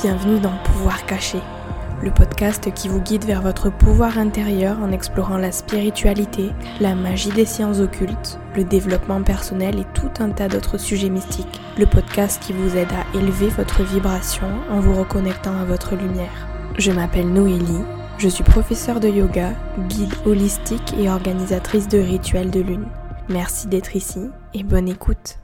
Bienvenue 0.00 0.38
dans 0.38 0.56
Pouvoir 0.58 1.06
caché, 1.06 1.40
le 2.04 2.12
podcast 2.12 2.72
qui 2.72 2.86
vous 2.86 3.00
guide 3.00 3.24
vers 3.24 3.42
votre 3.42 3.68
pouvoir 3.68 4.16
intérieur 4.16 4.78
en 4.80 4.92
explorant 4.92 5.38
la 5.38 5.50
spiritualité, 5.50 6.50
la 6.78 6.94
magie 6.94 7.32
des 7.32 7.44
sciences 7.44 7.80
occultes, 7.80 8.38
le 8.54 8.62
développement 8.62 9.20
personnel 9.24 9.80
et 9.80 9.86
tout 9.94 10.10
un 10.20 10.30
tas 10.30 10.46
d'autres 10.46 10.78
sujets 10.78 11.10
mystiques. 11.10 11.60
Le 11.76 11.86
podcast 11.86 12.40
qui 12.40 12.52
vous 12.52 12.76
aide 12.76 12.92
à 12.92 13.18
élever 13.18 13.48
votre 13.48 13.82
vibration 13.82 14.46
en 14.70 14.78
vous 14.78 14.94
reconnectant 14.94 15.58
à 15.58 15.64
votre 15.64 15.96
lumière. 15.96 16.46
Je 16.78 16.92
m'appelle 16.92 17.32
Noélie, 17.32 17.82
je 18.18 18.28
suis 18.28 18.44
professeure 18.44 19.00
de 19.00 19.08
yoga, 19.08 19.50
guide 19.88 20.14
holistique 20.24 20.94
et 20.96 21.10
organisatrice 21.10 21.88
de 21.88 21.98
rituels 21.98 22.52
de 22.52 22.60
lune. 22.60 22.86
Merci 23.28 23.66
d'être 23.66 23.96
ici 23.96 24.30
et 24.54 24.62
bonne 24.62 24.88
écoute. 24.88 25.40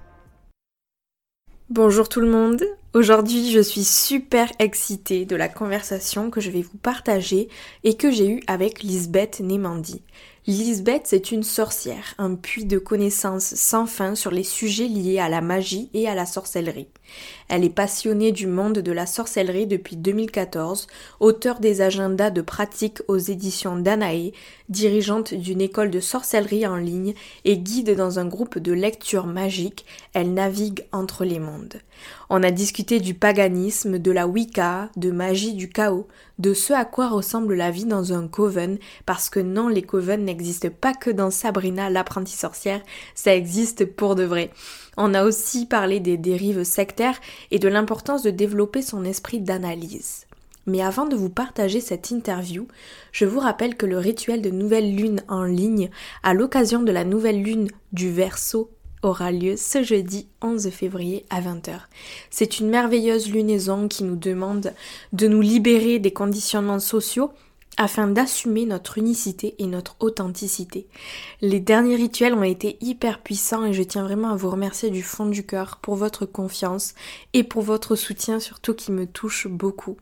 Bonjour 1.71 2.11
tout 2.11 2.21
le 2.21 2.29
monde, 2.29 2.63
aujourd'hui 2.93 3.51
je 3.51 3.61
suis 3.61 3.85
super 3.85 4.53
excitée 4.59 5.25
de 5.25 5.35
la 5.35 5.49
conversation 5.49 6.29
que 6.29 6.43
je 6.43 6.51
vais 6.51 6.61
vous 6.61 6.77
partager 6.77 7.49
et 7.85 7.97
que 7.97 8.11
j'ai 8.11 8.29
eue 8.29 8.43
avec 8.47 8.83
Lisbeth 8.83 9.41
Nemandi. 9.41 10.03
Lisbeth, 10.47 11.07
c'est 11.07 11.33
une 11.33 11.43
sorcière, 11.43 12.15
un 12.19 12.35
puits 12.35 12.67
de 12.67 12.77
connaissances 12.77 13.55
sans 13.55 13.87
fin 13.87 14.15
sur 14.15 14.31
les 14.31 14.43
sujets 14.43 14.89
liés 14.89 15.19
à 15.19 15.31
la 15.31 15.41
magie 15.41 15.89
et 15.95 16.07
à 16.07 16.15
la 16.15 16.27
sorcellerie. 16.27 16.89
Elle 17.49 17.65
est 17.65 17.71
passionnée 17.71 18.33
du 18.33 18.47
monde 18.47 18.79
de 18.79 18.93
la 18.93 19.07
sorcellerie 19.07 19.67
depuis 19.67 19.97
2014, 19.97 20.87
auteur 21.21 21.61
des 21.61 21.81
agendas 21.81 22.31
de 22.31 22.43
pratique 22.43 23.01
aux 23.09 23.19
éditions 23.19 23.77
Danae, 23.77 24.33
dirigeante 24.69 25.35
d'une 25.35 25.61
école 25.61 25.91
de 25.91 26.01
sorcellerie 26.01 26.67
en 26.67 26.77
ligne 26.77 27.15
et 27.45 27.59
guide 27.59 27.95
dans 27.97 28.19
un 28.19 28.27
groupe 28.27 28.59
de 28.59 28.73
lecture 28.73 29.27
magique, 29.27 29.85
elle 30.15 30.33
navigue 30.33 30.85
entre 30.93 31.25
les 31.25 31.39
mondes. 31.39 31.81
On 32.31 32.43
a 32.43 32.51
discuté 32.51 33.01
du 33.01 33.15
paganisme, 33.15 33.99
de 33.99 34.11
la 34.11 34.27
Wicca, 34.27 34.91
de 34.97 35.11
magie 35.11 35.55
du 35.55 35.69
chaos, 35.69 36.09
de 36.39 36.55
ce 36.55 36.73
à 36.73 36.85
quoi 36.85 37.09
ressemble 37.09 37.55
la 37.55 37.71
vie 37.71 37.85
dans 37.85 38.13
un 38.13 38.27
coven, 38.27 38.79
parce 39.07 39.31
que 39.31 39.41
non, 39.41 39.69
les 39.69 39.83
covens 39.83 40.17
n'existent 40.17 40.71
pas 40.71 40.95
que 40.95 41.11
dans 41.11 41.31
Sabrina 41.31 41.91
l'apprentie 41.91 42.37
sorcière, 42.37 42.83
ça 43.15 43.35
existe 43.35 43.85
pour 43.85 44.15
de 44.15 44.25
vrai. 44.25 44.51
On 44.97 45.15
a 45.15 45.25
aussi 45.25 45.67
parlé 45.67 46.01
des 46.01 46.17
dérives 46.17 46.65
sectaires 46.65 47.21
et 47.51 47.59
de 47.59 47.69
l'importance 47.69 48.23
de 48.23 48.31
développer 48.31 48.83
son 48.83 49.05
esprit 49.05 49.41
d'analyse. 49.41 50.27
Mais 50.67 50.83
avant 50.83 51.07
de 51.07 51.17
vous 51.17 51.29
partager 51.29 51.81
cette 51.81 52.11
interview, 52.11 52.67
je 53.13 53.27
vous 53.27 53.41
rappelle 53.41 53.77
que 53.77 53.87
le 53.87 53.99
rituel 53.99 54.41
de 54.41 54.51
nouvelle 54.51 54.95
lune 54.95 55.23
en 55.29 55.45
ligne, 55.45 55.91
à 56.23 56.33
l'occasion 56.33 56.83
de 56.83 56.93
la 56.93 57.05
nouvelle 57.05 57.43
lune 57.43 57.69
du 57.93 58.11
Verseau, 58.11 58.71
aura 59.03 59.31
lieu 59.31 59.57
ce 59.57 59.83
jeudi 59.83 60.27
11 60.41 60.71
février 60.71 61.27
à 61.29 61.43
20h. 61.43 61.73
C'est 62.31 62.59
une 62.59 62.71
merveilleuse 62.71 63.31
lunaison 63.31 63.89
qui 63.89 64.05
nous 64.05 64.17
demande 64.17 64.73
de 65.13 65.29
nous 65.29 65.43
libérer 65.43 65.99
des 65.99 66.13
conditionnements 66.13 66.81
sociaux 66.81 67.31
afin 67.77 68.07
d'assumer 68.07 68.67
notre 68.67 68.99
unicité 68.99 69.55
et 69.59 69.67
notre 69.67 69.97
authenticité. 70.01 70.87
Les 71.41 71.61
derniers 71.61 71.97
rituels 71.97 72.35
ont 72.35 72.43
été 72.43 72.77
hyper 72.81 73.21
puissants 73.21 73.65
et 73.65 73.73
je 73.73 73.83
tiens 73.83 74.05
vraiment 74.05 74.31
à 74.31 74.37
vous 74.37 74.51
remercier 74.51 74.91
du 74.91 75.03
fond 75.03 75.27
du 75.27 75.45
cœur 75.45 75.79
pour 75.83 75.97
votre 75.97 76.27
confiance 76.27 76.95
et 77.33 77.45
pour 77.45 77.63
votre 77.63 77.97
soutien 77.97 78.41
surtout 78.41 78.75
qui 78.75 78.93
me 78.93 79.07
touche 79.07 79.49
beaucoup. 79.49 79.97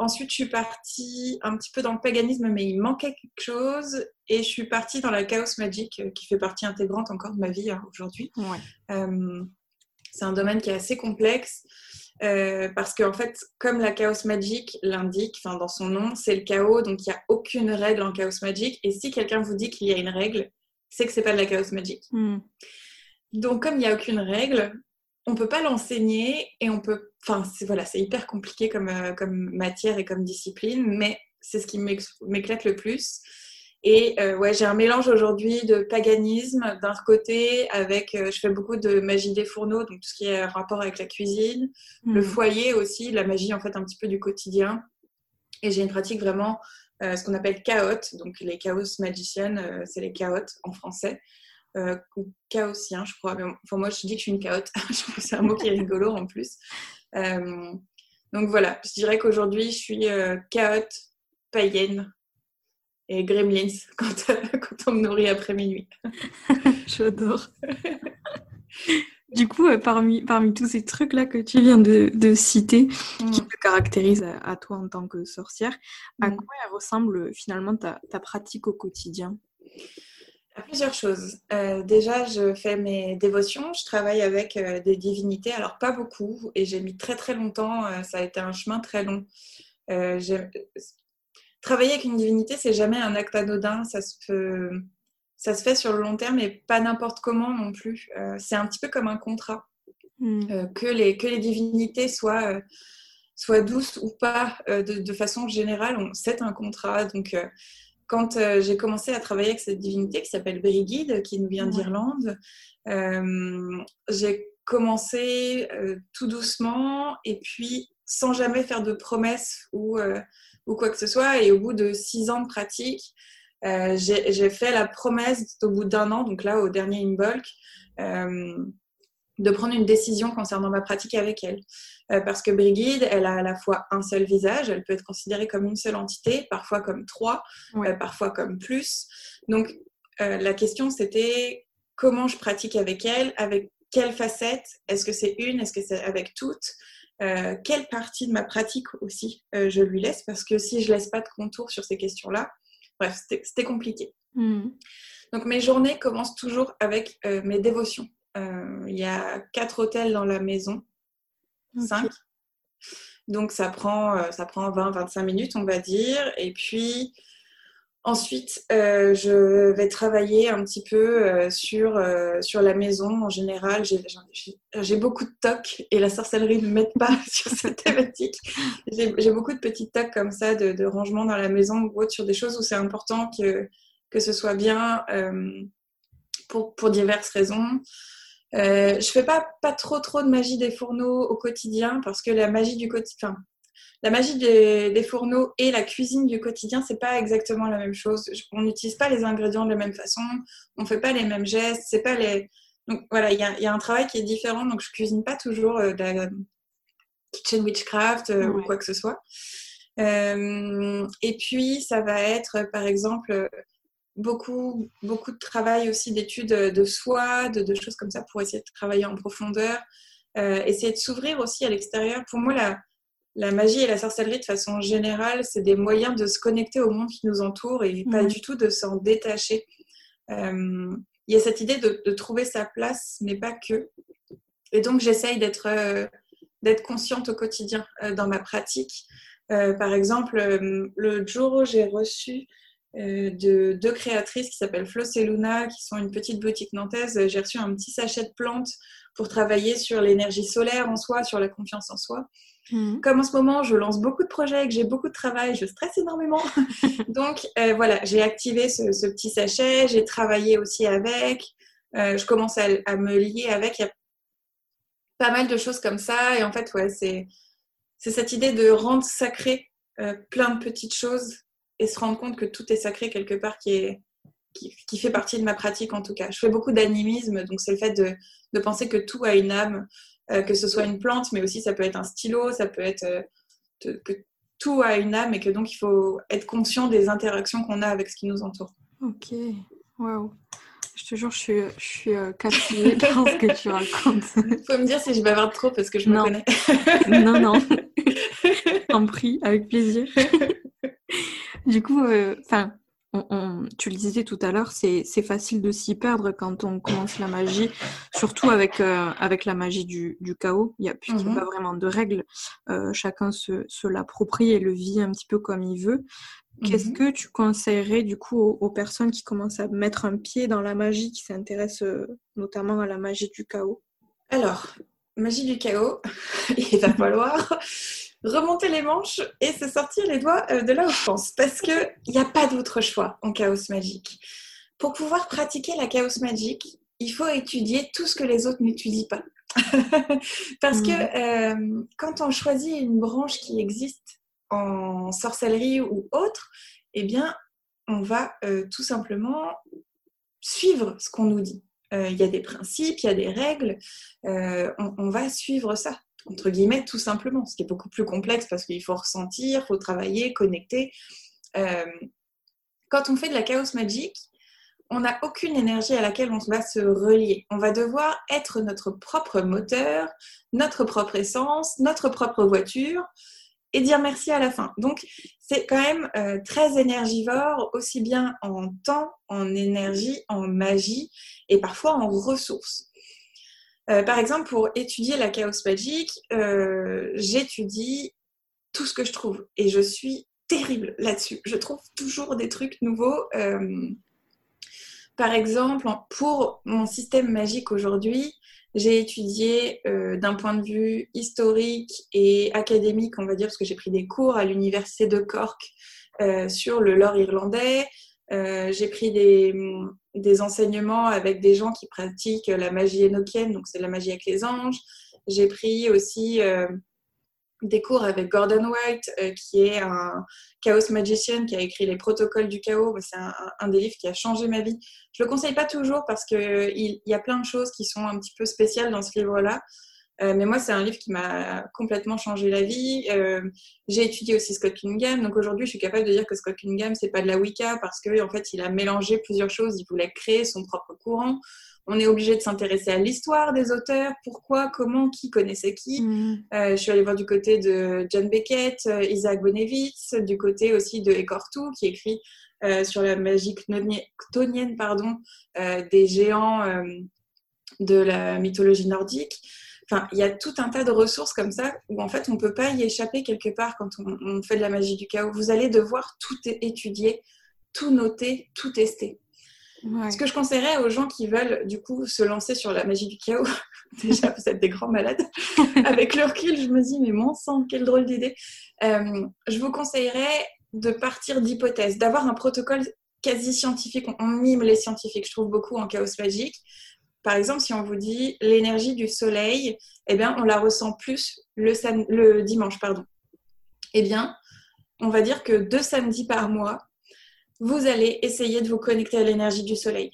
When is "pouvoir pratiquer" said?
334.92-335.72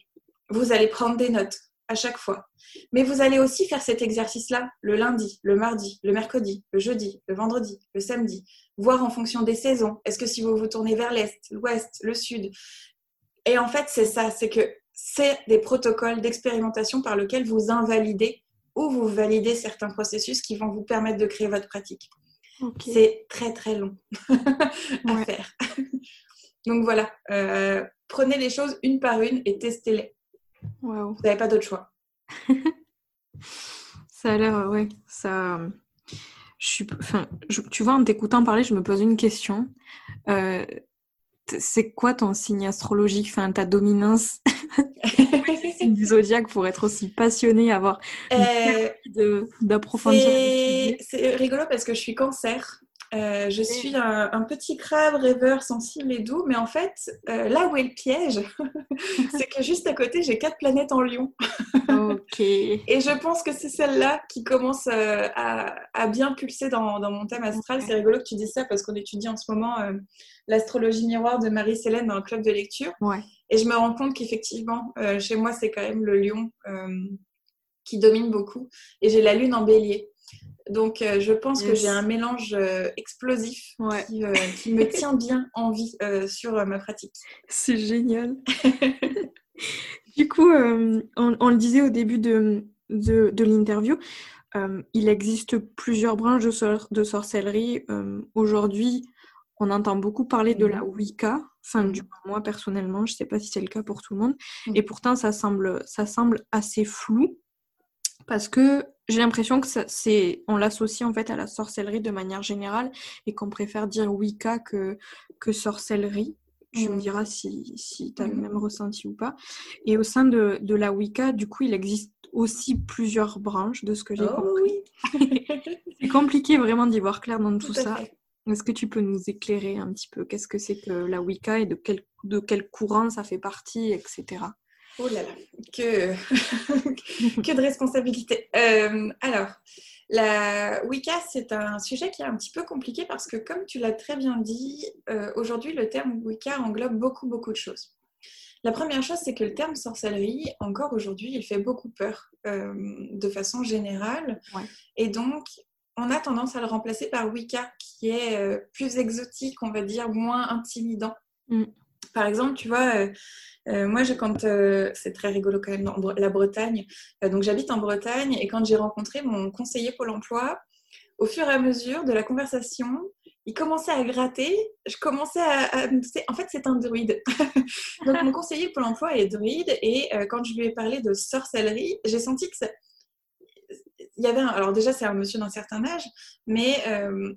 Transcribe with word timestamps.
Vous 0.51 0.73
allez 0.73 0.89
prendre 0.89 1.17
des 1.17 1.29
notes 1.29 1.59
à 1.89 1.95
chaque 1.95 2.19
fois. 2.19 2.47
Mais 2.93 3.05
vous 3.05 3.21
allez 3.21 3.39
aussi 3.39 3.69
faire 3.69 3.81
cet 3.81 4.03
exercice-là 4.03 4.69
le 4.81 4.97
lundi, 4.97 5.39
le 5.43 5.55
mardi, 5.57 6.01
le 6.03 6.13
mercredi, 6.13 6.65
le 6.73 6.81
jeudi, 6.81 7.23
le 7.29 7.35
vendredi, 7.35 7.79
le 7.95 8.01
samedi, 8.01 8.45
voir 8.77 9.03
en 9.03 9.11
fonction 9.11 9.43
des 9.43 9.55
saisons. 9.55 10.01
Est-ce 10.05 10.19
que 10.19 10.27
si 10.27 10.43
vous 10.43 10.57
vous 10.57 10.67
tournez 10.67 10.97
vers 10.97 11.13
l'est, 11.13 11.39
l'ouest, 11.51 12.01
le 12.03 12.15
sud? 12.15 12.51
Et 13.45 13.59
en 13.59 13.69
fait, 13.69 13.87
c'est 13.89 14.05
ça, 14.05 14.31
c'est 14.31 14.49
que 14.49 14.69
c'est 14.97 15.39
des 15.47 15.59
protocoles 15.59 16.23
d'expérimentation 16.23 17.03
par 17.03 17.17
lesquels 17.17 17.47
vous 17.47 17.71
invalidez 17.71 18.43
ou 18.75 18.91
vous 18.91 19.07
validez 19.07 19.55
certains 19.55 19.91
processus 19.91 20.41
qui 20.41 20.57
vont 20.57 20.71
vous 20.71 20.83
permettre 20.83 21.19
de 21.19 21.27
créer 21.27 21.49
votre 21.49 21.69
pratique. 21.69 22.11
C'est 22.83 23.27
très 23.29 23.53
très 23.53 23.79
long 23.79 23.97
à 24.31 25.25
faire. 25.25 25.53
Donc 26.67 26.85
voilà, 26.85 27.13
euh, 27.31 27.85
prenez 28.09 28.39
les 28.39 28.49
choses 28.49 28.79
une 28.83 28.99
par 28.99 29.21
une 29.21 29.43
et 29.45 29.59
testez-les. 29.59 30.15
Vous 30.81 31.17
n'avez 31.23 31.37
pas 31.37 31.47
d'autre 31.47 31.65
choix. 31.65 31.93
ça 34.11 34.33
a 34.33 34.39
l'air, 34.39 34.69
ouais, 34.71 34.89
ça. 35.07 35.61
Je 36.59 36.67
suis, 36.67 36.87
enfin, 36.99 37.29
tu 37.71 37.83
vois, 37.83 37.93
en 37.93 38.03
t'écoutant 38.03 38.43
parler, 38.43 38.65
je 38.65 38.75
me 38.75 38.83
pose 38.83 39.03
une 39.03 39.19
question. 39.19 39.69
Euh, 40.29 40.65
c'est 41.59 41.91
quoi 41.91 42.15
ton 42.15 42.35
signe 42.35 42.67
astrologique, 42.67 43.29
enfin 43.31 43.53
ta 43.53 43.65
dominance? 43.65 44.41
Du 45.87 46.07
zodiaque 46.07 46.49
pour 46.49 46.67
être 46.67 46.85
aussi 46.85 47.09
passionné, 47.09 47.71
avoir 47.71 48.01
euh, 48.33 49.45
d'approfondir 49.61 50.97
C'est 51.01 51.37
rigolo 51.37 51.63
parce 51.71 51.85
que 51.85 51.95
je 51.95 52.01
suis 52.01 52.15
cancer 52.15 52.83
euh, 53.17 53.51
je 53.51 53.63
suis 53.63 53.95
un, 53.97 54.43
petit 54.43 54.77
crabe 54.77 55.15
rêveur, 55.17 55.63
sensible 55.63 56.13
et 56.13 56.21
doux, 56.21 56.45
mais 56.47 56.57
en 56.57 56.67
fait, 56.67 56.93
euh, 57.29 57.49
là 57.49 57.69
où 57.69 57.77
est 57.77 57.83
le 57.83 57.95
piège, 57.95 58.41
c'est 59.37 59.47
que 59.47 59.63
juste 59.63 59.87
à 59.87 59.93
côté, 59.93 60.23
j'ai 60.23 60.39
quatre 60.39 60.57
planètes 60.59 60.93
en 60.93 61.01
lion. 61.01 61.33
ok. 61.89 62.41
Et 62.41 63.01
je 63.01 63.19
pense 63.19 63.43
que 63.43 63.53
c'est 63.53 63.69
celle-là 63.69 64.23
qui 64.29 64.45
commence 64.45 64.87
euh, 64.87 65.29
à, 65.35 66.07
bien 66.09 66.33
pulser 66.35 66.69
dans, 66.69 67.01
mon 67.11 67.27
thème 67.27 67.45
astral. 67.45 67.83
C'est 67.83 67.95
rigolo 67.95 68.19
que 68.19 68.25
tu 68.25 68.37
dises 68.37 68.53
ça 68.53 68.65
parce 68.65 68.83
qu'on 68.83 68.95
étudie 68.95 69.29
en 69.29 69.37
ce 69.37 69.51
moment 69.51 69.77
l'astrologie 70.47 71.07
miroir 71.07 71.39
de 71.39 71.49
Marie-Célène 71.49 72.07
dans 72.07 72.15
un 72.15 72.23
club 72.23 72.43
de 72.43 72.51
lecture. 72.51 72.93
Ouais. 73.01 73.21
Et 73.51 73.59
je 73.59 73.65
me 73.65 73.75
rends 73.75 73.95
compte 73.95 74.15
qu'effectivement, 74.15 74.95
chez 75.19 75.37
moi, 75.37 75.53
c'est 75.53 75.71
quand 75.71 75.83
même 75.83 76.05
le 76.05 76.21
lion 76.21 76.51
qui 77.85 77.99
domine 77.99 78.31
beaucoup. 78.31 78.69
Et 79.01 79.09
j'ai 79.09 79.23
la 79.23 79.35
lune 79.35 79.55
en 79.55 79.65
bélier. 79.65 80.11
Donc, 80.71 81.01
euh, 81.01 81.21
je 81.21 81.33
pense 81.33 81.63
que 81.63 81.75
j'ai 81.75 81.89
un 81.89 82.03
mélange 82.03 82.53
euh, 82.53 82.89
explosif 82.97 83.75
euh, 83.81 84.35
qui, 84.57 84.73
me 84.73 84.89
tient 84.89 85.15
bien 85.15 85.47
en 85.55 85.71
vie 85.71 85.97
sur 86.27 86.53
ma 86.67 86.79
pratique. 86.79 87.15
C'est 87.49 87.77
génial. 87.77 88.37
du 90.17 90.29
coup, 90.29 90.51
on, 90.51 91.49
le 91.49 91.57
disait 91.57 91.83
au 91.83 91.91
début 91.91 92.19
de, 92.19 92.65
de, 92.91 93.45
l'interview, 93.45 93.97
il 94.95 95.09
existe 95.09 95.59
plusieurs 95.59 96.17
branches 96.17 96.45
de, 96.91 97.05
sorcellerie. 97.05 97.85
Aujourd'hui, 98.35 99.07
on 99.59 99.71
entend 99.71 99.97
beaucoup 99.97 100.25
parler 100.25 100.55
de 100.55 100.67
la 100.67 100.83
mhm. 100.83 100.89
Wicca. 100.89 101.41
Enfin, 101.65 101.85
du 101.85 102.03
mhm. 102.03 102.09
moi, 102.27 102.43
personnellement, 102.43 103.07
je 103.07 103.13
ne 103.13 103.17
sais 103.17 103.25
pas 103.25 103.39
si 103.39 103.49
c'est 103.49 103.61
le 103.61 103.69
cas 103.69 103.83
pour 103.83 104.03
tout 104.03 104.15
le 104.15 104.21
monde. 104.21 104.37
Mhm. 104.67 104.77
Et 104.77 104.83
pourtant, 104.83 105.17
ça 105.17 105.33
semble, 105.33 105.83
ça 105.87 106.07
semble 106.07 106.45
assez 106.53 106.85
flou 106.85 107.39
parce 108.27 108.49
que 108.49 108.85
j'ai 109.09 109.19
l'impression 109.19 109.61
que 109.61 109.67
c'est, 109.87 110.43
on 110.49 110.57
l'associe 110.57 111.09
en 111.09 111.13
fait 111.13 111.31
à 111.31 111.37
la 111.37 111.47
sorcellerie 111.47 112.01
de 112.01 112.11
manière 112.11 112.43
générale 112.43 112.91
et 113.27 113.35
qu'on 113.35 113.49
préfère 113.49 113.87
dire 113.87 114.13
Wicca 114.13 114.59
que, 114.59 114.99
que 115.41 115.53
sorcellerie. 115.53 116.37
Tu 116.73 116.89
me 116.89 116.97
mm. 116.97 116.99
diras 116.99 117.25
si, 117.25 117.73
si 117.77 118.13
tu 118.13 118.23
as 118.23 118.27
le 118.27 118.35
mm. 118.35 118.41
même 118.41 118.57
ressenti 118.57 119.07
ou 119.07 119.15
pas. 119.15 119.37
Et 119.85 119.97
au 119.97 120.03
sein 120.03 120.25
de, 120.25 120.59
de, 120.61 120.75
la 120.75 120.93
Wicca, 120.93 121.33
du 121.33 121.49
coup, 121.49 121.65
il 121.65 121.73
existe 121.73 122.13
aussi 122.33 122.77
plusieurs 122.77 123.39
branches 123.39 123.85
de 123.85 123.95
ce 123.95 124.05
que 124.05 124.15
j'ai 124.15 124.27
oh 124.27 124.43
compris. 124.43 125.71
c'est 126.01 126.09
compliqué 126.09 126.59
vraiment 126.59 126.87
d'y 126.87 127.01
voir 127.01 127.21
clair 127.21 127.39
dans 127.39 127.57
tout, 127.59 127.73
ça. 127.73 127.99
Est-ce 128.47 128.63
que 128.63 128.73
tu 128.73 128.89
peux 128.89 129.01
nous 129.01 129.21
éclairer 129.27 129.79
un 129.79 129.93
petit 129.93 130.09
peu 130.09 130.25
Qu'est-ce 130.25 130.49
que 130.49 130.59
c'est 130.59 130.81
que 130.81 130.91
la 130.91 131.23
Wicca 131.23 131.61
et 131.61 131.67
de 131.67 131.75
quel, 131.75 132.05
de 132.25 132.41
quel 132.41 132.69
courant 132.69 133.09
ça 133.09 133.25
fait 133.25 133.39
partie, 133.39 133.93
etc. 133.93 134.45
Oh 134.99 135.09
là 135.09 135.23
là, 135.23 135.29
que, 135.73 136.15
que 137.43 137.53
de 137.53 137.61
responsabilité. 137.61 138.49
Euh, 138.57 139.13
alors, 139.21 139.49
la 140.09 140.85
Wicca, 140.87 141.21
c'est 141.31 141.53
un 141.53 141.79
sujet 141.79 142.11
qui 142.11 142.23
est 142.23 142.27
un 142.27 142.37
petit 142.37 142.51
peu 142.51 142.63
compliqué 142.63 143.05
parce 143.05 143.27
que, 143.27 143.37
comme 143.37 143.67
tu 143.67 143.79
l'as 143.79 143.93
très 143.93 144.17
bien 144.17 144.39
dit, 144.39 144.87
euh, 145.11 145.31
aujourd'hui, 145.37 145.75
le 145.75 145.89
terme 145.91 146.21
Wicca 146.25 146.61
englobe 146.61 146.99
beaucoup, 146.99 147.27
beaucoup 147.27 147.53
de 147.53 147.57
choses. 147.57 147.95
La 148.65 148.73
première 148.73 149.03
chose, 149.03 149.19
c'est 149.23 149.35
que 149.35 149.45
le 149.45 149.55
terme 149.55 149.77
sorcellerie, 149.77 150.47
encore 150.61 150.93
aujourd'hui, 150.95 151.33
il 151.35 151.43
fait 151.43 151.59
beaucoup 151.59 151.91
peur 151.91 152.31
euh, 152.47 152.73
de 153.13 153.29
façon 153.29 153.63
générale. 153.63 154.41
Et 154.97 155.09
donc, 155.09 155.45
on 155.99 156.11
a 156.11 156.21
tendance 156.21 156.57
à 156.57 156.61
le 156.61 156.67
remplacer 156.67 157.11
par 157.11 157.31
Wicca, 157.31 157.71
qui 157.79 158.09
est 158.09 158.59
plus 158.73 158.97
exotique, 158.97 159.63
on 159.63 159.71
va 159.71 159.83
dire, 159.83 160.09
moins 160.09 160.49
intimidant. 160.49 161.15
Mm. 161.49 161.65
Par 162.17 162.25
exemple, 162.25 162.55
tu 162.55 162.69
vois, 162.69 163.09
euh, 163.69 163.87
moi, 163.87 164.01
quand 164.19 164.45
euh, 164.45 164.91
c'est 164.95 165.13
très 165.13 165.29
rigolo 165.29 165.61
quand 165.63 165.73
même, 165.73 165.93
la 166.17 166.31
Bretagne. 166.31 166.87
Euh, 167.23 167.29
donc, 167.29 167.43
j'habite 167.43 167.71
en 167.71 167.77
Bretagne 167.77 168.39
et 168.41 168.49
quand 168.49 168.65
j'ai 168.65 168.77
rencontré 168.77 169.21
mon 169.21 169.51
conseiller 169.51 169.93
Pôle 169.93 170.09
Emploi, 170.09 170.59
au 171.19 171.27
fur 171.27 171.47
et 171.47 171.53
à 171.53 171.59
mesure 171.59 172.05
de 172.05 172.15
la 172.15 172.23
conversation, 172.23 172.87
il 173.45 173.53
commençait 173.53 173.93
à 173.93 174.03
gratter. 174.03 174.57
Je 174.87 174.97
commençais 174.99 175.43
à, 175.43 175.91
en 176.29 176.35
fait, 176.35 176.47
c'est 176.51 176.67
un 176.67 176.77
druide. 176.77 177.23
donc, 178.07 178.23
mon 178.23 178.33
conseiller 178.33 178.71
Pôle 178.71 178.85
Emploi 178.85 179.15
est 179.19 179.27
druide 179.27 179.79
et 179.83 180.09
quand 180.31 180.43
je 180.43 180.55
lui 180.55 180.69
ai 180.69 180.71
parlé 180.71 181.03
de 181.03 181.13
sorcellerie, 181.13 181.99
j'ai 182.07 182.19
senti 182.19 182.49
que 182.49 182.57
il 184.19 184.25
y 184.25 184.27
avait 184.27 184.41
alors 184.41 184.73
déjà 184.73 184.95
c'est 184.95 185.05
un 185.05 185.13
monsieur 185.13 185.39
d'un 185.39 185.51
certain 185.51 185.85
âge, 185.85 186.05
mais 186.47 186.83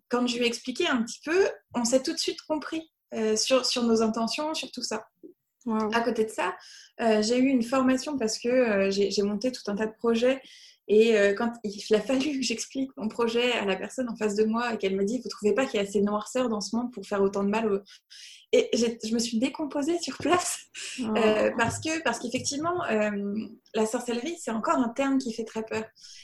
quand 0.08 0.26
je 0.26 0.38
lui 0.38 0.46
ai 0.46 0.48
expliqué 0.48 0.88
un 0.88 1.04
petit 1.04 1.20
peu, 1.26 1.50
on 1.76 1.84
s'est 1.84 2.02
tout 2.02 2.14
de 2.14 2.18
suite 2.18 2.42
compris 2.48 2.90
sur, 3.36 3.66
sur 3.66 3.84
nos 3.84 4.02
intentions, 4.02 4.54
sur 4.54 4.72
tout 4.72 4.84
ça. 4.84 5.06
À 5.94 6.02
côté 6.02 6.26
de 6.26 6.30
ça, 6.30 6.56
euh, 7.02 7.22
j'ai 7.22 7.38
eu 7.38 7.48
une 7.48 7.64
formation 7.64 8.18
parce 8.18 8.40
que 8.40 8.48
euh, 8.48 8.92
j'ai 8.92 9.22
monté 9.22 9.52
tout 9.52 9.62
un 9.68 9.76
tas 9.76 9.86
de 9.86 9.94
projets. 9.94 10.42
Et 10.88 11.16
euh, 11.16 11.34
quand 11.36 11.52
il 11.64 11.96
a 11.96 12.02
fallu 12.02 12.40
que 12.40 12.42
j'explique 12.42 12.90
mon 12.98 13.08
projet 13.08 13.52
à 13.52 13.66
la 13.66 13.76
personne 13.76 14.10
en 14.10 14.16
face 14.16 14.34
de 14.34 14.46
moi 14.46 14.74
et 14.74 14.78
qu'elle 14.78 14.96
me 14.96 15.06
dit 15.06 15.18
Vous 15.18 15.26
ne 15.26 15.30
trouvez 15.30 15.54
pas 15.54 15.66
qu'il 15.66 15.80
y 15.80 15.84
a 15.84 15.88
assez 15.88 16.00
de 16.00 16.06
noirceur 16.06 16.50
dans 16.50 16.62
ce 16.62 16.76
monde 16.76 16.92
pour 16.92 17.06
faire 17.06 17.22
autant 17.22 17.44
de 17.44 17.50
mal 17.50 17.84
Et 18.52 18.70
je 18.74 19.14
me 19.14 19.20
suis 19.20 19.38
décomposée 19.38 20.00
sur 20.00 20.18
place 20.18 20.66
oh. 21.02 21.14
parce 21.58 21.80
que 21.80 22.02
parce 22.02 22.20
qu'effectivement, 22.20 22.84
la 23.76 23.86
sorcellerie, 23.86 24.38
c'est 24.40 24.52
encore 24.52 24.78
un 24.78 24.90
terme 24.90 25.20
qui 25.20 25.34
fait 25.34 25.44
très 25.44 25.64
peur. 25.64 25.84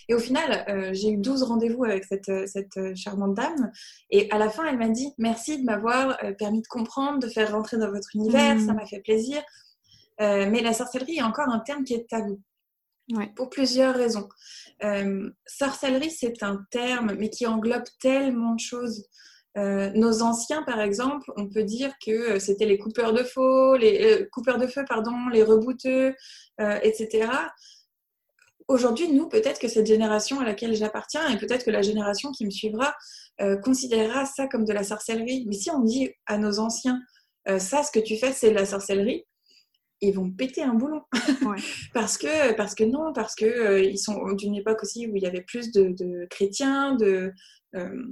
Et 0.10 0.16
au 0.16 0.20
final, 0.20 0.92
j'ai 0.94 1.10
eu 1.12 1.18
12 1.18 1.44
rendez-vous 1.44 1.84
avec 1.84 2.04
cette, 2.04 2.32
cette 2.48 2.96
charmante 2.96 3.36
dame. 3.36 3.72
Et 4.10 4.28
à 4.32 4.40
la 4.40 4.50
fin, 4.50 4.66
elle 4.66 4.78
m'a 4.78 4.90
dit 4.90 5.14
Merci 5.20 5.60
de 5.60 5.66
m'avoir 5.66 6.18
permis 6.40 6.62
de 6.64 6.68
comprendre, 6.68 7.20
de 7.20 7.28
faire 7.28 7.52
rentrer 7.52 7.78
dans 7.78 7.92
votre 7.92 8.16
univers, 8.16 8.60
ça 8.60 8.74
mmh. 8.74 8.76
m'a 8.76 8.86
fait 8.88 9.02
plaisir. 9.02 9.44
mais 10.20 10.62
la 10.62 10.74
sorcellerie 10.74 11.18
est 11.18 11.24
encore 11.24 11.50
un 11.50 11.60
terme 11.60 11.84
qui 11.84 11.94
est 11.94 12.10
tabou. 12.10 12.42
Pour 13.36 13.50
plusieurs 13.50 13.96
raisons. 13.96 14.28
Euh, 14.84 15.30
sorcellerie, 15.46 16.10
c'est 16.10 16.42
un 16.42 16.66
terme, 16.72 17.16
mais 17.18 17.30
qui 17.30 17.46
englobe 17.46 17.84
tellement 18.00 18.56
de 18.56 18.60
choses. 18.60 19.06
Euh, 19.58 19.90
nos 19.96 20.22
anciens, 20.22 20.64
par 20.64 20.82
exemple, 20.82 21.32
on 21.38 21.48
peut 21.48 21.64
dire 21.64 21.94
que 22.06 22.12
euh, 22.12 22.40
c'était 22.40 22.66
les 22.66 22.78
coupeurs 22.78 23.14
de 23.14 23.24
feu, 23.24 23.78
les 23.78 24.28
coupeurs 24.32 24.58
de 24.58 24.68
feu, 24.68 24.84
pardon, 24.88 25.30
les 25.32 25.44
rebouteux, 25.44 26.14
etc. 26.60 27.30
Aujourd'hui, 28.68 29.12
nous, 29.12 29.30
peut-être 29.30 29.60
que 29.60 29.68
cette 29.68 29.86
génération 29.86 30.40
à 30.40 30.46
laquelle 30.46 30.76
j'appartiens 30.76 31.30
et 31.30 31.38
peut-être 31.38 31.66
que 31.66 31.72
la 31.72 31.82
génération 31.82 32.32
qui 32.32 32.46
me 32.46 32.50
suivra 32.50 32.96
considérera 33.64 34.26
ça 34.26 34.48
comme 34.48 34.66
de 34.66 34.74
la 34.74 34.84
sorcellerie. 34.84 35.46
Mais 35.48 35.54
si 35.54 35.70
on 35.70 35.82
dit 35.82 36.10
à 36.26 36.38
nos 36.38 36.60
anciens, 36.60 37.00
ça, 37.60 37.84
ce 37.84 37.92
que 37.92 38.00
tu 38.00 38.18
fais, 38.18 38.32
c'est 38.32 38.50
de 38.50 38.56
la 38.56 38.66
sorcellerie, 38.66 39.26
ils 40.02 40.14
vont 40.14 40.30
péter 40.32 40.62
un 40.62 40.74
boulon. 40.74 41.02
parce, 41.94 42.18
que, 42.18 42.54
parce 42.54 42.76
que 42.76 42.84
non, 42.84 43.14
parce 43.14 43.36
qu'ils 43.36 43.48
euh, 43.48 43.82
ils 43.82 43.98
sont 43.98 44.32
d'une 44.34 44.56
époque 44.56 44.84
aussi 44.84 45.08
où 45.08 45.16
il 45.16 45.24
y 45.24 45.28
avait 45.28 45.42
plus 45.42 45.72
de, 45.72 46.28
chrétiens, 46.30 46.96
de... 46.96 47.32
Euh, 47.76 48.04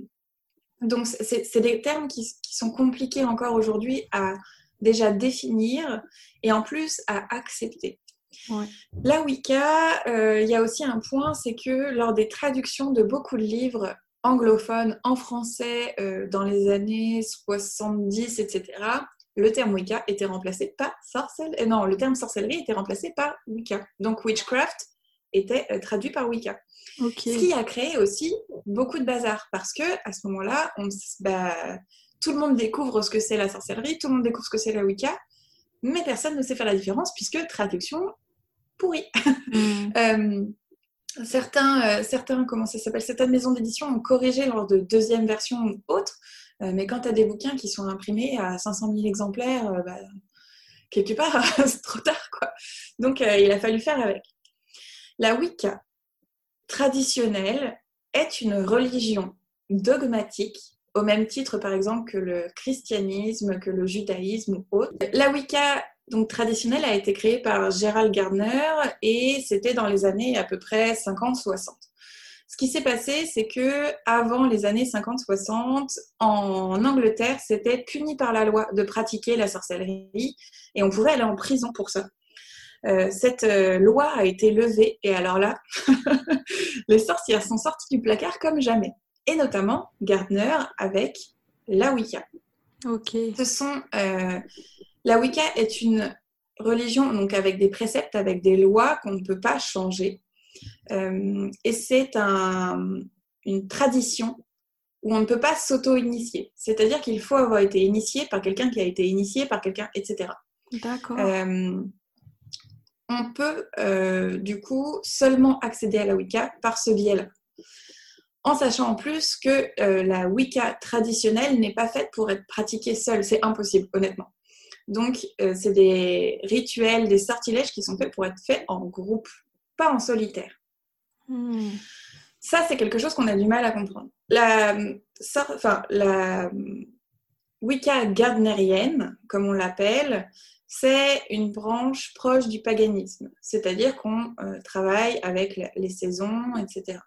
donc, 0.84 1.08
c'est 1.08 1.62
des 1.62 1.82
termes 1.82 2.08
qui, 2.08 2.36
sont 2.43 2.72
compliqués 2.72 3.24
encore 3.24 3.56
aujourd'hui 3.56 4.04
à 4.12 4.36
déjà 4.80 5.12
définir 5.12 6.04
et 6.43 6.52
en 6.52 6.62
plus 6.62 7.02
à 7.08 7.36
accepter. 7.36 8.00
La 9.04 9.22
Wicca, 9.22 10.06
euh, 10.08 10.41
il 10.41 10.48
y 10.48 10.56
a 10.56 10.62
aussi 10.62 10.84
un 10.84 11.00
point, 11.10 11.34
c'est 11.34 11.56
que 11.56 11.91
lors 11.91 12.13
des 12.13 12.28
traductions 12.28 12.91
de 12.91 13.02
beaucoup 13.02 13.38
de 13.38 13.43
livres 13.43 13.96
anglophones 14.22 15.00
en 15.04 15.15
français 15.15 15.96
dans 16.32 16.43
les 16.43 16.69
années 16.69 17.22
70, 17.24 18.39
etc., 18.39 18.63
le 19.36 19.52
terme 19.52 19.74
Wicca 19.74 20.04
était 20.08 20.26
remplacé 20.26 20.76
par 20.78 20.93
sorcellerie. 21.04 21.56
Euh, 21.62 21.65
non, 21.65 21.86
le 21.86 21.98
terme 21.98 22.15
sorcellerie 22.15 22.62
était 22.62 22.74
remplacé 22.74 23.13
par 23.15 23.36
Wicca. 23.48 23.86
Donc 24.00 24.24
witchcraft 24.26 24.88
étaient 25.34 25.80
traduits 25.80 26.12
par 26.12 26.30
Wicca. 26.30 26.60
Ce 26.97 27.38
qui 27.38 27.53
a 27.53 27.63
créé 27.63 27.97
aussi 27.97 28.34
beaucoup 28.65 28.99
de 28.99 29.03
bazar 29.03 29.47
parce 29.51 29.73
que 29.73 29.84
à 30.06 30.12
ce 30.12 30.27
moment-là, 30.27 30.71
bah, 31.19 31.79
tout 32.21 32.32
le 32.32 32.39
monde 32.39 32.56
découvre 32.56 33.01
ce 33.01 33.10
que 33.10 33.19
c'est 33.19 33.38
la 33.38 33.49
sorcellerie, 33.49 33.97
tout 33.99 34.08
le 34.08 34.15
monde 34.15 34.23
découvre 34.23 34.45
ce 34.45 34.49
que 34.49 34.58
c'est 34.58 34.73
la 34.73 34.84
Wicca, 34.84 35.17
mais 35.82 36.03
personne 36.03 36.38
ne 36.38 36.41
sait 36.41 36.56
faire 36.56 36.65
la 36.65 36.75
différence 36.75 37.13
puisque 37.13 37.45
traduction 37.47 38.01
pourrie. 38.77 39.06
Mm. 39.53 40.51
certains, 41.25 42.01
certains, 42.01 42.43
comment 42.45 42.65
ça 42.65 42.79
s'appelle, 42.79 43.03
certaines 43.03 43.29
maisons 43.29 43.51
d'édition 43.51 43.86
ont 43.86 43.99
corrigé 43.99 44.47
lors 44.47 44.65
de 44.65 44.77
deuxième 44.77 45.27
version 45.27 45.58
ou 45.58 45.79
autre, 45.88 46.17
mais 46.60 46.88
quand 46.88 47.01
tu 47.01 47.10
as 47.10 47.12
des 47.12 47.25
bouquins 47.25 47.56
qui 47.56 47.67
sont 47.69 47.88
imprimés 47.88 48.39
à 48.39 48.58
500 48.58 48.93
000 48.95 49.06
exemplaires, 49.06 49.84
bah, 49.86 49.99
quelque 50.93 51.13
part, 51.13 51.43
c'est 51.67 51.82
trop 51.82 51.99
tard, 51.99 52.29
quoi. 52.32 52.53
Donc, 52.99 53.21
euh, 53.21 53.38
il 53.38 53.51
a 53.51 53.60
fallu 53.60 53.79
faire 53.79 53.99
avec. 53.99 54.23
La 55.19 55.36
Wicca 55.36 55.82
traditionnelle 56.73 57.79
est 58.13 58.41
une 58.41 58.55
religion 58.55 59.36
dogmatique, 59.69 60.57
au 60.95 61.03
même 61.03 61.27
titre, 61.27 61.59
par 61.59 61.71
exemple, 61.71 62.12
que 62.12 62.17
le 62.17 62.47
christianisme, 62.55 63.59
que 63.59 63.69
le 63.69 63.86
judaïsme 63.86 64.55
ou 64.55 64.77
autre. 64.77 64.93
La 65.13 65.29
Wicca 65.29 65.83
donc 66.09 66.29
traditionnelle 66.29 66.83
a 66.83 66.95
été 66.95 67.13
créée 67.13 67.39
par 67.39 67.69
Gerald 67.69 68.12
Gardner 68.12 68.71
et 69.03 69.43
c'était 69.47 69.75
dans 69.75 69.86
les 69.86 70.03
années 70.03 70.36
à 70.36 70.43
peu 70.43 70.57
près 70.57 70.93
50-60. 70.93 71.69
Ce 72.47 72.57
qui 72.57 72.67
s'est 72.67 72.81
passé, 72.81 73.27
c'est 73.31 73.47
que 73.47 73.91
avant 74.07 74.47
les 74.47 74.65
années 74.65 74.86
50-60, 74.86 75.95
en 76.19 76.83
Angleterre, 76.83 77.39
c'était 77.39 77.83
puni 77.83 78.17
par 78.17 78.33
la 78.33 78.45
loi 78.45 78.67
de 78.73 78.81
pratiquer 78.81 79.36
la 79.36 79.47
sorcellerie 79.47 80.36
et 80.73 80.81
on 80.81 80.89
pouvait 80.89 81.12
aller 81.12 81.23
en 81.23 81.36
prison 81.36 81.71
pour 81.71 81.91
ça. 81.91 82.07
Euh, 82.86 83.10
cette 83.12 83.43
euh, 83.43 83.80
loi 83.80 84.12
a 84.15 84.26
été 84.26 84.52
levée 84.52 85.00
et 85.04 85.15
alors 85.15 85.39
là, 85.39 85.58
les 86.88 87.00
sorcières 87.00 87.43
sont 87.43 87.58
sorties 87.58 87.96
du 87.96 88.02
placard 88.02 88.39
comme 88.39 88.62
jamais. 88.62 88.91
Et 89.26 89.36
notamment 89.36 89.89
Gardner 90.02 90.58
avec 90.78 91.17
la 91.67 91.93
Wicca. 91.93 92.26
Ok. 92.86 93.15
Ce 93.38 93.46
sont, 93.46 93.82
euh, 93.96 94.39
la 95.06 95.19
Wicca 95.19 95.43
est 95.56 95.82
une 95.82 96.13
religion 96.60 97.13
donc 97.13 97.34
avec 97.34 97.58
des 97.58 97.69
préceptes, 97.69 98.15
avec 98.15 98.41
des 98.41 98.58
lois 98.58 99.00
qu'on 99.02 99.12
ne 99.12 99.24
peut 99.24 99.39
pas 99.39 99.60
changer. 99.60 100.22
Et 100.89 101.72
c'est 101.72 102.15
une 102.15 103.67
tradition 103.67 104.38
où 105.04 105.13
on 105.13 105.19
ne 105.19 105.26
peut 105.26 105.39
pas 105.39 105.56
s'auto-initier. 105.56 106.52
C'est-à-dire 106.56 107.02
qu'il 107.02 107.19
faut 107.22 107.36
avoir 107.36 107.60
été 107.60 107.82
initié 107.82 108.26
par 108.30 108.41
quelqu'un 108.41 108.69
qui 108.69 108.80
a 108.80 108.84
été 108.84 109.06
initié 109.06 109.46
par 109.46 109.62
quelqu'un, 109.62 109.89
etc. 109.96 110.30
D'accord. 110.82 111.19
Euh, 111.19 111.82
on 113.09 113.33
peut 113.33 113.67
euh, 113.79 114.37
du 114.37 114.61
coup 114.61 114.99
seulement 115.03 115.59
accéder 115.59 115.97
à 115.97 116.05
la 116.05 116.15
Wicca 116.15 116.53
par 116.61 116.77
ce 116.77 116.91
biais-là. 116.91 117.27
En 118.43 118.55
sachant 118.55 118.89
en 118.89 118.95
plus 118.95 119.37
que 119.37 119.71
la 119.77 120.27
Wicca 120.27 120.73
traditionnelle 120.81 121.61
n'est 121.61 121.73
pas 121.73 121.87
faite 121.87 122.09
pour 122.11 122.29
être 122.29 122.45
pratiquée 122.45 122.93
seule. 122.93 123.23
C'est 123.23 123.39
impossible, 123.41 123.87
honnêtement. 123.93 124.33
Donc, 124.89 125.25
c'est 125.39 125.71
des 125.71 126.41
rituels, 126.43 127.07
des 127.07 127.19
sortilèges 127.19 127.71
qui 127.71 127.81
sont 127.81 127.97
faits 127.97 128.13
pour 128.13 128.25
être 128.25 128.41
faits 128.45 128.65
en 128.67 128.81
groupe, 128.81 129.29
pas 129.77 129.93
en 129.93 129.99
solitaire. 129.99 130.51
Hmm. 131.29 131.69
Ça, 132.41 132.65
c'est 132.67 132.75
quelque 132.75 132.97
chose 132.97 133.13
qu'on 133.13 133.29
a 133.29 133.35
du 133.37 133.45
mal 133.45 133.63
à 133.63 133.71
comprendre. 133.71 134.09
La, 134.27 134.77
enfin, 135.55 135.83
la 135.89 136.51
Wicca 137.61 138.05
gardnerienne, 138.07 139.17
comme 139.29 139.45
on 139.45 139.53
l'appelle, 139.53 140.29
c'est 140.79 141.21
une 141.29 141.51
branche 141.51 142.13
proche 142.15 142.47
du 142.47 142.62
paganisme, 142.62 143.29
c'est-à-dire 143.41 143.95
qu'on 143.95 144.33
euh, 144.39 144.59
travaille 144.63 145.19
avec 145.21 145.59
les 145.75 145.89
saisons, 145.89 146.55
etc. 146.57 146.99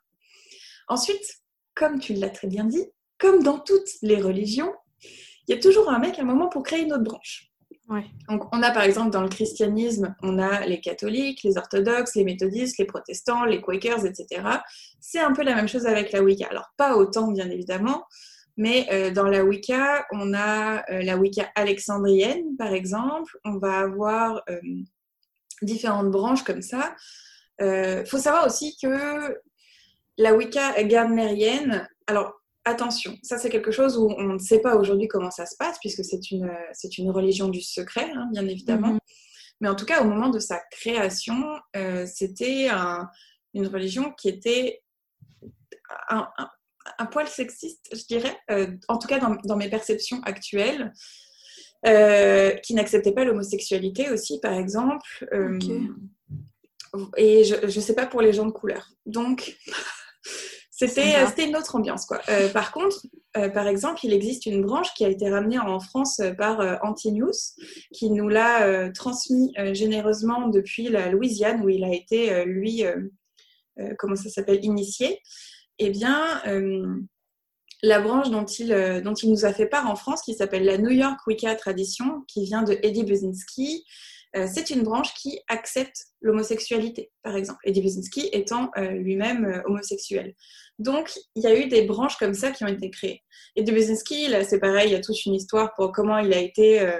Ensuite, 0.88 1.42
comme 1.74 1.98
tu 1.98 2.14
l'as 2.14 2.30
très 2.30 2.46
bien 2.46 2.64
dit, 2.64 2.84
comme 3.18 3.42
dans 3.42 3.58
toutes 3.58 3.90
les 4.02 4.20
religions, 4.20 4.72
il 5.02 5.54
y 5.54 5.58
a 5.58 5.60
toujours 5.60 5.90
un 5.90 5.98
mec 5.98 6.18
à 6.18 6.22
un 6.22 6.24
moment 6.24 6.48
pour 6.48 6.62
créer 6.62 6.82
une 6.82 6.92
autre 6.92 7.02
branche. 7.02 7.50
Donc, 8.28 8.44
on 8.52 8.62
a 8.62 8.70
par 8.72 8.82
exemple 8.82 9.10
dans 9.10 9.22
le 9.22 9.28
christianisme, 9.28 10.14
on 10.22 10.38
a 10.38 10.66
les 10.66 10.80
catholiques, 10.80 11.42
les 11.42 11.56
orthodoxes, 11.56 12.14
les 12.14 12.24
méthodistes, 12.24 12.78
les 12.78 12.84
protestants, 12.84 13.44
les 13.44 13.60
quakers, 13.60 14.04
etc. 14.06 14.42
C'est 15.00 15.20
un 15.20 15.32
peu 15.32 15.42
la 15.42 15.54
même 15.54 15.68
chose 15.68 15.86
avec 15.86 16.12
la 16.12 16.22
Wicca. 16.22 16.48
Alors, 16.50 16.72
pas 16.76 16.96
autant, 16.96 17.30
bien 17.30 17.48
évidemment, 17.48 18.04
mais 18.56 18.88
euh, 18.90 19.10
dans 19.10 19.26
la 19.26 19.44
Wicca, 19.44 20.06
on 20.12 20.32
a 20.32 20.82
euh, 20.90 21.02
la 21.02 21.16
Wicca 21.16 21.50
alexandrienne, 21.54 22.56
par 22.56 22.72
exemple. 22.72 23.38
On 23.44 23.58
va 23.58 23.80
avoir 23.80 24.42
euh, 24.48 24.60
différentes 25.62 26.10
branches 26.10 26.42
comme 26.42 26.62
ça. 26.62 26.94
Il 27.60 28.04
faut 28.06 28.18
savoir 28.18 28.46
aussi 28.46 28.76
que 28.82 29.40
la 30.18 30.34
Wicca 30.34 30.82
gardnerienne, 30.84 31.88
alors 32.06 32.34
attention, 32.66 33.16
ça 33.22 33.38
c'est 33.38 33.48
quelque 33.48 33.70
chose 33.70 33.96
où 33.96 34.10
on 34.10 34.34
ne 34.34 34.38
sait 34.38 34.60
pas 34.60 34.76
aujourd'hui 34.76 35.08
comment 35.08 35.30
ça 35.30 35.46
se 35.46 35.56
passe, 35.56 35.78
puisque 35.78 36.04
c'est 36.04 36.30
une, 36.30 36.50
c'est 36.74 36.98
une 36.98 37.10
religion 37.10 37.48
du 37.48 37.62
secret, 37.62 38.10
hein, 38.14 38.28
bien 38.30 38.46
évidemment. 38.46 38.92
Mhm. 38.92 38.98
Mais 39.62 39.68
en 39.70 39.74
tout 39.74 39.86
cas, 39.86 40.02
au 40.02 40.04
moment 40.04 40.28
de 40.28 40.38
sa 40.38 40.60
création, 40.70 41.58
c'était 42.04 42.68
une 43.54 43.66
religion 43.68 44.12
qui 44.12 44.28
était 44.28 44.82
un, 46.10 46.28
poil 47.10 47.28
sexiste, 47.28 47.88
je 47.92 48.04
dirais, 48.06 48.36
euh, 48.50 48.68
en 48.88 48.98
tout 48.98 49.08
cas 49.08 49.18
dans, 49.18 49.56
mes 49.56 49.68
perceptions 49.68 50.20
actuelles, 50.22 50.92
euh, 51.86 52.52
qui 52.56 52.74
n'acceptait 52.74 53.12
pas 53.12 53.24
l'homosexualité 53.24 54.10
aussi, 54.10 54.40
par 54.40 54.54
exemple. 54.54 55.26
Et 57.16 57.44
je 57.44 57.64
ne 57.64 57.82
sais 57.82 57.94
pas 57.94 58.06
pour 58.06 58.20
les 58.20 58.32
gens 58.32 58.46
de 58.46 58.52
couleur. 58.52 58.90
Donc, 59.04 59.56
euh, 60.82 60.86
c'était 60.86 61.46
une 61.46 61.56
autre 61.56 61.76
ambiance, 61.76 62.06
quoi. 62.06 62.20
Euh, 62.28 62.48
par 62.48 62.72
contre, 62.72 63.06
euh, 63.36 63.48
par 63.48 63.66
exemple, 63.66 64.00
il 64.04 64.12
existe 64.12 64.46
une 64.46 64.62
branche 64.62 64.92
qui 64.94 65.04
a 65.04 65.08
été 65.08 65.28
ramenée 65.28 65.58
en 65.58 65.80
France 65.80 66.20
par 66.38 66.60
Antinews, 66.82 67.32
qui 67.92 68.10
nous 68.10 68.28
l'a 68.28 68.90
transmis 68.92 69.52
généreusement 69.72 70.48
depuis 70.48 70.88
la 70.88 71.10
Louisiane, 71.10 71.62
où 71.62 71.68
il 71.68 71.84
a 71.84 71.94
été, 71.94 72.44
lui, 72.44 72.84
comment 73.98 74.16
ça 74.16 74.30
s'appelle, 74.30 74.64
initié. 74.64 75.20
Eh 75.78 75.90
bien, 75.90 76.42
la 77.82 78.00
branche 78.00 78.30
dont 78.30 78.44
il, 78.44 78.68
dont 79.04 79.14
il 79.14 79.30
nous 79.30 79.44
a 79.44 79.52
fait 79.52 79.66
part 79.66 79.90
en 79.90 79.96
France, 79.96 80.22
qui 80.22 80.34
s'appelle 80.34 80.64
la 80.64 80.78
New 80.78 80.90
York 80.90 81.18
Wicca 81.26 81.54
Tradition, 81.54 82.22
qui 82.28 82.44
vient 82.44 82.62
de 82.62 82.78
Eddie 82.82 83.04
Buzinski, 83.04 83.84
c'est 84.46 84.70
une 84.70 84.82
branche 84.82 85.14
qui 85.14 85.40
accepte 85.48 86.06
l'homosexualité, 86.20 87.10
par 87.22 87.36
exemple. 87.36 87.60
Eddie 87.64 87.82
Buzinski 87.82 88.28
étant 88.32 88.70
lui-même 88.76 89.62
homosexuel. 89.66 90.34
Donc, 90.78 91.12
il 91.34 91.42
y 91.42 91.46
a 91.46 91.58
eu 91.58 91.68
des 91.68 91.82
branches 91.82 92.16
comme 92.16 92.34
ça 92.34 92.50
qui 92.50 92.64
ont 92.64 92.68
été 92.68 92.90
créées. 92.90 93.22
Et 93.54 93.62
Dubizinski, 93.62 94.28
là, 94.28 94.44
c'est 94.44 94.60
pareil, 94.60 94.90
il 94.90 94.92
y 94.92 94.96
a 94.96 95.00
toute 95.00 95.24
une 95.24 95.34
histoire 95.34 95.72
pour 95.74 95.92
comment 95.92 96.18
il 96.18 96.32
a 96.34 96.38
été 96.38 96.80
euh, 96.80 96.98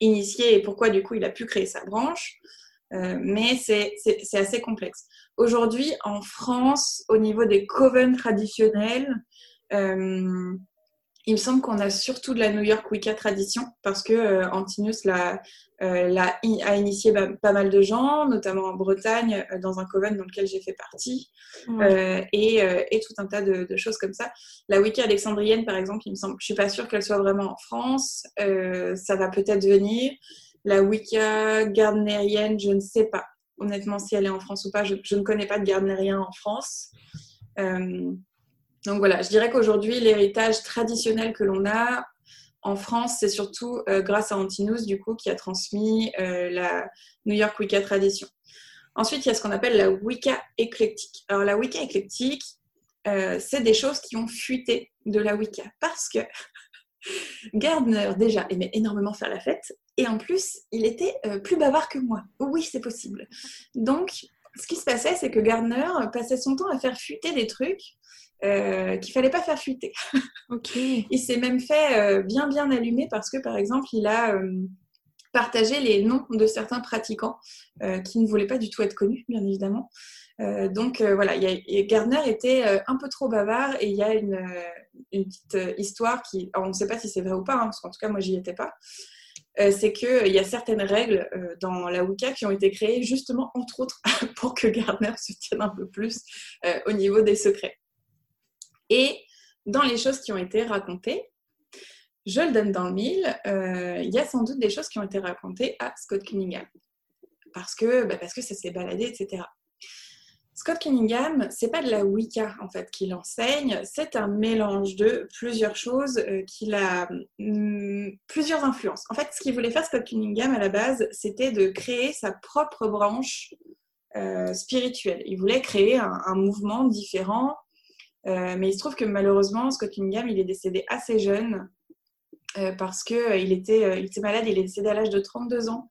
initié 0.00 0.54
et 0.54 0.62
pourquoi, 0.62 0.88
du 0.88 1.02
coup, 1.02 1.14
il 1.14 1.24
a 1.24 1.30
pu 1.30 1.44
créer 1.44 1.66
sa 1.66 1.84
branche. 1.84 2.40
Euh, 2.92 3.18
mais 3.20 3.56
c'est 3.56 3.92
assez 4.32 4.60
complexe. 4.60 5.06
Aujourd'hui, 5.36 5.92
en 6.04 6.22
France, 6.22 7.04
au 7.08 7.16
niveau 7.16 7.44
des 7.44 7.66
covens 7.66 8.16
traditionnels, 8.16 9.14
euh, 9.72 10.56
il 11.26 11.32
me 11.34 11.38
semble 11.38 11.60
qu'on 11.60 11.78
a 11.78 11.90
surtout 11.90 12.34
de 12.34 12.40
la 12.40 12.50
New 12.50 12.62
York 12.62 12.90
Wicca 12.90 13.14
tradition 13.14 13.62
parce 13.82 14.02
que 14.02 14.12
euh, 14.12 14.50
Antinous 14.50 15.04
l'a, 15.04 15.40
euh, 15.82 16.16
a 16.16 16.76
initié 16.76 17.12
pas 17.40 17.52
mal 17.52 17.70
de 17.70 17.80
gens, 17.82 18.26
notamment 18.26 18.64
en 18.64 18.74
Bretagne, 18.74 19.46
dans 19.62 19.78
un 19.78 19.84
coven 19.84 20.16
dans 20.16 20.24
lequel 20.24 20.46
j'ai 20.46 20.60
fait 20.60 20.74
partie, 20.74 21.30
et, 22.32 23.00
tout 23.06 23.14
un 23.18 23.26
tas 23.26 23.42
de, 23.42 23.76
choses 23.76 23.98
comme 23.98 24.12
ça. 24.12 24.32
La 24.68 24.80
Wicca 24.80 25.04
alexandrienne, 25.04 25.64
par 25.64 25.76
exemple, 25.76 26.02
il 26.06 26.10
me 26.10 26.16
semble, 26.16 26.36
je 26.40 26.46
suis 26.46 26.54
pas 26.54 26.68
sûre 26.68 26.88
qu'elle 26.88 27.02
soit 27.02 27.18
vraiment 27.18 27.52
en 27.52 27.56
France. 27.56 28.26
ça 28.38 29.16
va 29.16 29.28
peut-être 29.28 29.66
venir. 29.66 30.12
La 30.64 30.82
Wicca 30.82 31.64
gardnerienne, 31.66 32.58
je 32.58 32.70
ne 32.70 32.80
sais 32.80 33.06
pas 33.06 33.24
honnêtement 33.58 33.98
si 33.98 34.14
elle 34.14 34.26
est 34.26 34.30
en 34.30 34.40
France 34.40 34.64
ou 34.64 34.70
pas. 34.70 34.84
Je, 34.84 34.94
ne 34.94 35.22
connais 35.22 35.46
pas 35.46 35.58
de 35.58 35.64
gardnerien 35.64 36.20
en 36.20 36.32
France. 36.32 36.92
Donc 37.56 38.98
voilà, 38.98 39.20
je 39.20 39.28
dirais 39.28 39.50
qu'aujourd'hui, 39.50 40.00
l'héritage 40.00 40.62
traditionnel 40.62 41.34
que 41.34 41.44
l'on 41.44 41.66
a 41.66 42.04
en 42.62 42.76
France, 42.76 43.16
c'est 43.20 43.28
surtout 43.28 43.80
euh, 43.88 44.02
grâce 44.02 44.32
à 44.32 44.36
Antinous, 44.36 44.84
du 44.84 45.00
coup, 45.00 45.14
qui 45.14 45.30
a 45.30 45.34
transmis 45.34 46.12
euh, 46.18 46.50
la 46.50 46.88
New 47.24 47.34
York 47.34 47.58
Wicca 47.58 47.80
tradition. 47.80 48.28
Ensuite, 48.94 49.24
il 49.24 49.28
y 49.28 49.32
a 49.32 49.34
ce 49.34 49.42
qu'on 49.42 49.50
appelle 49.50 49.76
la 49.76 49.90
Wicca 49.90 50.42
éclectique. 50.58 51.24
Alors, 51.28 51.44
la 51.44 51.56
Wicca 51.56 51.80
éclectique, 51.80 52.42
euh, 53.06 53.38
c'est 53.40 53.62
des 53.62 53.72
choses 53.72 54.00
qui 54.00 54.16
ont 54.16 54.26
fuité 54.26 54.92
de 55.06 55.18
la 55.18 55.36
Wicca 55.36 55.64
parce 55.80 56.08
que 56.08 56.18
Gardner, 57.54 58.12
déjà, 58.18 58.46
aimait 58.50 58.70
énormément 58.72 59.12
faire 59.12 59.30
la 59.30 59.40
fête 59.40 59.76
et 59.96 60.06
en 60.06 60.18
plus, 60.18 60.60
il 60.72 60.84
était 60.84 61.14
plus 61.44 61.56
bavard 61.56 61.88
que 61.88 61.98
moi. 61.98 62.22
Oui, 62.38 62.62
c'est 62.62 62.80
possible. 62.80 63.28
Donc, 63.74 64.26
ce 64.56 64.66
qui 64.66 64.76
se 64.76 64.84
passait, 64.84 65.14
c'est 65.14 65.30
que 65.30 65.40
Gardner 65.40 65.86
passait 66.12 66.36
son 66.36 66.56
temps 66.56 66.68
à 66.70 66.78
faire 66.78 66.96
fuiter 66.96 67.32
des 67.32 67.46
trucs 67.46 67.96
euh, 68.42 68.96
qu'il 68.96 69.12
fallait 69.12 69.30
pas 69.30 69.42
faire 69.42 69.58
fuiter. 69.58 69.92
Ok. 70.48 70.74
il 70.76 71.18
s'est 71.18 71.36
même 71.36 71.60
fait 71.60 71.98
euh, 71.98 72.22
bien 72.22 72.48
bien 72.48 72.70
allumer 72.70 73.06
parce 73.10 73.28
que 73.28 73.36
par 73.36 73.56
exemple 73.58 73.86
il 73.92 74.06
a 74.06 74.34
euh, 74.34 74.62
partager 75.32 75.80
les 75.80 76.02
noms 76.02 76.26
de 76.30 76.46
certains 76.46 76.80
pratiquants 76.80 77.38
qui 78.04 78.18
ne 78.18 78.26
voulaient 78.26 78.46
pas 78.46 78.58
du 78.58 78.70
tout 78.70 78.82
être 78.82 78.94
connus, 78.94 79.24
bien 79.28 79.42
évidemment. 79.42 79.90
donc 80.38 81.00
voilà, 81.00 81.38
Gardner 81.84 82.20
était 82.26 82.82
un 82.86 82.96
peu 82.96 83.08
trop 83.08 83.28
bavard 83.28 83.76
et 83.80 83.88
il 83.88 83.96
y 83.96 84.02
a 84.02 84.14
une, 84.14 84.38
petite 85.12 85.58
histoire 85.78 86.22
qui, 86.22 86.50
on 86.56 86.68
ne 86.68 86.72
sait 86.72 86.86
pas 86.86 86.98
si 86.98 87.08
c'est 87.08 87.20
vrai 87.20 87.32
ou 87.32 87.44
pas, 87.44 87.54
hein, 87.54 87.64
parce 87.64 87.80
qu'en 87.80 87.90
tout 87.90 87.98
cas 88.00 88.08
moi 88.08 88.20
j'y 88.20 88.36
étais 88.36 88.54
pas, 88.54 88.72
euh, 89.58 89.72
c'est 89.72 89.92
qu'il 89.92 90.08
euh, 90.08 90.26
y 90.28 90.38
a 90.38 90.44
certaines 90.44 90.82
règles 90.82 91.28
euh, 91.34 91.56
dans 91.60 91.88
la 91.88 92.04
Wicca 92.04 92.32
qui 92.32 92.46
ont 92.46 92.50
été 92.50 92.70
créées 92.70 93.02
justement, 93.02 93.50
entre 93.54 93.80
autres, 93.80 94.00
pour 94.36 94.54
que 94.54 94.68
Gardner 94.68 95.12
se 95.16 95.32
tienne 95.32 95.62
un 95.62 95.68
peu 95.68 95.88
plus 95.88 96.22
au 96.86 96.92
niveau 96.92 97.20
des 97.22 97.34
secrets. 97.34 97.76
Et 98.88 99.18
dans 99.66 99.82
les 99.82 99.96
choses 99.96 100.20
qui 100.20 100.32
ont 100.32 100.36
été 100.36 100.62
racontées, 100.62 101.29
je 102.26 102.40
le 102.40 102.52
donne 102.52 102.72
dans 102.72 102.84
le 102.84 102.92
mille, 102.92 103.40
il 103.46 104.10
y 104.12 104.18
a 104.18 104.26
sans 104.26 104.44
doute 104.44 104.58
des 104.58 104.70
choses 104.70 104.88
qui 104.88 104.98
ont 104.98 105.02
été 105.02 105.18
racontées 105.18 105.76
à 105.78 105.92
Scott 105.96 106.22
Cunningham. 106.22 106.66
Parce 107.52 107.74
que, 107.74 108.04
bah, 108.04 108.16
parce 108.16 108.34
que 108.34 108.42
ça 108.42 108.54
s'est 108.54 108.70
baladé, 108.70 109.04
etc. 109.04 109.42
Scott 110.60 110.78
Cunningham, 110.78 111.48
c'est 111.50 111.70
pas 111.70 111.82
de 111.82 111.90
la 111.90 112.04
Wicca 112.04 112.54
en 112.60 112.68
fait 112.68 112.90
qu'il 112.90 113.14
enseigne, 113.14 113.80
c'est 113.84 114.14
un 114.14 114.28
mélange 114.28 114.94
de 114.94 115.26
plusieurs 115.32 115.74
choses 115.74 116.18
euh, 116.18 116.42
qu'il 116.42 116.74
a 116.74 117.08
hum, 117.38 118.10
plusieurs 118.26 118.62
influences. 118.62 119.04
En 119.08 119.14
fait, 119.14 119.28
ce 119.32 119.40
qu'il 119.40 119.54
voulait 119.54 119.70
faire 119.70 119.86
Scott 119.86 120.04
Cunningham 120.04 120.54
à 120.54 120.58
la 120.58 120.68
base, 120.68 121.08
c'était 121.12 121.50
de 121.50 121.68
créer 121.68 122.12
sa 122.12 122.32
propre 122.32 122.88
branche 122.88 123.54
euh, 124.16 124.52
spirituelle. 124.52 125.22
Il 125.24 125.38
voulait 125.38 125.62
créer 125.62 125.96
un, 125.96 126.34
mouvement 126.34 126.84
différent, 126.84 127.56
euh, 128.26 128.56
mais 128.58 128.68
il 128.68 128.74
se 128.74 128.80
trouve 128.80 128.96
que 128.96 129.06
malheureusement, 129.06 129.70
Scott 129.70 129.90
Cunningham, 129.90 130.28
il 130.28 130.38
est 130.38 130.44
décédé 130.44 130.84
assez 130.88 131.18
jeune 131.18 131.70
parce 132.78 133.02
qu'il 133.04 133.52
était, 133.52 133.98
il 133.98 134.06
était 134.06 134.20
malade. 134.20 134.44
Il 134.46 134.58
est 134.58 134.62
décédé 134.62 134.88
à 134.88 134.94
l'âge 134.94 135.10
de 135.10 135.20
32 135.20 135.68
ans. 135.68 135.90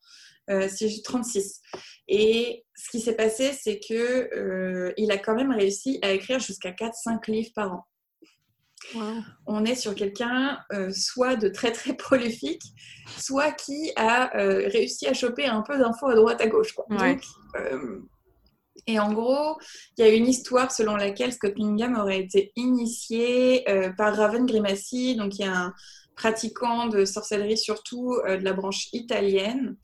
si 0.69 0.89
j'ai 0.89 1.01
36. 1.01 1.61
Et 2.09 2.65
ce 2.75 2.89
qui 2.89 2.99
s'est 2.99 3.15
passé, 3.15 3.53
c'est 3.53 3.79
que 3.79 4.33
euh, 4.35 4.91
il 4.97 5.11
a 5.11 5.17
quand 5.19 5.35
même 5.35 5.51
réussi 5.51 5.99
à 6.01 6.11
écrire 6.11 6.39
jusqu'à 6.39 6.71
4-5 6.71 7.29
livres 7.29 7.51
par 7.53 7.73
an. 7.73 7.85
On 9.45 9.65
est 9.65 9.75
sur 9.75 9.93
quelqu'un 9.93 10.57
euh, 10.71 10.89
soit 10.91 11.35
de 11.35 11.49
très 11.49 11.71
très 11.71 11.93
prolifique, 11.97 12.63
soit 13.19 13.51
qui 13.51 13.91
a 13.95 14.35
euh, 14.37 14.67
réussi 14.69 15.05
à 15.05 15.13
choper 15.13 15.45
un 15.45 15.61
peu 15.61 15.77
d'infos 15.77 16.07
à 16.07 16.15
droite 16.15 16.41
à 16.41 16.47
gauche. 16.47 16.73
et 18.87 18.99
en 18.99 19.13
gros, 19.13 19.59
il 19.97 20.05
y 20.05 20.07
a 20.07 20.11
une 20.11 20.25
histoire 20.25 20.71
selon 20.71 20.95
laquelle 20.95 21.31
Scott 21.31 21.53
Cunningham 21.53 21.95
aurait 21.95 22.21
été 22.21 22.51
initié 22.55 23.65
par 23.97 24.15
Raven 24.15 24.47
Grimassi, 24.47 25.15
donc 25.15 25.37
il 25.37 25.45
y 25.45 25.47
a 25.47 25.55
un 25.55 25.73
pratiquant 26.19 26.87
de 26.87 27.05
sorcellerie 27.05 27.57
surtout 27.57 28.17
de 28.27 28.43
la 28.43 28.51
branche 28.51 28.89
italienne, 28.91 29.77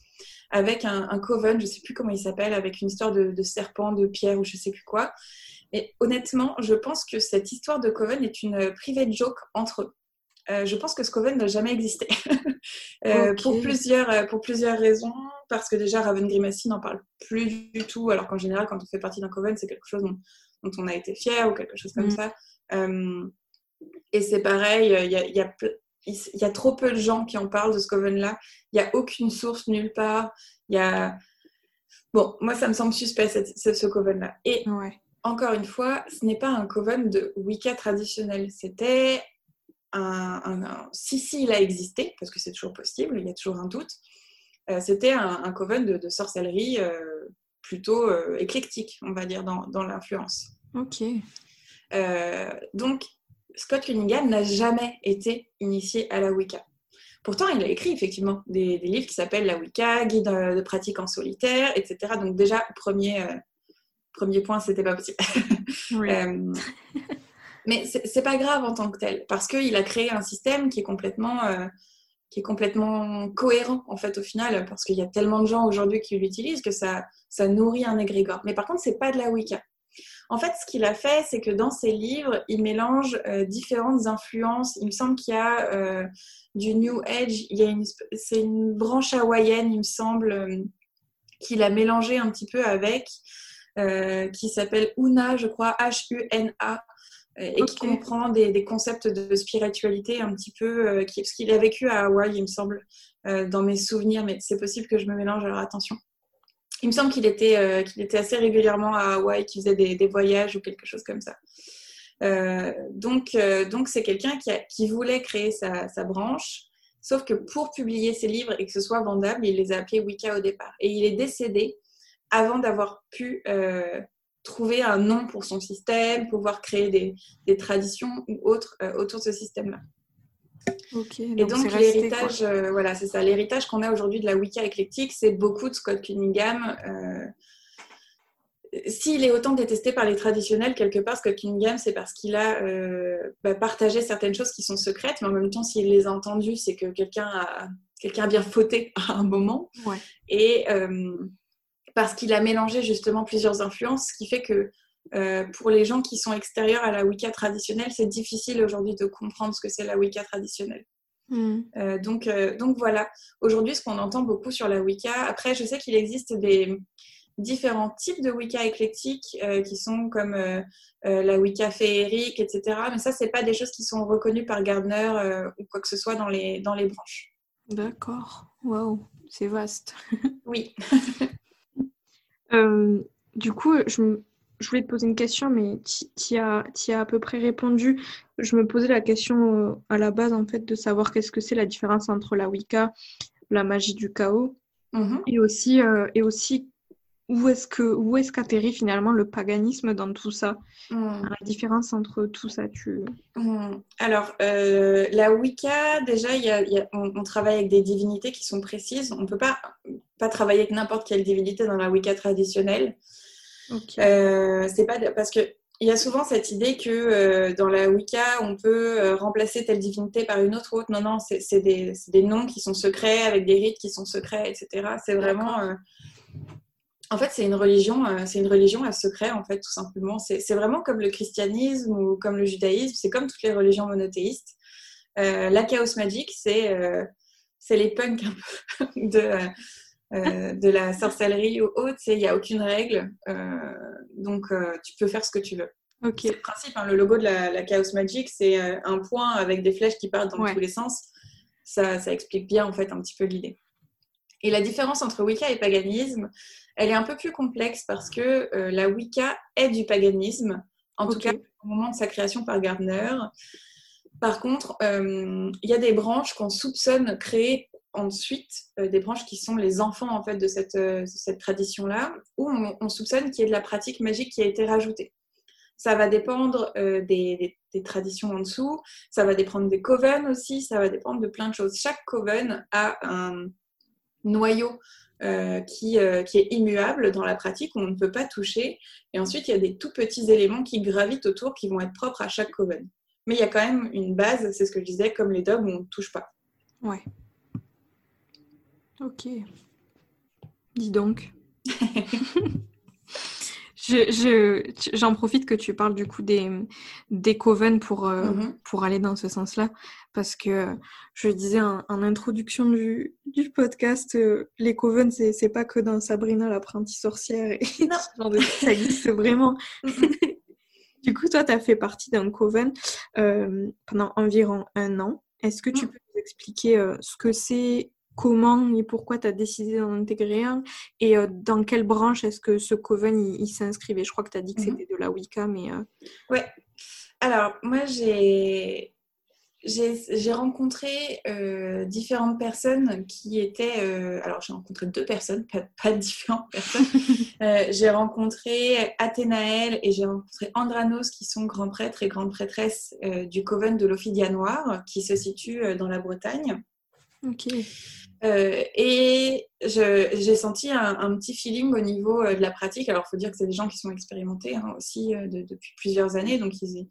avec 0.51 0.85
un, 0.85 1.19
coven, 1.19 1.59
je 1.59 1.65
sais 1.65 1.81
plus 1.81 1.93
comment 1.93 2.11
il 2.11 2.19
s'appelle, 2.19 2.53
avec 2.53 2.81
une 2.81 2.89
histoire 2.89 3.11
de, 3.11 3.41
serpent, 3.41 3.93
de 3.93 4.05
pierre 4.05 4.37
ou 4.37 4.43
je 4.43 4.57
sais 4.57 4.71
plus 4.71 4.83
quoi. 4.83 5.13
Et 5.71 5.95
honnêtement, 5.99 6.55
je 6.59 6.73
pense 6.73 7.05
que 7.05 7.19
cette 7.19 7.51
histoire 7.51 7.79
de 7.79 7.89
coven 7.89 8.23
est 8.23 8.43
une 8.43 8.73
private 8.73 9.11
joke 9.11 9.39
entre 9.53 9.81
eux. 9.81 9.95
Euh, 10.51 10.65
je 10.65 10.75
pense 10.75 10.93
que 10.93 11.03
ce 11.03 11.11
coven 11.11 11.37
n'a 11.37 11.47
jamais 11.47 11.71
existé. 11.71 12.07
Euh, 13.05 13.35
pour, 13.35 13.61
plusieurs, 13.61 14.09
euh, 14.09 14.25
pour 14.25 14.41
plusieurs 14.41 14.79
raisons. 14.79 15.13
Parce 15.49 15.69
que 15.69 15.75
déjà, 15.75 16.01
Raven 16.01 16.27
Grimacy 16.27 16.67
n'en 16.67 16.79
parle 16.79 17.03
plus 17.27 17.69
du 17.71 17.83
tout. 17.83 18.09
Alors 18.09 18.27
qu'en 18.27 18.39
général, 18.39 18.65
quand 18.65 18.81
on 18.81 18.85
fait 18.87 18.97
partie 18.97 19.21
d'un 19.21 19.29
coven, 19.29 19.55
c'est 19.55 19.67
quelque 19.67 19.85
chose 19.85 20.01
dont, 20.01 20.71
on 20.79 20.87
a 20.87 20.95
été 20.95 21.13
fier 21.13 21.47
ou 21.47 21.53
quelque 21.53 21.77
chose 21.77 21.93
comme 21.93 22.07
mm. 22.07 22.11
ça. 22.11 22.33
et 24.11 24.21
c'est 24.21 24.39
pareil, 24.39 24.87
il 25.05 25.11
y 25.11 25.15
a, 25.15 25.27
y 25.27 25.39
a 25.39 25.55
il 26.05 26.17
y 26.35 26.43
a 26.43 26.49
trop 26.49 26.75
peu 26.75 26.91
de 26.91 26.97
gens 26.97 27.25
qui 27.25 27.37
en 27.37 27.47
parlent 27.47 27.73
de 27.73 27.79
ce 27.79 27.87
coven-là. 27.87 28.37
Il 28.71 28.79
n'y 28.79 28.85
a 28.85 28.95
aucune 28.95 29.29
source 29.29 29.67
nulle 29.67 29.93
part. 29.93 30.31
Il 30.69 30.75
y 30.75 30.79
a... 30.79 31.17
Bon, 32.13 32.35
moi, 32.41 32.55
ça 32.55 32.67
me 32.67 32.73
semble 32.73 32.93
suspect, 32.93 33.27
ce, 33.27 33.87
coven-là. 33.87 34.35
Et 34.45 34.65
encore 35.23 35.53
une 35.53 35.65
fois, 35.65 36.05
ce 36.07 36.25
n'est 36.25 36.37
pas 36.37 36.49
un 36.49 36.65
coven 36.65 37.09
de 37.09 37.33
Wicca 37.35 37.75
traditionnel. 37.75 38.51
C'était 38.51 39.21
un, 39.91 40.89
Si, 40.93 41.19
si, 41.19 41.43
il 41.43 41.51
a 41.51 41.59
existé, 41.59 42.15
parce 42.19 42.31
que 42.31 42.39
c'est 42.39 42.51
toujours 42.51 42.73
possible, 42.73 43.19
il 43.19 43.27
y 43.27 43.29
a 43.29 43.33
toujours 43.33 43.57
un 43.57 43.67
doute. 43.67 43.91
Euh, 44.69 44.79
c'était 44.79 45.11
un, 45.11 45.51
coven 45.51 45.85
de, 45.85 46.09
sorcellerie 46.09 46.77
euh, 46.79 47.27
plutôt 47.61 48.09
euh, 48.09 48.37
éclectique, 48.37 48.97
on 49.01 49.13
va 49.13 49.25
dire, 49.25 49.43
dans, 49.43 49.67
dans 49.67 49.83
l'influence. 49.83 50.51
Ok. 50.73 51.03
donc, 52.73 53.05
Scott 53.57 53.85
Cunningham 53.85 54.29
n'a 54.29 54.43
jamais 54.43 54.99
été 55.03 55.49
initié 55.59 56.11
à 56.11 56.19
la 56.19 56.31
Wicca. 56.31 56.65
Pourtant, 57.23 57.47
il 57.47 57.63
a 57.63 57.67
écrit 57.67 57.91
effectivement 57.91 58.43
des, 58.45 58.77
livres 58.77 59.07
qui 59.07 59.15
s'appellent 59.15 59.47
La 59.47 59.57
Wicca, 59.57 60.05
Guide 60.05 60.25
de 60.27 60.61
pratique 60.61 60.99
en 60.99 61.07
solitaire, 61.07 61.71
etc. 61.75 62.13
Donc 62.21 62.35
déjà, 62.35 62.63
premier, 62.75 63.23
euh, 63.23 63.33
premier 64.13 64.41
point, 64.41 64.59
c'était 64.59 64.83
pas 64.83 64.95
possible. 64.95 65.17
Euh, 65.91 66.53
mais 67.65 67.85
c'est 67.85 68.21
pas 68.21 68.37
grave 68.37 68.63
en 68.63 68.73
tant 68.73 68.91
que 68.91 68.99
tel, 68.99 69.25
parce 69.27 69.47
qu'il 69.47 69.75
a 69.75 69.83
créé 69.83 70.11
un 70.11 70.21
système 70.21 70.69
qui 70.69 70.79
est 70.81 70.83
complètement, 70.83 71.43
euh, 71.45 71.65
qui 72.29 72.39
est 72.39 72.43
complètement 72.43 73.29
cohérent 73.31 73.83
en 73.87 73.97
fait 73.97 74.17
au 74.17 74.21
final, 74.21 74.65
parce 74.65 74.83
qu'il 74.83 74.95
y 74.95 75.01
a 75.01 75.07
tellement 75.07 75.41
de 75.41 75.47
gens 75.47 75.65
aujourd'hui 75.65 76.01
qui 76.01 76.17
l'utilisent 76.17 76.61
que 76.61 76.71
ça, 76.71 77.05
ça 77.29 77.47
nourrit 77.47 77.85
un 77.85 77.97
égrégore. 77.97 78.41
Mais 78.45 78.53
par 78.53 78.65
contre, 78.65 78.81
c'est 78.81 78.99
pas 78.99 79.11
de 79.11 79.17
la 79.17 79.29
Wicca. 79.29 79.61
En 80.29 80.37
fait, 80.37 80.53
ce 80.59 80.65
qu'il 80.65 80.83
a 80.85 80.93
fait, 80.93 81.23
c'est 81.29 81.39
que 81.39 81.51
dans 81.51 81.69
ses 81.69 81.91
livres, 81.91 82.43
il 82.47 82.63
mélange 82.63 83.19
euh, 83.27 83.45
différentes 83.45 84.07
influences. 84.07 84.75
Il 84.77 84.87
me 84.87 84.91
semble 84.91 85.15
qu'il 85.15 85.33
y 85.33 85.37
a 85.37 85.71
euh, 85.71 86.07
du 86.55 86.73
New 86.73 87.01
Age, 87.05 87.45
il 87.49 87.57
y 87.57 87.63
a 87.63 87.69
une, 87.69 87.83
c'est 88.13 88.39
une 88.39 88.73
branche 88.73 89.13
hawaïenne, 89.13 89.71
il 89.71 89.79
me 89.79 89.83
semble, 89.83 90.31
euh, 90.31 90.63
qu'il 91.39 91.61
a 91.61 91.69
mélangé 91.69 92.17
un 92.17 92.29
petit 92.31 92.47
peu 92.47 92.63
avec, 92.65 93.07
qui 94.33 94.47
s'appelle 94.47 94.93
Una, 94.97 95.35
je 95.35 95.47
crois, 95.47 95.75
H-U-N-A. 95.79 96.83
Et 97.37 97.61
qui 97.63 97.75
comprend 97.75 98.29
des, 98.29 98.63
concepts 98.63 99.09
de 99.09 99.35
spiritualité 99.35 100.21
un 100.21 100.33
petit 100.33 100.53
peu, 100.57 101.03
qui, 101.03 101.21
parce 101.21 101.33
qu'il 101.33 101.51
a 101.51 101.57
vécu 101.57 101.89
à 101.89 102.05
Hawaï, 102.05 102.37
il 102.37 102.43
me 102.43 102.47
semble, 102.47 102.87
dans 103.25 103.61
mes 103.61 103.75
souvenirs, 103.75 104.23
mais 104.23 104.37
c'est 104.39 104.57
possible 104.57 104.87
que 104.87 104.97
je 104.97 105.05
me 105.05 105.13
mélange, 105.13 105.43
alors 105.43 105.57
attention. 105.57 105.97
Il 106.81 106.87
me 106.87 106.91
semble 106.91 107.11
qu'il 107.11 107.25
était, 107.25 107.57
euh, 107.57 107.83
qu'il 107.83 108.01
était 108.01 108.17
assez 108.17 108.37
régulièrement 108.37 108.93
à 108.93 109.15
Hawaï, 109.15 109.45
qu'il 109.45 109.61
faisait 109.61 109.75
des, 109.75 110.07
voyages 110.07 110.55
ou 110.55 110.61
quelque 110.61 110.85
chose 110.85 111.03
comme 111.03 111.21
ça. 111.21 111.35
Euh, 112.23 112.73
donc, 112.91 113.35
euh, 113.35 113.65
donc 113.65 113.87
c'est 113.87 114.03
quelqu'un 114.03 114.37
qui, 114.37 114.51
qui, 114.69 114.89
voulait 114.89 115.21
créer 115.21 115.51
sa, 115.51 116.03
branche, 116.03 116.63
sauf 117.01 117.23
que 117.23 117.33
pour 117.33 117.71
publier 117.71 118.13
ses 118.13 118.27
livres 118.27 118.55
et 118.59 118.65
que 118.65 118.71
ce 118.71 118.81
soit 118.81 119.01
vendable, 119.01 119.45
il 119.45 119.55
les 119.55 119.71
a 119.71 119.77
appelés 119.77 119.99
Wicca 119.99 120.37
au 120.37 120.41
départ. 120.41 120.73
Et 120.79 120.89
il 120.89 121.05
est 121.05 121.15
décédé 121.15 121.77
avant 122.31 122.59
d'avoir 122.59 123.03
pu 123.11 123.43
trouver 124.43 124.81
un 124.81 124.97
nom 124.97 125.27
pour 125.27 125.43
son 125.43 125.59
système, 125.59 126.27
pouvoir 126.29 126.61
créer 126.61 126.89
des, 126.89 127.15
des 127.45 127.57
traditions 127.57 128.23
ou 128.27 128.39
autres 128.43 128.77
autour 128.97 129.19
de 129.19 129.25
ce 129.25 129.31
système-là 129.31 129.79
et 131.19 131.45
donc 131.45 131.71
l'héritage, 131.71 132.41
euh, 132.41 132.71
voilà, 132.71 132.95
c'est 132.95 133.07
ça. 133.07 133.21
L'héritage 133.21 133.67
qu'on 133.67 133.81
a 133.81 133.91
aujourd'hui 133.91 134.19
de 134.19 134.25
la 134.25 134.35
Wicca 134.35 134.63
éclectique, 134.63 135.13
c'est 135.13 135.31
beaucoup 135.31 135.69
de 135.69 135.73
Scott 135.73 136.01
Cunningham. 136.01 136.77
Euh, 136.87 137.27
s'il 138.87 139.23
est 139.23 139.31
autant 139.31 139.53
détesté 139.53 139.93
par 139.93 140.05
les 140.05 140.15
traditionnels, 140.15 140.75
quelque 140.75 140.99
part, 140.99 141.17
Scott 141.17 141.35
Cunningham, 141.35 141.77
c'est 141.77 141.93
parce 141.93 142.13
qu'il 142.13 142.35
a 142.35 142.61
euh, 142.61 143.17
bah, 143.43 143.55
partagé 143.55 144.01
certaines 144.01 144.33
choses 144.33 144.51
qui 144.51 144.63
sont 144.63 144.77
secrètes, 144.77 145.17
mais 145.21 145.27
en 145.27 145.31
même 145.31 145.49
temps, 145.49 145.63
s'il 145.63 145.89
les 145.89 146.07
a 146.07 146.11
entendues, 146.11 146.55
c'est 146.55 146.75
que 146.75 146.87
quelqu'un 146.87 147.27
a, 147.27 147.67
quelqu'un 147.99 148.23
a 148.23 148.27
bien 148.27 148.41
fauté 148.41 148.93
à 149.09 149.13
un 149.13 149.23
moment. 149.23 149.71
Et 150.29 150.65
parce 151.93 152.13
qu'il 152.13 152.33
a 152.33 152.41
mélangé 152.41 152.81
justement 152.81 153.23
plusieurs 153.23 153.61
influences, 153.61 154.09
ce 154.09 154.17
qui 154.17 154.27
fait 154.27 154.41
que 154.41 154.69
euh, 155.13 155.45
pour 155.53 155.69
les 155.69 155.85
gens 155.85 156.01
qui 156.01 156.17
sont 156.17 156.33
extérieurs 156.33 156.83
à 156.83 156.91
la 156.91 157.05
Wicca 157.05 157.29
traditionnelle, 157.31 157.91
c'est 157.95 158.07
difficile 158.07 158.63
aujourd'hui 158.63 158.95
de 158.95 159.05
comprendre 159.05 159.53
ce 159.53 159.61
que 159.61 159.69
c'est 159.69 159.83
la 159.83 159.97
Wicca 159.97 160.23
traditionnelle. 160.23 160.85
Hmm. 161.29 161.61
Euh, 161.77 161.97
donc, 161.99 162.27
euh, 162.27 162.55
donc 162.57 162.77
voilà, 162.77 163.09
aujourd'hui 163.41 163.75
ce 163.75 163.83
qu'on 163.83 163.97
entend 163.97 164.21
beaucoup 164.21 164.51
sur 164.51 164.67
la 164.67 164.81
Wicca, 164.81 165.25
après 165.27 165.55
je 165.55 165.63
sais 165.63 165.77
qu'il 165.77 165.95
existe 165.95 166.33
des 166.33 166.77
différents 167.37 167.89
types 167.89 168.21
de 168.21 168.31
Wicca 168.31 168.65
éclectiques 168.65 169.37
qui 169.65 169.75
sont 169.75 170.09
comme 170.09 170.63
la 171.03 171.37
Wicca 171.37 171.69
féerique, 171.69 172.39
etc. 172.39 172.77
Mais 172.91 172.97
ça, 172.97 173.11
c'est 173.11 173.27
pas 173.27 173.43
des 173.43 173.53
choses 173.53 173.71
qui 173.71 173.83
sont 173.83 174.05
reconnues 174.05 174.45
par 174.45 174.63
Gardner 174.63 175.49
ou 175.59 175.65
quoi 175.65 175.81
que 175.81 175.87
ce 175.89 175.97
soit 175.97 176.15
dans 176.15 176.29
les, 176.29 176.61
dans 176.61 176.73
les 176.73 176.85
branches. 176.85 177.33
D'accord, 177.67 178.45
waouh, 178.63 179.05
c'est 179.29 179.47
vaste. 179.47 179.95
oui. 180.45 180.73
du 183.35 183.51
coup, 183.51 183.79
je, 183.85 184.21
je 184.59 184.69
voulais 184.69 184.83
te 184.83 184.87
poser 184.87 185.07
une 185.07 185.15
question, 185.15 185.49
mais 185.49 185.79
tu 186.15 186.37
as, 186.37 186.63
as 186.89 186.99
à 186.99 187.05
peu 187.05 187.19
près 187.19 187.39
répondu. 187.39 188.01
Je 188.37 188.55
me 188.55 188.65
posais 188.65 188.87
la 188.87 189.01
question 189.01 189.69
euh, 189.69 189.73
à 189.89 189.97
la 189.97 190.11
base, 190.11 190.33
en 190.33 190.45
fait, 190.45 190.65
de 190.65 190.75
savoir 190.75 191.11
qu'est-ce 191.11 191.31
que 191.31 191.41
c'est 191.41 191.55
la 191.55 191.65
différence 191.65 192.09
entre 192.09 192.35
la 192.35 192.49
Wicca, 192.49 192.93
la 193.49 193.63
magie 193.63 193.93
du 193.95 194.11
chaos, 194.11 194.55
mhm. 194.93 195.21
et, 195.27 195.39
aussi, 195.39 195.81
euh, 195.81 196.07
et 196.15 196.21
aussi 196.21 196.67
où 197.27 197.49
est-ce 197.49 197.67
que 197.67 197.81
où 197.81 198.17
est-ce 198.17 198.31
qu'atterrit 198.31 198.71
finalement 198.71 199.11
le 199.11 199.27
paganisme 199.27 199.95
dans 199.95 200.13
tout 200.13 200.29
ça? 200.29 200.57
Hmm. 200.91 201.23
La 201.23 201.37
différence 201.43 201.91
entre 201.91 202.27
tout 202.27 202.49
ça, 202.49 202.67
tu. 202.69 203.01
Hmm. 203.35 203.77
Alors, 203.97 204.35
euh, 204.43 205.07
la 205.11 205.33
Wicca, 205.33 206.01
déjà, 206.01 206.35
y 206.35 206.49
a- 206.51 206.61
y 206.61 206.77
a- 206.77 206.87
on, 206.93 207.11
on 207.15 207.23
travaille 207.23 207.55
avec 207.55 207.69
des 207.69 207.81
divinités 207.81 208.31
qui 208.31 208.45
sont 208.45 208.61
précises. 208.61 209.11
On 209.11 209.21
ne 209.21 209.25
peut 209.25 209.39
pas, 209.39 209.57
pas 210.19 210.29
travailler 210.29 210.59
avec 210.59 210.71
n'importe 210.71 211.07
quelle 211.07 211.23
divinité 211.23 211.65
dans 211.65 211.77
la 211.77 211.89
Wicca 211.89 212.13
traditionnelle. 212.13 212.95
Euh, 213.99 214.67
c'est 214.73 214.85
pas 214.85 214.97
de- 214.97 215.09
parce 215.09 215.31
que 215.31 215.39
il 215.81 215.87
y 215.89 215.91
a 215.91 215.97
souvent 215.97 216.23
cette 216.23 216.51
idée 216.51 216.77
que 216.77 216.89
euh, 216.89 217.53
dans 217.53 217.67
la 217.67 217.89
Wicca, 217.89 218.41
on 218.41 218.55
peut 218.55 218.99
euh, 219.01 219.15
remplacer 219.15 219.65
telle 219.65 219.79
divinité 219.79 220.23
par 220.23 220.41
une 220.41 220.55
autre 220.55 220.73
autre. 220.73 220.89
Non, 220.89 221.01
non, 221.01 221.17
c'est 221.19 221.59
des, 221.59 221.93
noms 222.23 222.45
qui 222.45 222.61
sont 222.61 222.73
secrets 222.73 223.23
avec 223.23 223.45
des 223.45 223.55
rites 223.55 223.77
qui 223.77 223.89
sont 223.89 224.05
secrets, 224.05 224.49
etc. 224.49 224.95
C'est 225.05 225.15
vraiment. 225.15 225.59
euh, 225.59 225.73
En 227.11 227.17
fait, 227.17 227.29
c'est 227.33 227.43
une 227.43 227.55
religion, 227.55 228.05
c'est 228.25 228.39
une 228.39 228.47
religion 228.47 228.83
à 228.83 228.93
secret, 228.93 229.31
en 229.31 229.43
fait, 229.43 229.59
tout 229.59 229.71
simplement. 229.71 230.17
C'est 230.17 230.55
vraiment 230.55 230.81
comme 230.81 231.01
le 231.01 231.09
christianisme 231.09 231.91
ou 231.91 232.17
comme 232.17 232.37
le 232.37 232.45
judaïsme. 232.45 232.95
C'est 232.95 233.09
comme 233.09 233.27
toutes 233.27 233.43
les 233.43 233.53
religions 233.53 233.85
monothéistes. 233.87 234.55
La 235.17 235.63
chaos 235.63 235.97
magic, 235.97 236.31
c'est 236.33 236.73
c'est 237.59 237.77
les 237.77 237.89
punks 237.89 238.23
un 238.23 238.85
peu 238.85 238.87
de, 238.95 239.39
euh, 240.15 240.53
de 240.53 240.69
la 240.69 240.93
sorcellerie 240.93 241.61
ou 241.61 241.65
autre. 241.75 241.97
Il 242.07 242.17
n'y 242.17 242.27
a 242.27 242.35
aucune 242.35 242.61
règle. 242.61 243.11
Euh, 243.27 243.59
donc, 244.17 244.45
euh, 244.51 244.73
tu 244.83 244.93
peux 244.99 245.07
faire 245.07 245.23
ce 245.25 245.31
que 245.31 245.39
tu 245.39 245.55
veux. 245.55 245.69
Ok. 246.03 246.19
C'est 246.21 246.31
le 246.35 246.41
principe. 246.41 246.73
hein. 246.77 246.85
Le 246.85 246.95
logo 246.95 247.17
de 247.17 247.23
la, 247.23 247.51
la 247.51 247.63
Chaos 247.63 247.93
Magic, 247.93 248.29
c'est 248.29 248.57
un 248.85 248.99
point 248.99 249.31
avec 249.31 249.61
des 249.63 249.71
flèches 249.73 249.97
qui 249.97 250.09
partent 250.09 250.31
dans 250.31 250.43
Ouais. 250.43 250.53
tous 250.53 250.59
les 250.59 250.67
sens. 250.67 251.09
Ça, 251.63 251.99
ça 251.99 252.11
explique 252.13 252.47
bien, 252.47 252.65
en 252.65 252.73
fait, 252.73 252.91
un 252.91 253.01
petit 253.01 253.15
peu 253.17 253.25
l'idée. 253.25 253.57
Et 254.41 254.51
la 254.51 254.61
différence 254.61 255.01
entre 255.01 255.23
Wicca 255.23 255.49
et 255.49 255.55
paganisme, 255.57 256.29
elle 256.75 256.89
est 256.89 256.93
un 256.93 257.03
peu 257.03 257.15
plus 257.17 257.31
complexe 257.31 257.83
parce 257.87 258.09
que 258.09 258.49
la 258.69 258.89
Wicca 258.89 259.35
est 259.55 259.69
du 259.69 259.85
paganisme, 259.85 260.63
en 260.97 261.07
tout 261.07 261.17
cas 261.17 261.31
au 261.63 261.67
moment 261.67 261.89
de 261.89 261.95
sa 261.95 262.05
création 262.05 262.43
par 262.45 262.59
Gardner. 262.61 263.11
Par 264.21 264.39
contre, 264.39 264.75
euh, 264.83 265.51
il 265.63 265.69
y 265.69 265.73
a 265.73 265.77
des 265.77 265.93
branches 265.93 266.33
qu'on 266.35 266.49
soupçonne 266.49 267.17
créer 267.17 267.69
ensuite, 267.95 268.51
euh, 268.79 268.87
des 268.87 268.99
branches 268.99 269.25
qui 269.25 269.37
sont 269.37 269.55
les 269.55 269.81
enfants 269.81 270.09
en 270.09 270.23
fait 270.23 270.37
de 270.37 270.47
cette, 270.47 270.75
euh, 270.75 271.05
cette 271.05 271.39
tradition-là, 271.39 272.15
où 272.37 272.49
on, 272.49 272.75
on 272.81 272.89
soupçonne 272.89 273.31
qu'il 273.31 273.41
y 273.41 273.43
ait 273.43 273.47
de 273.47 273.51
la 273.51 273.61
pratique 273.61 273.99
magique 273.99 274.31
qui 274.33 274.41
a 274.41 274.45
été 274.45 274.65
rajoutée. 274.65 275.13
Ça 275.77 275.95
va 275.95 276.07
dépendre 276.07 276.71
euh, 276.77 277.01
des, 277.01 277.57
des- 277.73 277.83
traditions 277.83 278.31
en 278.31 278.39
dessous, 278.39 278.81
ça 279.11 279.25
va 279.25 279.35
dépendre 279.35 279.67
des 279.67 279.81
coven 279.81 280.27
aussi, 280.27 280.61
ça 280.61 280.79
va 280.79 280.87
dépendre 280.87 281.19
de 281.19 281.27
plein 281.27 281.49
de 281.49 281.53
choses. 281.53 281.75
Chaque 281.75 281.99
coven 282.05 282.65
a 282.71 282.97
un 283.03 283.47
noyau 284.23 284.79
qui, 285.21 285.97
qui 286.27 286.37
est 286.37 286.47
immuable 286.51 287.11
dans 287.11 287.23
la 287.25 287.35
pratique, 287.35 287.71
on 287.75 287.81
ne 287.87 287.95
peut 287.95 288.11
pas 288.11 288.25
toucher. 288.25 288.79
Et 289.13 289.19
ensuite, 289.19 289.47
il 289.47 289.51
y 289.51 289.53
a 289.53 289.57
des 289.57 289.77
tout 289.77 289.91
petits 289.93 290.31
éléments 290.31 290.63
qui 290.63 290.81
gravitent 290.81 291.25
autour, 291.25 291.53
qui 291.53 291.67
vont 291.67 291.79
être 291.81 291.93
propres 291.93 292.21
à 292.21 292.27
chaque 292.29 292.51
coven. 292.51 292.87
Mais 293.27 293.35
il 293.35 293.39
y 293.39 293.43
a 293.43 293.47
quand 293.47 293.65
même 293.65 293.89
une 293.91 294.15
base, 294.15 294.51
c'est 294.51 294.65
ce 294.65 294.71
que 294.71 294.79
je 294.79 294.85
disais, 294.85 295.11
comme 295.13 295.31
les 295.31 295.41
dogmes, 295.41 295.69
on 295.69 295.79
ne 295.79 295.85
touche 295.91 296.11
pas. 296.11 296.31
Ouais. 296.81 297.03
Ok. 299.01 299.27
Dis 300.75 300.91
donc. 300.91 301.33
Je, 303.77 304.11
je- 304.11 304.71
j'en 304.97 305.13
profite 305.13 305.45
que 305.45 305.53
tu 305.53 305.75
parles 305.75 305.93
du 305.93 306.07
coup 306.07 306.23
des, 306.23 306.49
des 307.11 307.37
coven 307.37 307.79
pour, 307.79 308.07
euh, 308.07 308.31
Mhm. 308.31 308.57
pour 308.63 308.83
aller 308.83 308.97
dans 308.97 309.15
ce 309.15 309.27
sens-là. 309.29 309.69
Parce 310.11 310.35
que 310.35 310.75
je 311.13 311.27
disais 311.29 311.61
en, 311.61 311.83
en 311.87 312.01
introduction 312.01 312.67
du, 312.67 313.15
du 313.27 313.51
podcast, 313.51 314.15
euh, 314.15 314.49
les 314.57 314.75
coven, 314.75 315.11
c'est, 315.11 315.49
pas 315.49 315.65
que 315.65 315.79
dans 315.79 315.99
Sabrina 315.99 316.49
l'apprentie 316.49 316.97
sorcière 316.99 317.51
et 317.51 317.59
Non. 317.85 317.97
ce 317.99 318.17
genre 318.17 318.29
de 318.31 318.39
ça 318.39 318.71
existe 318.71 319.07
vraiment. 319.11 319.55
du 321.03 321.13
coup, 321.13 321.27
toi, 321.27 321.43
tu 321.43 321.51
as 321.51 321.59
fait 321.59 321.75
partie 321.75 322.09
d'un 322.09 322.31
coven 322.31 322.73
euh, 323.19 323.67
pendant 323.85 324.13
environ 324.15 324.65
un 324.73 324.99
an. 324.99 325.23
Est-ce 325.43 325.61
que 325.61 325.69
tu 325.69 325.85
Mm. 325.85 325.89
peux 325.89 325.99
nous 326.15 326.19
expliquer 326.21 326.93
ce 327.01 327.17
que 327.17 327.31
c'est, 327.31 327.91
comment 328.15 328.73
et 328.75 328.83
pourquoi 328.83 329.17
tu 329.17 329.27
as 329.27 329.31
décidé 329.31 329.77
d'en 329.79 329.93
intégrer 329.93 330.43
un 330.43 330.63
et 330.99 331.17
euh, 331.17 331.27
dans 331.29 331.63
quelle 331.63 331.83
branche 331.83 332.23
est-ce 332.23 332.39
que 332.39 332.57
ce 332.57 332.75
coven 332.75 333.19
il, 333.19 333.41
il 333.41 333.47
s'inscrivait? 333.47 334.03
Je 334.03 334.11
crois 334.11 334.23
que 334.23 334.29
tu 334.31 334.37
as 334.37 334.41
dit 334.41 334.55
que 334.55 334.61
Mhm. 334.61 334.67
c'était 334.77 334.87
de 334.93 334.97
la 334.97 335.09
Wicca, 335.11 335.47
mais 335.47 335.71
euh, 335.71 335.83
Ouais. 336.29 336.45
Alors, 337.21 337.53
moi, 337.63 337.85
j'ai 337.85 338.91
j'ai 339.67 340.31
rencontré 340.31 341.21
euh, 341.27 341.85
différentes 341.85 342.37
personnes 342.37 343.03
qui 343.07 343.39
étaient. 343.39 343.79
alors, 344.23 344.39
j'ai 344.41 344.53
rencontré 344.53 344.85
deux 344.85 345.05
personnes, 345.05 345.47
pas, 345.47 345.63
pas 345.81 345.91
différentes 345.97 346.51
personnes. 346.51 346.85
J'ai 347.71 347.89
rencontré 347.89 348.93
Athénaël 348.99 349.79
et 349.83 349.91
j'ai 349.91 350.05
rencontré 350.05 350.51
Andranos, 350.53 351.09
qui 351.09 351.25
sont 351.25 351.45
grands 351.45 351.69
prêtres 351.69 352.03
et 352.03 352.07
grandes 352.07 352.31
prêtresses 352.31 352.95
du 353.29 353.43
Coven 353.43 353.75
de 353.77 353.85
l'Ophidia 353.87 354.29
Noire, 354.29 354.83
qui 354.85 355.01
se 355.01 355.15
situe 355.15 355.75
dans 355.75 355.87
la 355.87 355.99
Bretagne. 355.99 356.63
Euh, 358.23 358.63
et 358.75 359.47
j'ai 359.61 360.35
senti 360.35 360.69
un, 360.71 360.97
un 360.99 361.15
petit 361.17 361.35
feeling 361.35 361.73
au 361.75 361.79
niveau 361.81 362.21
euh, 362.23 362.33
de 362.35 362.41
la 362.41 362.51
pratique. 362.51 362.89
Alors, 362.89 363.03
il 363.05 363.09
faut 363.11 363.17
dire 363.17 363.29
que 363.31 363.37
c'est 363.37 363.45
des 363.47 363.51
gens 363.53 363.67
qui 363.67 363.77
sont 363.77 363.91
expérimentés 363.91 364.55
hein, 364.55 364.73
aussi 364.77 365.13
euh, 365.13 365.27
de- 365.27 365.41
depuis 365.43 365.73
plusieurs 365.77 366.15
années. 366.15 366.37
Donc, 366.39 366.53
ils- 366.61 366.87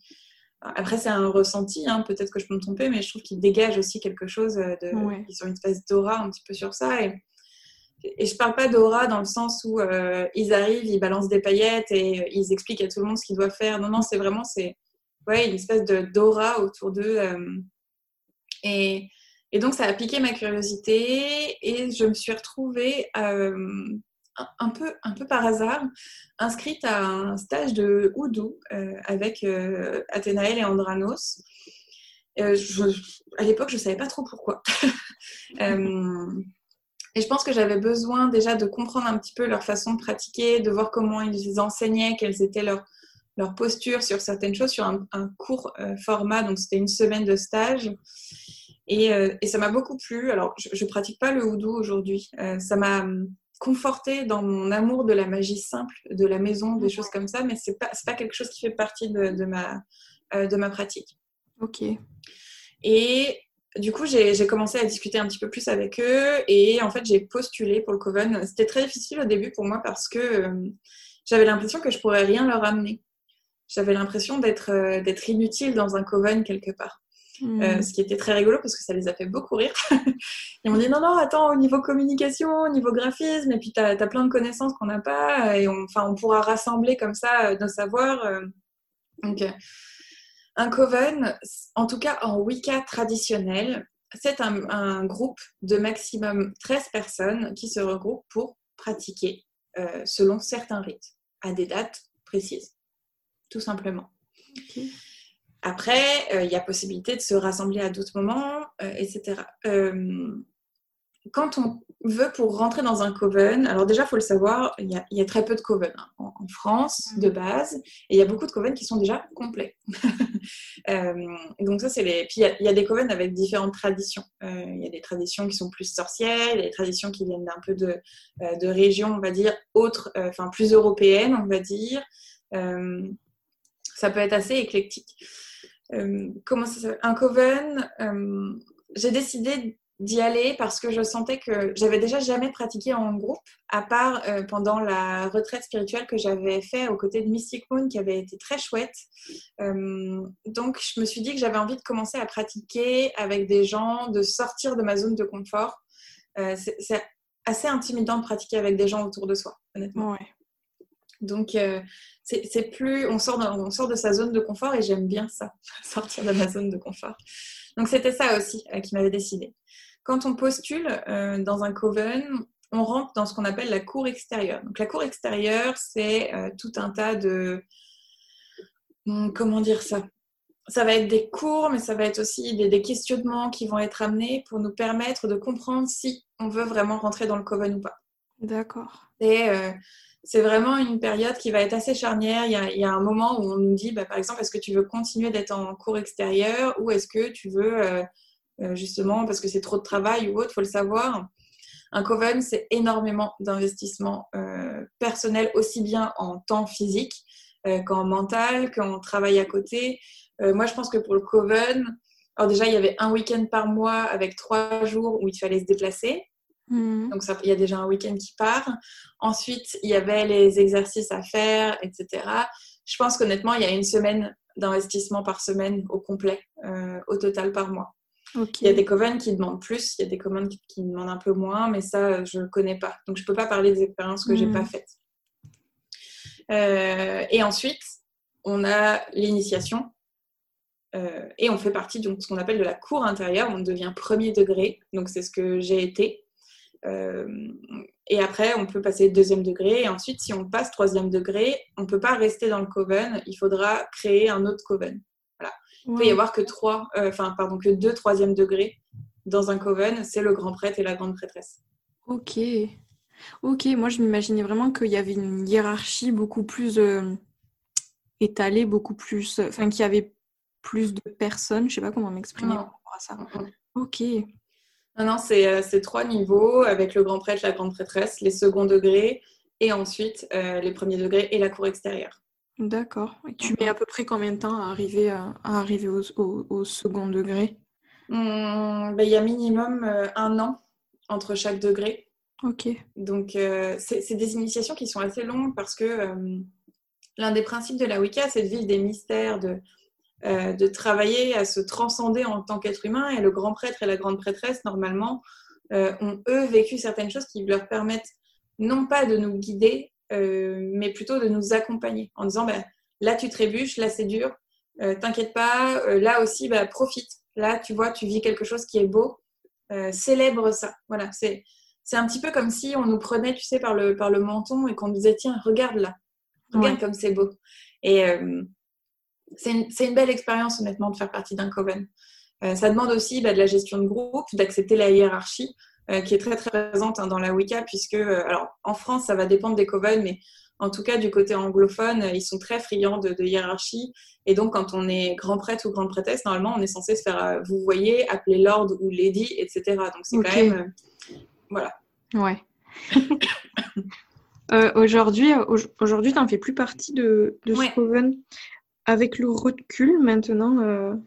après, 0.60 0.96
c'est 0.98 1.08
un 1.10 1.28
ressenti. 1.28 1.86
hein, 1.88 2.02
Peut-être 2.06 2.30
que 2.30 2.38
je 2.40 2.46
peux 2.46 2.54
me 2.54 2.60
tromper, 2.60 2.88
mais 2.88 3.02
je 3.02 3.08
trouve 3.10 3.22
qu'ils 3.22 3.40
dégagent 3.40 3.78
aussi 3.78 4.00
quelque 4.00 4.26
chose. 4.26 4.54
De... 4.54 4.94
Ouais. 4.94 5.24
Ils 5.28 5.36
ont 5.42 5.46
une 5.46 5.52
espèce 5.54 5.84
d'aura 5.86 6.20
un 6.22 6.30
petit 6.30 6.42
peu 6.46 6.54
sur 6.54 6.72
ça. 6.72 7.02
Et, 7.02 7.12
et 8.18 8.26
je 8.26 8.36
parle 8.36 8.54
pas 8.54 8.68
d'aura 8.68 9.06
dans 9.06 9.18
le 9.18 9.24
sens 9.24 9.62
où 9.64 9.80
euh, 9.80 10.26
ils 10.34 10.52
arrivent, 10.54 10.84
ils 10.84 11.00
balancent 11.00 11.28
des 11.28 11.40
paillettes 11.40 11.90
et 11.90 12.28
ils 12.32 12.52
expliquent 12.52 12.82
à 12.82 12.88
tout 12.88 13.00
le 13.00 13.06
monde 13.06 13.18
ce 13.18 13.26
qu'ils 13.26 13.36
doivent 13.36 13.54
faire. 13.56 13.78
Non, 13.80 13.88
non, 13.88 14.02
c'est 14.02 14.16
vraiment 14.18 14.44
c'est 14.44 14.76
ouais, 15.26 15.48
une 15.48 15.54
espèce 15.54 15.84
de 15.84 16.02
d'aura 16.02 16.60
autour 16.60 16.92
d'eux. 16.92 17.18
euh, 17.18 17.56
et, 18.62 19.08
et 19.54 19.60
donc, 19.60 19.72
ça 19.74 19.84
a 19.84 19.92
piqué 19.92 20.18
ma 20.18 20.32
curiosité 20.32 21.56
et 21.62 21.92
je 21.92 22.04
me 22.06 22.12
suis 22.12 22.32
retrouvée 22.32 23.06
euh, 23.16 23.86
un, 24.58 24.68
peu, 24.70 24.92
un 25.04 25.12
peu 25.12 25.28
par 25.28 25.46
hasard 25.46 25.84
inscrite 26.40 26.84
à 26.84 27.04
un 27.04 27.36
stage 27.36 27.72
de 27.72 28.12
Oudou 28.16 28.58
euh, 28.72 28.94
avec 29.04 29.44
euh, 29.44 30.02
Athénaël 30.08 30.58
et 30.58 30.64
Andranos. 30.64 31.40
À 32.36 33.42
l'époque, 33.44 33.68
je 33.68 33.76
ne 33.76 33.80
savais 33.80 33.96
pas 33.96 34.08
trop 34.08 34.24
pourquoi. 34.24 34.60
Et 37.16 37.20
je 37.20 37.28
pense 37.28 37.44
que 37.44 37.52
j'avais 37.52 37.78
besoin 37.78 38.26
déjà 38.26 38.56
de 38.56 38.66
comprendre 38.66 39.06
un 39.06 39.16
petit 39.18 39.34
peu 39.34 39.46
leur 39.46 39.62
façon 39.62 39.94
de 39.94 40.02
pratiquer, 40.02 40.58
de 40.58 40.70
voir 40.72 40.90
comment 40.90 41.20
ils 41.20 41.60
enseignaient, 41.60 42.16
quelles 42.18 42.42
étaient 42.42 42.64
leurs 42.64 42.84
leur 43.36 43.54
posture 43.54 44.02
sur 44.02 44.20
certaines 44.20 44.54
choses, 44.54 44.70
sur 44.70 44.84
un, 44.84 45.28
court 45.38 45.72
format. 46.04 46.42
Donc, 46.42 46.58
c'était 46.58 46.76
une 46.76 46.88
semaine 46.88 47.24
de 47.24 47.36
stage. 47.36 47.92
Et, 48.86 49.12
euh, 49.12 49.34
et 49.40 49.46
ça 49.46 49.58
m'a 49.58 49.70
beaucoup 49.70 49.96
plu. 49.96 50.30
Alors, 50.30 50.54
je 50.58 50.84
ne 50.84 50.88
pratique 50.88 51.18
pas 51.18 51.32
le 51.32 51.44
houdou 51.44 51.70
aujourd'hui. 51.70 52.28
Euh, 52.38 52.58
ça 52.58 52.76
m'a 52.76 53.06
conforté 53.58 54.24
dans 54.24 54.42
mon 54.42 54.70
amour 54.70 55.04
de 55.04 55.12
la 55.12 55.26
magie 55.26 55.58
simple, 55.58 55.94
de 56.10 56.26
la 56.26 56.38
maison, 56.38 56.76
des 56.76 56.88
choses 56.88 57.08
comme 57.08 57.28
ça, 57.28 57.44
mais 57.44 57.56
ce 57.56 57.70
n'est 57.70 57.76
pas, 57.76 58.14
quelque 58.14 58.34
chose 58.34 58.50
qui 58.50 58.60
fait 58.60 58.74
partie 58.74 59.10
de, 59.10 59.28
de 59.28 59.44
ma, 59.44 59.82
euh, 60.34 60.46
de 60.46 60.56
ma 60.56 60.70
pratique. 60.70 61.18
Ok. 61.60 61.82
Et 62.82 63.38
du 63.76 63.92
coup, 63.92 64.06
j'ai 64.06 64.46
commencé 64.46 64.78
à 64.78 64.84
discuter 64.84 65.18
un 65.18 65.26
petit 65.26 65.38
peu 65.38 65.50
plus 65.50 65.68
avec 65.68 65.98
eux 66.00 66.44
et 66.48 66.82
en 66.82 66.90
fait, 66.90 67.04
j'ai 67.04 67.20
postulé 67.20 67.80
pour 67.80 67.92
le 67.92 67.98
Coven. 67.98 68.46
C'était 68.46 68.66
très 68.66 68.84
difficile 68.84 69.20
au 69.20 69.24
début 69.24 69.50
pour 69.50 69.64
moi 69.64 69.80
parce 69.82 70.08
que 70.08 70.18
euh, 70.18 70.68
j'avais 71.24 71.44
l'impression 71.44 71.80
que 71.80 71.90
je 71.90 71.98
pourrais 71.98 72.24
rien 72.24 72.46
leur 72.46 72.64
amener. 72.64 73.02
J'avais 73.66 73.94
l'impression 73.94 74.38
d'être 74.38 74.70
euh, 74.70 75.00
d'être 75.00 75.28
inutile 75.28 75.74
dans 75.74 75.96
un 75.96 76.02
Coven 76.02 76.44
quelque 76.44 76.70
part. 76.72 77.03
Hmm. 77.40 77.62
Euh, 77.62 77.82
ce 77.82 77.92
qui 77.92 78.00
était 78.00 78.16
très 78.16 78.32
rigolo 78.32 78.58
parce 78.62 78.76
que 78.76 78.84
ça 78.84 78.92
les 78.92 79.08
a 79.08 79.14
fait 79.14 79.26
beaucoup 79.26 79.56
rire. 79.56 79.72
Ils 80.64 80.70
m'ont 80.70 80.78
dit 80.78 80.88
non, 80.88 81.00
non, 81.00 81.16
attends, 81.16 81.50
au 81.50 81.56
niveau 81.56 81.80
communication, 81.80 82.48
au 82.60 82.68
niveau 82.68 82.92
graphisme, 82.92 83.50
et 83.50 83.58
puis 83.58 83.72
tu 83.72 83.80
as, 83.80 83.96
plein 84.06 84.24
de 84.24 84.30
connaissances 84.30 84.72
qu'on 84.74 84.86
n'a 84.86 85.00
pas, 85.00 85.58
et 85.58 85.66
on, 85.66 85.84
enfin, 85.84 86.08
on 86.08 86.14
pourra 86.14 86.42
rassembler 86.42 86.96
comme 86.96 87.14
ça 87.14 87.50
euh, 87.50 87.56
nos 87.60 87.68
savoirs. 87.68 88.24
euh. 88.24 88.46
Donc, 89.22 89.42
euh, 89.42 89.50
un 90.56 90.68
coven, 90.70 91.36
en 91.74 91.86
tout 91.86 91.98
cas 91.98 92.18
en 92.22 92.38
Wicca 92.38 92.82
traditionnel, 92.82 93.88
c'est 94.14 94.40
un, 94.40 94.68
un 94.70 95.04
groupe 95.04 95.40
de 95.62 95.76
maximum 95.76 96.54
13 96.62 96.88
personnes 96.92 97.54
qui 97.54 97.68
se 97.68 97.80
regroupent 97.80 98.26
pour 98.28 98.56
pratiquer 98.76 99.44
euh, 99.78 100.02
selon 100.04 100.38
certains 100.38 100.80
rites, 100.80 101.16
à 101.42 101.52
des 101.52 101.66
dates 101.66 102.02
précises, 102.24 102.76
tout 103.50 103.60
simplement. 103.60 104.10
Après, 105.66 106.30
euh, 106.34 106.42
il 106.42 106.52
y 106.52 106.56
a 106.56 106.60
possibilité 106.60 107.16
de 107.16 107.22
se 107.22 107.34
rassembler 107.34 107.80
à 107.80 107.88
d'autres 107.88 108.20
moments, 108.20 108.66
euh, 108.82 108.92
etc. 108.98 109.40
Euh, 109.64 110.36
quand 111.32 111.56
on 111.56 111.80
veut 112.04 112.30
pour 112.34 112.58
rentrer 112.58 112.82
dans 112.82 113.02
un 113.02 113.14
coven, 113.14 113.66
alors 113.66 113.86
déjà, 113.86 114.02
il 114.02 114.08
faut 114.08 114.16
le 114.16 114.20
savoir, 114.20 114.74
il 114.78 114.92
y, 114.92 114.96
a, 114.96 115.06
il 115.10 115.16
y 115.16 115.22
a 115.22 115.24
très 115.24 115.42
peu 115.42 115.54
de 115.54 115.62
coven 115.62 115.90
hein, 115.96 116.06
en, 116.18 116.34
en 116.38 116.48
France 116.48 117.14
de 117.16 117.30
base, 117.30 117.76
et 118.10 118.16
il 118.16 118.18
y 118.18 118.20
a 118.20 118.26
beaucoup 118.26 118.46
de 118.46 118.52
coven 118.52 118.74
qui 118.74 118.84
sont 118.84 118.98
déjà 118.98 119.26
complets. 119.34 119.74
donc 121.60 121.80
ça, 121.80 121.88
c'est 121.88 122.02
les... 122.02 122.26
Puis 122.26 122.42
il 122.42 122.56
y, 122.60 122.68
a 122.68 122.72
des 122.74 122.84
coven 122.84 123.10
avec 123.10 123.32
différentes 123.32 123.72
traditions. 123.72 124.24
Il 124.42 124.82
y 124.82 124.86
a 124.86 124.90
des 124.90 125.00
traditions 125.00 125.48
qui 125.48 125.56
sont 125.56 125.70
plus 125.70 125.90
sorcières, 125.90 126.50
il 126.52 126.58
y 126.58 126.62
a 126.64 126.66
des 126.66 126.72
traditions 126.72 127.10
qui 127.10 127.24
viennent 127.24 127.46
d'un 127.46 127.60
peu 127.64 127.74
de, 127.74 127.96
de 128.60 128.66
régions, 128.66 129.14
on 129.14 129.20
va 129.20 129.30
dire, 129.30 129.54
autres, 129.72 130.12
enfin 130.14 130.50
plus 130.52 130.74
européennes, 130.74 131.34
on 131.42 131.46
va 131.46 131.60
dire. 131.60 132.02
ça 132.52 134.10
peut 134.10 134.20
être 134.20 134.34
assez 134.34 134.56
éclectique. 134.56 135.16
Comment 136.44 136.66
ça 136.66 136.96
Un 137.02 137.14
coven, 137.14 137.88
j'ai 138.96 139.10
décidé 139.10 139.78
d'y 140.00 140.20
aller 140.20 140.54
parce 140.58 140.80
que 140.80 140.90
je 140.90 141.02
sentais 141.02 141.38
que 141.38 141.72
j'avais 141.76 141.98
déjà 141.98 142.18
jamais 142.18 142.50
pratiqué 142.50 142.94
en 142.94 143.14
groupe, 143.14 143.38
à 143.68 143.82
part 143.82 144.22
euh, 144.28 144.42
pendant 144.42 144.80
la 144.80 145.28
retraite 145.28 145.62
spirituelle 145.62 146.06
que 146.06 146.18
j'avais 146.18 146.60
fait 146.62 146.88
aux 146.88 146.96
côtés 146.96 147.22
de 147.22 147.28
Mystic 147.28 147.64
Moon, 147.70 147.88
qui 147.88 147.98
avait 147.98 148.18
été 148.18 148.36
très 148.38 148.58
chouette. 148.58 148.94
Euh, 149.60 150.26
donc, 150.46 150.78
je 150.80 151.00
me 151.00 151.04
suis 151.04 151.20
dit 151.20 151.32
que 151.32 151.38
j'avais 151.38 151.58
envie 151.58 151.76
de 151.76 151.82
commencer 151.82 152.18
à 152.18 152.26
pratiquer 152.26 153.14
avec 153.16 153.46
des 153.46 153.64
gens, 153.64 154.08
de 154.08 154.22
sortir 154.22 154.76
de 154.76 154.82
ma 154.82 154.96
zone 154.96 155.14
de 155.14 155.24
confort. 155.24 155.80
Euh, 156.38 156.56
c'est 156.56 157.02
assez 157.46 157.68
intimidant 157.68 158.18
de 158.18 158.24
pratiquer 158.24 158.58
avec 158.58 158.76
des 158.76 158.88
gens 158.88 159.06
autour 159.06 159.28
de 159.28 159.34
soi, 159.34 159.56
honnêtement. 159.76 160.12
Ouais. 160.12 160.26
Donc, 161.24 161.56
c'est 162.22 162.70
plus, 162.70 163.06
on 163.06 163.18
sort, 163.18 163.38
de, 163.38 163.44
on 163.44 163.70
sort 163.70 163.88
de 163.88 163.94
sa 163.94 164.12
zone 164.12 164.32
de 164.32 164.40
confort 164.40 164.74
et 164.74 164.82
j'aime 164.82 165.06
bien 165.06 165.28
ça, 165.28 165.52
sortir 165.82 166.24
de 166.24 166.32
ma 166.32 166.48
zone 166.48 166.70
de 166.70 166.76
confort. 166.76 167.16
Donc, 167.76 167.88
c'était 167.88 168.12
ça 168.12 168.36
aussi 168.36 168.64
qui 168.82 168.94
m'avait 168.94 169.10
décidé. 169.10 169.54
Quand 170.04 170.26
on 170.26 170.36
postule 170.36 170.86
euh, 171.08 171.42
dans 171.42 171.64
un 171.64 171.72
coven, 171.72 172.46
on 172.72 172.84
rentre 172.84 173.12
dans 173.14 173.24
ce 173.26 173.34
qu'on 173.34 173.44
appelle 173.44 173.70
la 173.70 173.80
cour 173.80 174.06
extérieure. 174.06 174.62
Donc 174.62 174.78
la 174.78 174.86
cour 174.86 175.02
extérieure, 175.02 175.76
c'est 175.76 176.34
euh, 176.34 176.50
tout 176.58 176.72
un 176.76 176.90
tas 176.90 177.14
de... 177.14 177.64
Hmm, 179.06 179.30
comment 179.30 179.60
dire 179.60 179.82
ça? 179.82 180.02
Ça 180.68 180.84
va 180.84 180.94
être 180.94 181.08
des 181.08 181.28
cours, 181.30 181.70
mais 181.70 181.78
ça 181.78 181.94
va 181.94 182.04
être 182.04 182.20
aussi 182.20 182.56
des, 182.56 182.82
questionnements 182.82 183.50
qui 183.50 183.66
vont 183.66 183.78
être 183.78 184.02
amenés 184.02 184.44
pour 184.48 184.60
nous 184.60 184.70
permettre 184.70 185.28
de 185.28 185.34
comprendre 185.34 185.88
si 185.88 186.24
on 186.38 186.48
veut 186.48 186.64
vraiment 186.64 186.98
rentrer 186.98 187.26
dans 187.26 187.36
le 187.36 187.42
coven 187.42 187.74
ou 187.74 187.80
pas. 187.80 187.96
D'accord. 188.38 189.10
Et 189.20 189.48
euh, 189.48 189.72
c'est 190.24 190.40
vraiment 190.40 190.78
une 190.78 190.98
période 190.98 191.36
qui 191.36 191.50
va 191.50 191.60
être 191.60 191.74
assez 191.74 191.94
charnière. 191.94 192.46
Il 192.46 192.78
y 192.78 192.84
a, 192.84 192.92
un 192.92 193.00
moment 193.00 193.40
où 193.40 193.52
on 193.52 193.58
nous 193.58 193.74
dit, 193.74 193.92
bah, 193.92 194.04
par 194.04 194.18
exemple, 194.18 194.40
est-ce 194.40 194.50
que 194.50 194.58
tu 194.58 194.72
veux 194.72 194.84
continuer 194.84 195.30
d'être 195.30 195.52
en 195.52 195.74
cours 195.74 195.98
extérieur 195.98 196.74
ou 196.80 196.90
est-ce 196.90 197.06
que 197.06 197.30
tu 197.30 197.50
veux 197.50 198.04
euh, 198.60 198.76
justement 198.76 199.26
parce 199.26 199.40
que 199.40 199.48
c'est 199.48 199.60
trop 199.60 199.78
de 199.78 199.82
travail 199.82 200.28
ou 200.28 200.38
autre, 200.38 200.50
il 200.52 200.54
faut 200.54 200.60
le 200.60 200.66
savoir. 200.66 201.26
Un 201.92 202.02
coven, 202.02 202.42
c'est 202.42 202.66
énormément 202.70 203.34
d'investissement 203.40 204.28
euh, 204.34 204.84
personnel, 204.98 205.50
aussi 205.54 205.82
bien 205.82 206.12
en 206.18 206.38
temps 206.38 206.66
physique 206.66 207.12
euh, 207.66 207.80
qu'en 207.82 208.04
mental, 208.04 208.70
qu'en 208.70 209.00
travail 209.00 209.38
à 209.38 209.44
côté. 209.44 210.00
moi, 210.40 210.66
je 210.66 210.74
pense 210.74 210.90
que 210.90 210.98
pour 210.98 211.14
le 211.14 211.20
coven, 211.20 211.84
alors 212.36 212.48
déjà, 212.50 212.66
il 212.66 212.72
y 212.72 212.76
avait 212.76 212.96
un 212.98 213.12
week-end 213.12 213.46
par 213.46 213.68
mois 213.68 214.02
avec 214.02 214.34
trois 214.34 214.84
jours 214.84 215.22
où 215.22 215.28
il 215.28 215.38
fallait 215.38 215.60
se 215.60 215.64
déplacer. 215.64 216.24
Mmh. 216.68 217.10
Donc, 217.10 217.22
il 217.42 217.48
y 217.48 217.52
a 217.52 217.56
déjà 217.56 217.78
un 217.78 217.86
week-end 217.86 218.14
qui 218.16 218.34
part. 218.36 218.68
Ensuite, 219.20 219.78
il 219.82 219.90
y 219.90 219.94
avait 219.94 220.26
les 220.26 220.58
exercices 220.58 221.12
à 221.12 221.22
faire, 221.22 221.78
etc. 221.82 222.24
Je 222.84 222.96
pense 222.96 223.16
qu'honnêtement, 223.16 223.54
il 223.54 223.62
y 223.62 223.66
a 223.66 223.70
une 223.70 223.84
semaine 223.84 224.34
d'investissement 224.56 225.22
par 225.22 225.40
semaine 225.40 225.84
au 225.88 226.00
complet, 226.00 226.40
au 227.08 227.16
total 227.16 227.52
par 227.52 227.70
mois. 227.72 227.94
Il 228.34 228.66
y 228.66 228.68
a 228.68 228.72
des 228.72 228.84
coven 228.84 229.18
qui 229.18 229.34
demandent 229.34 229.60
plus, 229.60 229.96
il 229.98 230.02
y 230.02 230.06
a 230.06 230.08
des 230.08 230.18
coven 230.18 230.48
qui, 230.48 230.82
demandent 230.82 231.08
un 231.08 231.18
peu 231.18 231.32
moins, 231.32 231.70
mais 231.70 231.80
ça, 231.80 232.24
je 232.24 232.38
ne 232.38 232.46
connais 232.46 232.78
pas. 232.78 232.96
Donc, 233.06 233.16
je 233.16 233.22
ne 233.22 233.26
peux 233.26 233.34
pas 233.34 233.46
parler 233.46 233.72
des 233.72 233.82
expériences 233.82 234.24
que 234.24 234.34
je 234.34 234.44
n'ai 234.44 234.52
pas 234.52 234.62
hmm. 234.62 234.66
faites. 234.66 234.88
Euh, 236.50 237.24
et 237.30 237.42
ensuite, 237.42 237.82
on 238.44 238.64
a 238.64 239.00
l'initiation. 239.12 239.90
Euh, 240.96 241.28
et 241.38 241.50
on 241.50 241.58
fait 241.58 241.72
partie 241.72 242.00
de 242.00 242.16
ce 242.20 242.26
qu'on 242.26 242.36
appelle 242.36 242.58
de 242.58 242.64
la 242.64 242.74
cour 242.74 243.04
intérieure. 243.04 243.50
On 243.52 243.60
devient 243.60 243.92
premier 243.94 244.32
degré. 244.32 244.80
Donc, 244.92 245.08
c'est 245.08 245.22
ce 245.22 245.30
que 245.30 245.60
j'ai 245.60 245.82
été. 245.82 246.23
Euh, 246.86 247.26
et 248.08 248.20
après, 248.20 248.54
on 248.54 248.66
peut 248.66 248.82
passer 248.82 249.08
deuxième 249.08 249.42
degré. 249.42 249.82
Et 249.82 249.88
ensuite, 249.88 250.20
si 250.20 250.32
on 250.32 250.48
passe 250.48 250.70
troisième 250.70 251.10
degré, 251.10 251.56
on 251.76 251.82
ne 251.82 251.86
peut 251.86 252.00
pas 252.00 252.14
rester 252.14 252.48
dans 252.48 252.60
le 252.60 252.66
coven. 252.66 253.22
Il 253.26 253.34
faudra 253.36 253.86
créer 253.92 254.28
un 254.28 254.44
autre 254.46 254.64
coven. 254.64 255.00
Il 255.86 255.94
peut 255.94 256.06
y 256.06 256.10
avoir 256.10 256.32
que 256.32 256.40
trois, 256.40 256.88
euh, 256.96 257.08
enfin, 257.08 257.34
pardon, 257.36 257.58
que 257.58 257.68
deux 257.68 257.92
troisième 257.92 258.34
degrés 258.34 258.80
dans 259.26 259.50
un 259.50 259.58
coven, 259.58 260.02
c'est 260.04 260.22
le 260.22 260.32
grand 260.32 260.52
prêtre 260.52 260.78
et 260.78 260.82
la 260.82 260.94
grande 260.94 261.14
prêtresse. 261.14 261.62
Ok. 262.06 262.38
Ok, 263.42 263.66
moi 263.76 263.88
je 263.88 264.02
m'imaginais 264.02 264.42
vraiment 264.42 264.70
qu'il 264.70 264.88
y 264.88 264.96
avait 264.96 265.12
une 265.12 265.46
hiérarchie 265.46 266.10
beaucoup 266.10 266.42
plus 266.42 266.78
euh, 266.78 267.14
étalée, 268.20 268.64
beaucoup 268.64 268.94
plus. 268.94 269.38
Enfin, 269.38 269.68
qu'il 269.68 269.80
y 269.80 269.84
avait 269.84 270.14
plus 270.62 270.94
de 270.94 271.10
personnes. 271.10 271.68
Je 271.68 271.76
sais 271.76 271.80
pas 271.80 271.92
comment 271.92 272.10
m'exprimer 272.10 272.54
par 272.54 272.64
rapport 272.64 272.94
à 272.96 273.00
ça. 273.00 273.18
Ok. 273.74 274.02
Non, 274.98 275.04
non, 275.04 275.16
euh, 275.30 275.62
c'est 275.62 275.80
trois 275.80 276.04
niveaux 276.04 276.62
avec 276.62 276.94
le 276.94 277.02
grand 277.02 277.18
prêtre, 277.18 277.42
la 277.42 277.52
grande 277.52 277.74
prêtresse, 277.74 278.20
les 278.20 278.30
seconds 278.30 278.64
degrés 278.64 279.22
et 279.60 279.72
ensuite 279.72 280.26
les 280.32 280.72
premiers 280.72 280.96
degrés 280.96 281.28
et 281.30 281.38
la 281.38 281.48
cour 281.48 281.66
extérieure. 281.66 282.24
D'accord. 282.58 283.16
Et 283.28 283.34
tu 283.34 283.54
mets 283.58 283.68
à 283.68 283.74
peu 283.74 283.84
près 283.84 284.04
combien 284.04 284.32
de 284.32 284.38
temps 284.38 284.56
à 284.56 284.70
arriver, 284.70 285.10
à, 285.10 285.34
arriver 285.42 285.88
au, 285.88 286.64
second 286.64 287.08
degré? 287.08 287.56
Mmh, 288.08 288.94
ben, 288.96 289.02
Il 289.02 289.08
y 289.08 289.16
a 289.16 289.20
minimum 289.20 289.82
euh, 289.82 290.06
un 290.14 290.38
an 290.38 290.60
entre 291.08 291.34
chaque 291.34 291.58
degré. 291.58 292.08
Ok. 292.42 292.68
Donc, 292.96 293.34
euh, 293.34 293.76
c'est 293.78 294.14
des 294.14 294.34
initiations 294.34 294.74
qui 294.74 294.86
sont 294.86 295.00
assez 295.00 295.24
longues 295.24 295.54
parce 295.54 295.74
que 295.74 295.84
euh, 295.84 296.38
l'un 297.16 297.32
des 297.32 297.42
principes 297.42 297.78
de 297.78 297.86
la 297.86 298.00
Wicca, 298.00 298.28
c'est 298.28 298.42
de 298.42 298.48
vivre 298.48 298.66
des 298.66 298.78
mystères, 298.78 299.40
de, 299.40 299.60
de 300.24 300.66
travailler 300.66 301.36
à 301.36 301.44
se 301.44 301.60
transcender 301.60 302.24
en 302.24 302.42
tant 302.42 302.58
qu'être 302.58 302.86
humain. 302.86 303.10
Et 303.10 303.20
le 303.20 303.30
grand 303.30 303.52
prêtre 303.52 303.82
et 303.82 303.86
la 303.86 303.96
grande 303.96 304.18
prêtresse, 304.18 304.64
normalement, 304.64 305.22
ont 305.70 306.22
eux 306.28 306.46
vécu 306.46 306.78
certaines 306.78 307.10
choses 307.10 307.26
qui 307.26 307.44
leur 307.44 307.68
permettent 307.68 308.08
non 308.58 308.86
pas 308.86 309.06
de 309.06 309.16
nous 309.16 309.36
guider, 309.38 309.92
euh, 310.12 310.58
mais 310.74 310.92
plutôt 310.92 311.18
de 311.18 311.28
nous 311.28 311.52
accompagner 311.52 312.12
en 312.14 312.24
disant 312.24 312.46
bah, 312.46 312.64
là 313.00 313.16
tu 313.16 313.28
trébuches, 313.28 313.76
là 313.78 313.88
c'est 313.88 314.04
dur, 314.04 314.34
euh, 314.82 314.94
t'inquiète 314.94 315.32
pas, 315.32 315.80
euh, 315.86 316.00
là 316.00 316.22
aussi 316.22 316.48
bah, 316.48 316.66
profite, 316.66 317.10
là 317.36 317.58
tu 317.58 317.74
vois, 317.74 317.90
tu 317.90 318.06
vis 318.06 318.20
quelque 318.20 318.44
chose 318.44 318.66
qui 318.66 318.78
est 318.78 318.86
beau, 318.86 319.20
célèbre 319.90 320.52
ça. 320.52 320.72
Voilà, 320.88 321.10
c'est 321.10 321.42
c'est 321.82 321.96
un 321.96 322.06
petit 322.06 322.20
peu 322.20 322.30
comme 322.30 322.50
si 322.50 322.74
on 322.76 322.86
nous 322.86 322.98
prenait, 322.98 323.34
tu 323.34 323.42
sais, 323.42 323.58
par 323.58 323.74
le, 323.74 323.96
par 323.96 324.08
le 324.08 324.20
menton 324.20 324.68
et 324.68 324.74
qu'on 324.74 324.88
nous 324.88 324.94
disait, 324.94 325.16
tiens, 325.16 325.36
regarde 325.44 325.76
là, 325.76 325.96
regarde 326.52 326.78
comme 326.78 326.94
c'est 326.94 327.12
beau. 327.12 327.28
Et 327.82 328.04
c'est 329.36 329.50
une, 329.50 329.66
une, 329.80 329.94
belle 329.94 330.10
expérience, 330.10 330.60
honnêtement, 330.60 330.90
de 330.90 330.96
faire 330.96 331.10
partie 331.10 331.34
d'un 331.34 331.50
coven. 331.50 331.86
ça 332.42 332.68
demande 332.68 332.90
aussi 332.90 333.20
bah, 333.20 333.32
de 333.32 333.38
la 333.38 333.46
gestion 333.46 333.78
de 333.78 333.86
groupe, 333.86 334.26
d'accepter 334.32 334.76
la 334.76 334.90
hiérarchie. 334.90 335.54
Euh, 335.90 336.00
qui 336.00 336.14
est 336.14 336.18
très 336.18 336.34
très 336.36 336.70
présente 336.70 336.98
hein, 336.98 337.06
dans 337.06 337.18
la 337.18 337.34
Wicca, 337.34 337.60
puisque, 337.60 337.92
euh, 337.92 338.24
alors 338.24 338.58
en 338.62 338.72
France, 338.72 339.04
ça 339.04 339.14
va 339.14 339.26
dépendre 339.26 339.54
des 339.54 339.66
coven, 339.66 340.02
mais 340.02 340.18
en 340.58 340.70
tout 340.70 340.82
cas 340.82 340.96
du 340.96 341.10
côté 341.10 341.34
anglophone, 341.34 342.10
ils 342.14 342.22
sont 342.22 342.38
très 342.38 342.58
friands 342.58 342.96
de, 342.96 343.14
hiérarchie. 343.22 343.92
Et 344.24 344.32
donc, 344.32 344.54
quand 344.54 344.72
on 344.72 344.88
est 344.88 345.14
grand 345.14 345.36
prêtre 345.36 345.68
ou 345.68 345.72
grande 345.72 345.90
prêtresse, 345.90 346.24
normalement, 346.24 346.54
on 346.56 346.62
est 346.62 346.66
censé 346.66 346.96
se 346.96 347.02
faire, 347.02 347.22
euh, 347.22 347.40
vous 347.46 347.58
voyez, 347.64 348.08
appeler 348.08 348.38
lord 348.38 348.72
ou 348.80 348.88
lady, 348.88 349.34
etc. 349.36 349.62
Donc, 349.76 350.04
c'est 350.04 350.16
quand 350.16 350.34
même. 350.34 350.72
voilà. 351.50 351.74
Ouais. 352.14 352.42
aujourd'hui, 354.74 355.32
aujourd'hui, 355.80 356.12
tu 356.12 356.18
n'en 356.18 356.26
fais 356.26 356.38
plus 356.38 356.54
partie 356.54 356.94
de, 356.94 357.38
de 357.44 357.54
ce 357.54 357.74
coven? 357.74 358.16
Avec 358.86 359.18
le 359.18 359.30
recul 359.30 359.98
maintenant, 360.00 360.98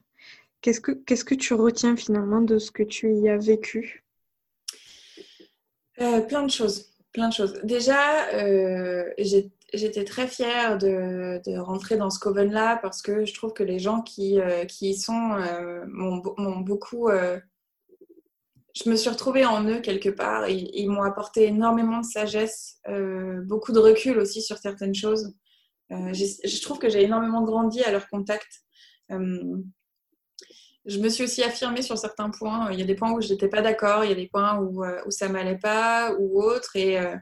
qu'est-ce 0.62 0.82
que 0.82 0.92
qu'est-ce 0.92 1.26
que 1.26 1.36
tu 1.36 1.54
retiens 1.54 1.96
finalement 1.96 2.42
de 2.42 2.58
ce 2.58 2.72
que 2.72 2.84
tu 2.84 3.14
y 3.14 3.30
as 3.30 3.38
vécu? 3.38 4.04
Euh, 6.00 6.22
plein 6.22 6.44
de 6.44 6.52
choses. 6.52 6.86
Déjà, 7.64 8.30
euh, 8.34 9.12
j'étais 9.74 10.04
très 10.04 10.28
fière 10.28 10.78
de, 10.78 11.58
rentrer 11.60 11.98
dans 11.98 12.12
ce 12.12 12.20
coven-là 12.20 12.78
parce 12.78 13.02
que 13.02 13.26
je 13.26 13.34
trouve 13.34 13.54
que 13.54 13.64
les 13.64 13.80
gens 13.80 14.02
qui, 14.02 14.40
euh, 14.40 14.66
y 14.82 14.94
sont 14.94 15.38
m'ont 15.88 16.60
beaucoup... 16.60 17.10
je 17.10 18.90
me 18.90 18.96
suis 18.96 19.10
retrouvée 19.10 19.46
en 19.46 19.68
eux 19.68 19.80
quelque 19.80 20.10
part. 20.10 20.48
Ils 20.48 20.90
m'ont 20.90 21.04
apporté 21.04 21.46
énormément 21.46 22.02
de 22.02 22.06
sagesse, 22.06 22.80
beaucoup 23.46 23.72
de 23.72 23.80
recul 23.80 24.20
aussi 24.20 24.44
sur 24.44 24.58
certaines 24.58 24.96
choses. 24.96 25.34
Je 25.90 26.62
trouve 26.62 26.80
que 26.80 26.90
j'ai 26.90 27.04
énormément 27.04 27.44
grandi 27.44 27.84
à 27.84 27.92
leur 27.92 28.08
contact 28.10 28.64
je 30.88 31.00
me 31.00 31.10
suis 31.10 31.24
aussi 31.26 31.44
affirmée 31.44 31.82
sur 31.82 31.98
certains 31.98 32.30
points. 32.30 32.72
Il 32.72 32.80
y 32.80 32.82
a 32.82 32.86
des 32.86 32.96
points 32.96 33.12
où 33.12 33.22
je 33.22 33.30
n'étais 33.30 33.50
pas 33.50 33.62
d'accord, 33.62 34.06
il 34.06 34.10
y 34.10 34.14
a 34.14 34.16
des 34.16 34.28
points 34.28 34.58
où, 34.58 34.84
euh, 34.84 35.02
où 35.06 35.12
ça 35.12 35.28
m'allait 35.28 35.58
pas 35.58 36.14
ou 36.18 36.42
autre. 36.42 36.76
Et 36.76 36.98
euh, 36.98 37.16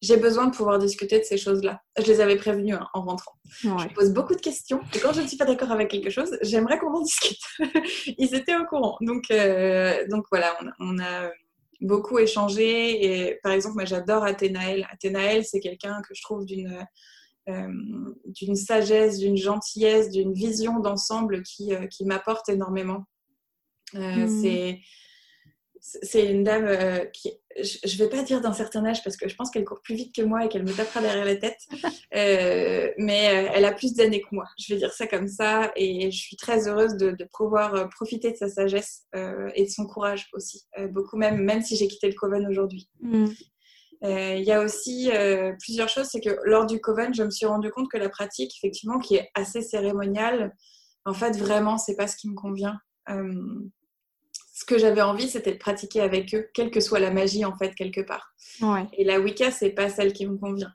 j'ai 0.00 0.16
besoin 0.16 0.46
de 0.46 0.54
pouvoir 0.54 0.78
discuter 0.78 1.18
de 1.18 1.24
ces 1.24 1.36
choses-là. 1.36 1.82
Je 1.98 2.04
les 2.04 2.20
avais 2.20 2.36
prévenus 2.36 2.76
hein, 2.76 2.86
en 2.94 3.02
rentrant. 3.02 3.32
Je 3.62 3.94
pose 3.94 4.12
beaucoup 4.12 4.34
de 4.36 4.40
questions. 4.40 4.80
Et 4.94 5.00
quand 5.00 5.12
je 5.12 5.20
ne 5.22 5.26
suis 5.26 5.36
pas 5.36 5.44
d'accord 5.44 5.72
avec 5.72 5.90
quelque 5.90 6.08
chose, 6.08 6.38
j'aimerais 6.42 6.78
qu'on 6.78 6.94
en 6.94 7.02
discute. 7.02 7.40
Ils 8.16 8.34
étaient 8.34 8.56
au 8.56 8.64
courant. 8.64 8.96
Donc, 9.00 9.24
euh, 9.32 10.06
donc 10.08 10.24
voilà, 10.30 10.56
on, 10.78 10.98
a 11.00 11.30
beaucoup 11.80 12.18
échangé. 12.18 13.04
Et 13.04 13.40
par 13.42 13.52
exemple, 13.52 13.74
moi, 13.74 13.84
j'adore 13.86 14.22
Athénaël. 14.22 14.86
Athénaël, 14.90 15.44
c'est 15.44 15.60
quelqu'un 15.60 16.00
que 16.08 16.14
je 16.14 16.22
trouve 16.22 16.46
d'une 16.46 16.86
d'une 18.24 18.56
sagesse, 18.56 19.18
d'une 19.18 19.36
gentillesse, 19.36 20.10
d'une 20.10 20.32
vision 20.32 20.80
d'ensemble 20.80 21.42
qui, 21.42 21.72
qui 21.90 22.04
m'apporte 22.04 22.48
énormément. 22.48 23.04
Mmh. 23.94 24.42
C'est 24.42 24.80
c'est 25.80 26.30
une 26.30 26.44
dame 26.44 26.66
euh, 26.66 27.04
qui, 27.06 27.32
je 27.58 27.94
ne 27.94 27.98
vais 27.98 28.08
pas 28.08 28.22
dire 28.22 28.40
d'un 28.40 28.52
certain 28.52 28.84
âge 28.84 29.02
parce 29.02 29.16
que 29.16 29.28
je 29.28 29.34
pense 29.34 29.50
qu'elle 29.50 29.64
court 29.64 29.80
plus 29.82 29.94
vite 29.94 30.14
que 30.14 30.22
moi 30.22 30.44
et 30.44 30.48
qu'elle 30.48 30.62
me 30.62 30.72
tapera 30.72 31.00
derrière 31.00 31.24
la 31.24 31.36
tête, 31.36 31.58
euh, 32.14 32.90
mais 32.98 33.28
euh, 33.28 33.50
elle 33.54 33.64
a 33.64 33.72
plus 33.72 33.94
d'années 33.94 34.20
que 34.20 34.28
moi. 34.32 34.46
Je 34.58 34.72
vais 34.72 34.78
dire 34.78 34.92
ça 34.92 35.06
comme 35.06 35.28
ça 35.28 35.72
et 35.76 36.10
je 36.10 36.18
suis 36.18 36.36
très 36.36 36.68
heureuse 36.68 36.96
de, 36.96 37.16
pouvoir 37.32 37.88
profiter 37.90 38.32
de 38.32 38.36
sa 38.36 38.48
sagesse 38.48 39.06
et 39.14 39.64
de 39.64 39.70
son 39.70 39.86
courage 39.86 40.28
aussi, 40.32 40.64
beaucoup 40.90 41.16
même, 41.16 41.42
même 41.42 41.62
si 41.62 41.76
j'ai 41.76 41.88
quitté 41.88 42.08
le 42.08 42.14
Coven 42.14 42.46
aujourd'hui. 42.46 42.88
Mm. 43.00 43.26
Il 44.02 44.42
y 44.42 44.52
a 44.52 44.62
aussi 44.62 45.10
plusieurs 45.60 45.88
choses, 45.88 46.08
c'est 46.10 46.20
que 46.20 46.38
lors 46.44 46.66
du 46.66 46.80
Coven, 46.80 47.12
je 47.12 47.22
me 47.22 47.30
suis 47.30 47.46
rendu 47.46 47.70
compte 47.70 47.90
que 47.90 47.98
la 47.98 48.08
pratique, 48.08 48.54
effectivement, 48.56 48.98
qui 48.98 49.16
est 49.16 49.28
assez 49.34 49.60
cérémoniale, 49.60 50.54
en 51.04 51.12
fait, 51.12 51.36
vraiment, 51.36 51.76
c'est 51.76 51.96
pas 51.96 52.06
ce 52.06 52.16
qui 52.16 52.30
me 52.30 52.34
convient 52.34 52.78
ce 54.60 54.66
que 54.66 54.76
j'avais 54.76 55.00
envie, 55.00 55.26
c'était 55.26 55.52
de 55.52 55.58
pratiquer 55.58 56.02
avec 56.02 56.34
eux, 56.34 56.50
quelle 56.52 56.70
que 56.70 56.80
soit 56.80 57.00
la 57.00 57.10
magie, 57.10 57.46
en 57.46 57.56
fait, 57.56 57.74
quelque 57.74 58.02
part. 58.02 58.34
Et 58.92 59.04
la 59.04 59.18
Wicca, 59.18 59.50
c'est 59.50 59.70
pas 59.70 59.88
celle 59.88 60.12
qui 60.12 60.26
me 60.26 60.36
convient. 60.36 60.70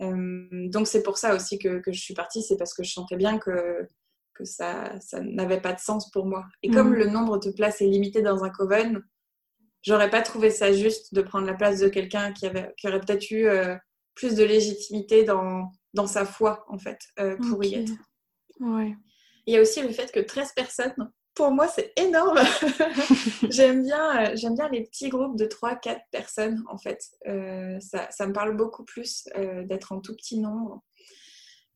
Euh, 0.00 0.68
donc, 0.68 0.86
c'est 0.86 1.02
pour 1.02 1.18
ça 1.18 1.34
aussi 1.34 1.58
que, 1.58 1.82
je 1.84 2.00
suis 2.00 2.14
partie, 2.14 2.42
c'est 2.42 2.56
parce 2.56 2.72
que 2.74 2.84
je 2.84 2.92
sentais 2.92 3.16
bien 3.16 3.38
que, 3.38 3.88
que 4.34 4.44
ça, 4.44 5.00
ça 5.00 5.20
n'avait 5.20 5.60
pas 5.60 5.72
de 5.72 5.80
sens 5.80 6.08
pour 6.12 6.26
moi. 6.26 6.44
Et 6.62 6.70
comme 6.70 6.90
mhm. 6.90 6.94
le 6.94 7.06
nombre 7.06 7.38
de 7.38 7.50
places 7.50 7.80
est 7.80 7.88
limité 7.88 8.22
dans 8.22 8.44
un 8.44 8.50
coven, 8.50 9.02
j'aurais 9.82 10.10
pas 10.10 10.22
trouvé 10.22 10.50
ça 10.50 10.72
juste 10.72 11.14
de 11.14 11.22
prendre 11.22 11.46
la 11.46 11.54
place 11.54 11.80
de 11.80 11.88
quelqu'un 11.88 12.32
qui, 12.32 12.46
avait, 12.46 12.72
qui 12.76 12.88
aurait 12.88 13.00
peut-être 13.00 13.30
eu 13.30 13.46
euh, 13.46 13.76
plus 14.14 14.34
de 14.34 14.44
légitimité 14.44 15.24
dans, 15.24 15.70
dans 15.94 16.06
sa 16.06 16.24
foi, 16.24 16.64
en 16.68 16.78
fait, 16.78 16.98
euh, 17.18 17.36
pour 17.48 17.62
y 17.64 17.74
être. 17.74 17.92
Il 19.46 19.54
y 19.54 19.56
a 19.56 19.60
aussi 19.60 19.82
le 19.82 19.90
fait 19.90 20.12
que 20.12 20.20
13 20.20 20.52
personnes 20.54 20.94
pour 21.34 21.52
moi, 21.52 21.68
c'est 21.68 21.92
énorme. 21.96 22.40
j'aime 23.48 23.84
bien, 23.84 24.32
euh, 24.32 24.32
j'aime 24.34 24.56
bien 24.56 24.68
les 24.70 24.82
petits 24.82 25.08
groupes 25.08 25.38
de 25.38 25.46
3-4 25.46 26.00
personnes, 26.10 26.64
en 26.68 26.78
fait. 26.78 27.00
Ça, 27.80 28.10
ça, 28.10 28.26
me 28.26 28.32
parle 28.32 28.56
beaucoup 28.56 28.84
plus 28.84 29.22
d'être 29.64 29.92
en 29.92 30.00
tout 30.00 30.16
petit 30.16 30.40
nombre. 30.40 30.82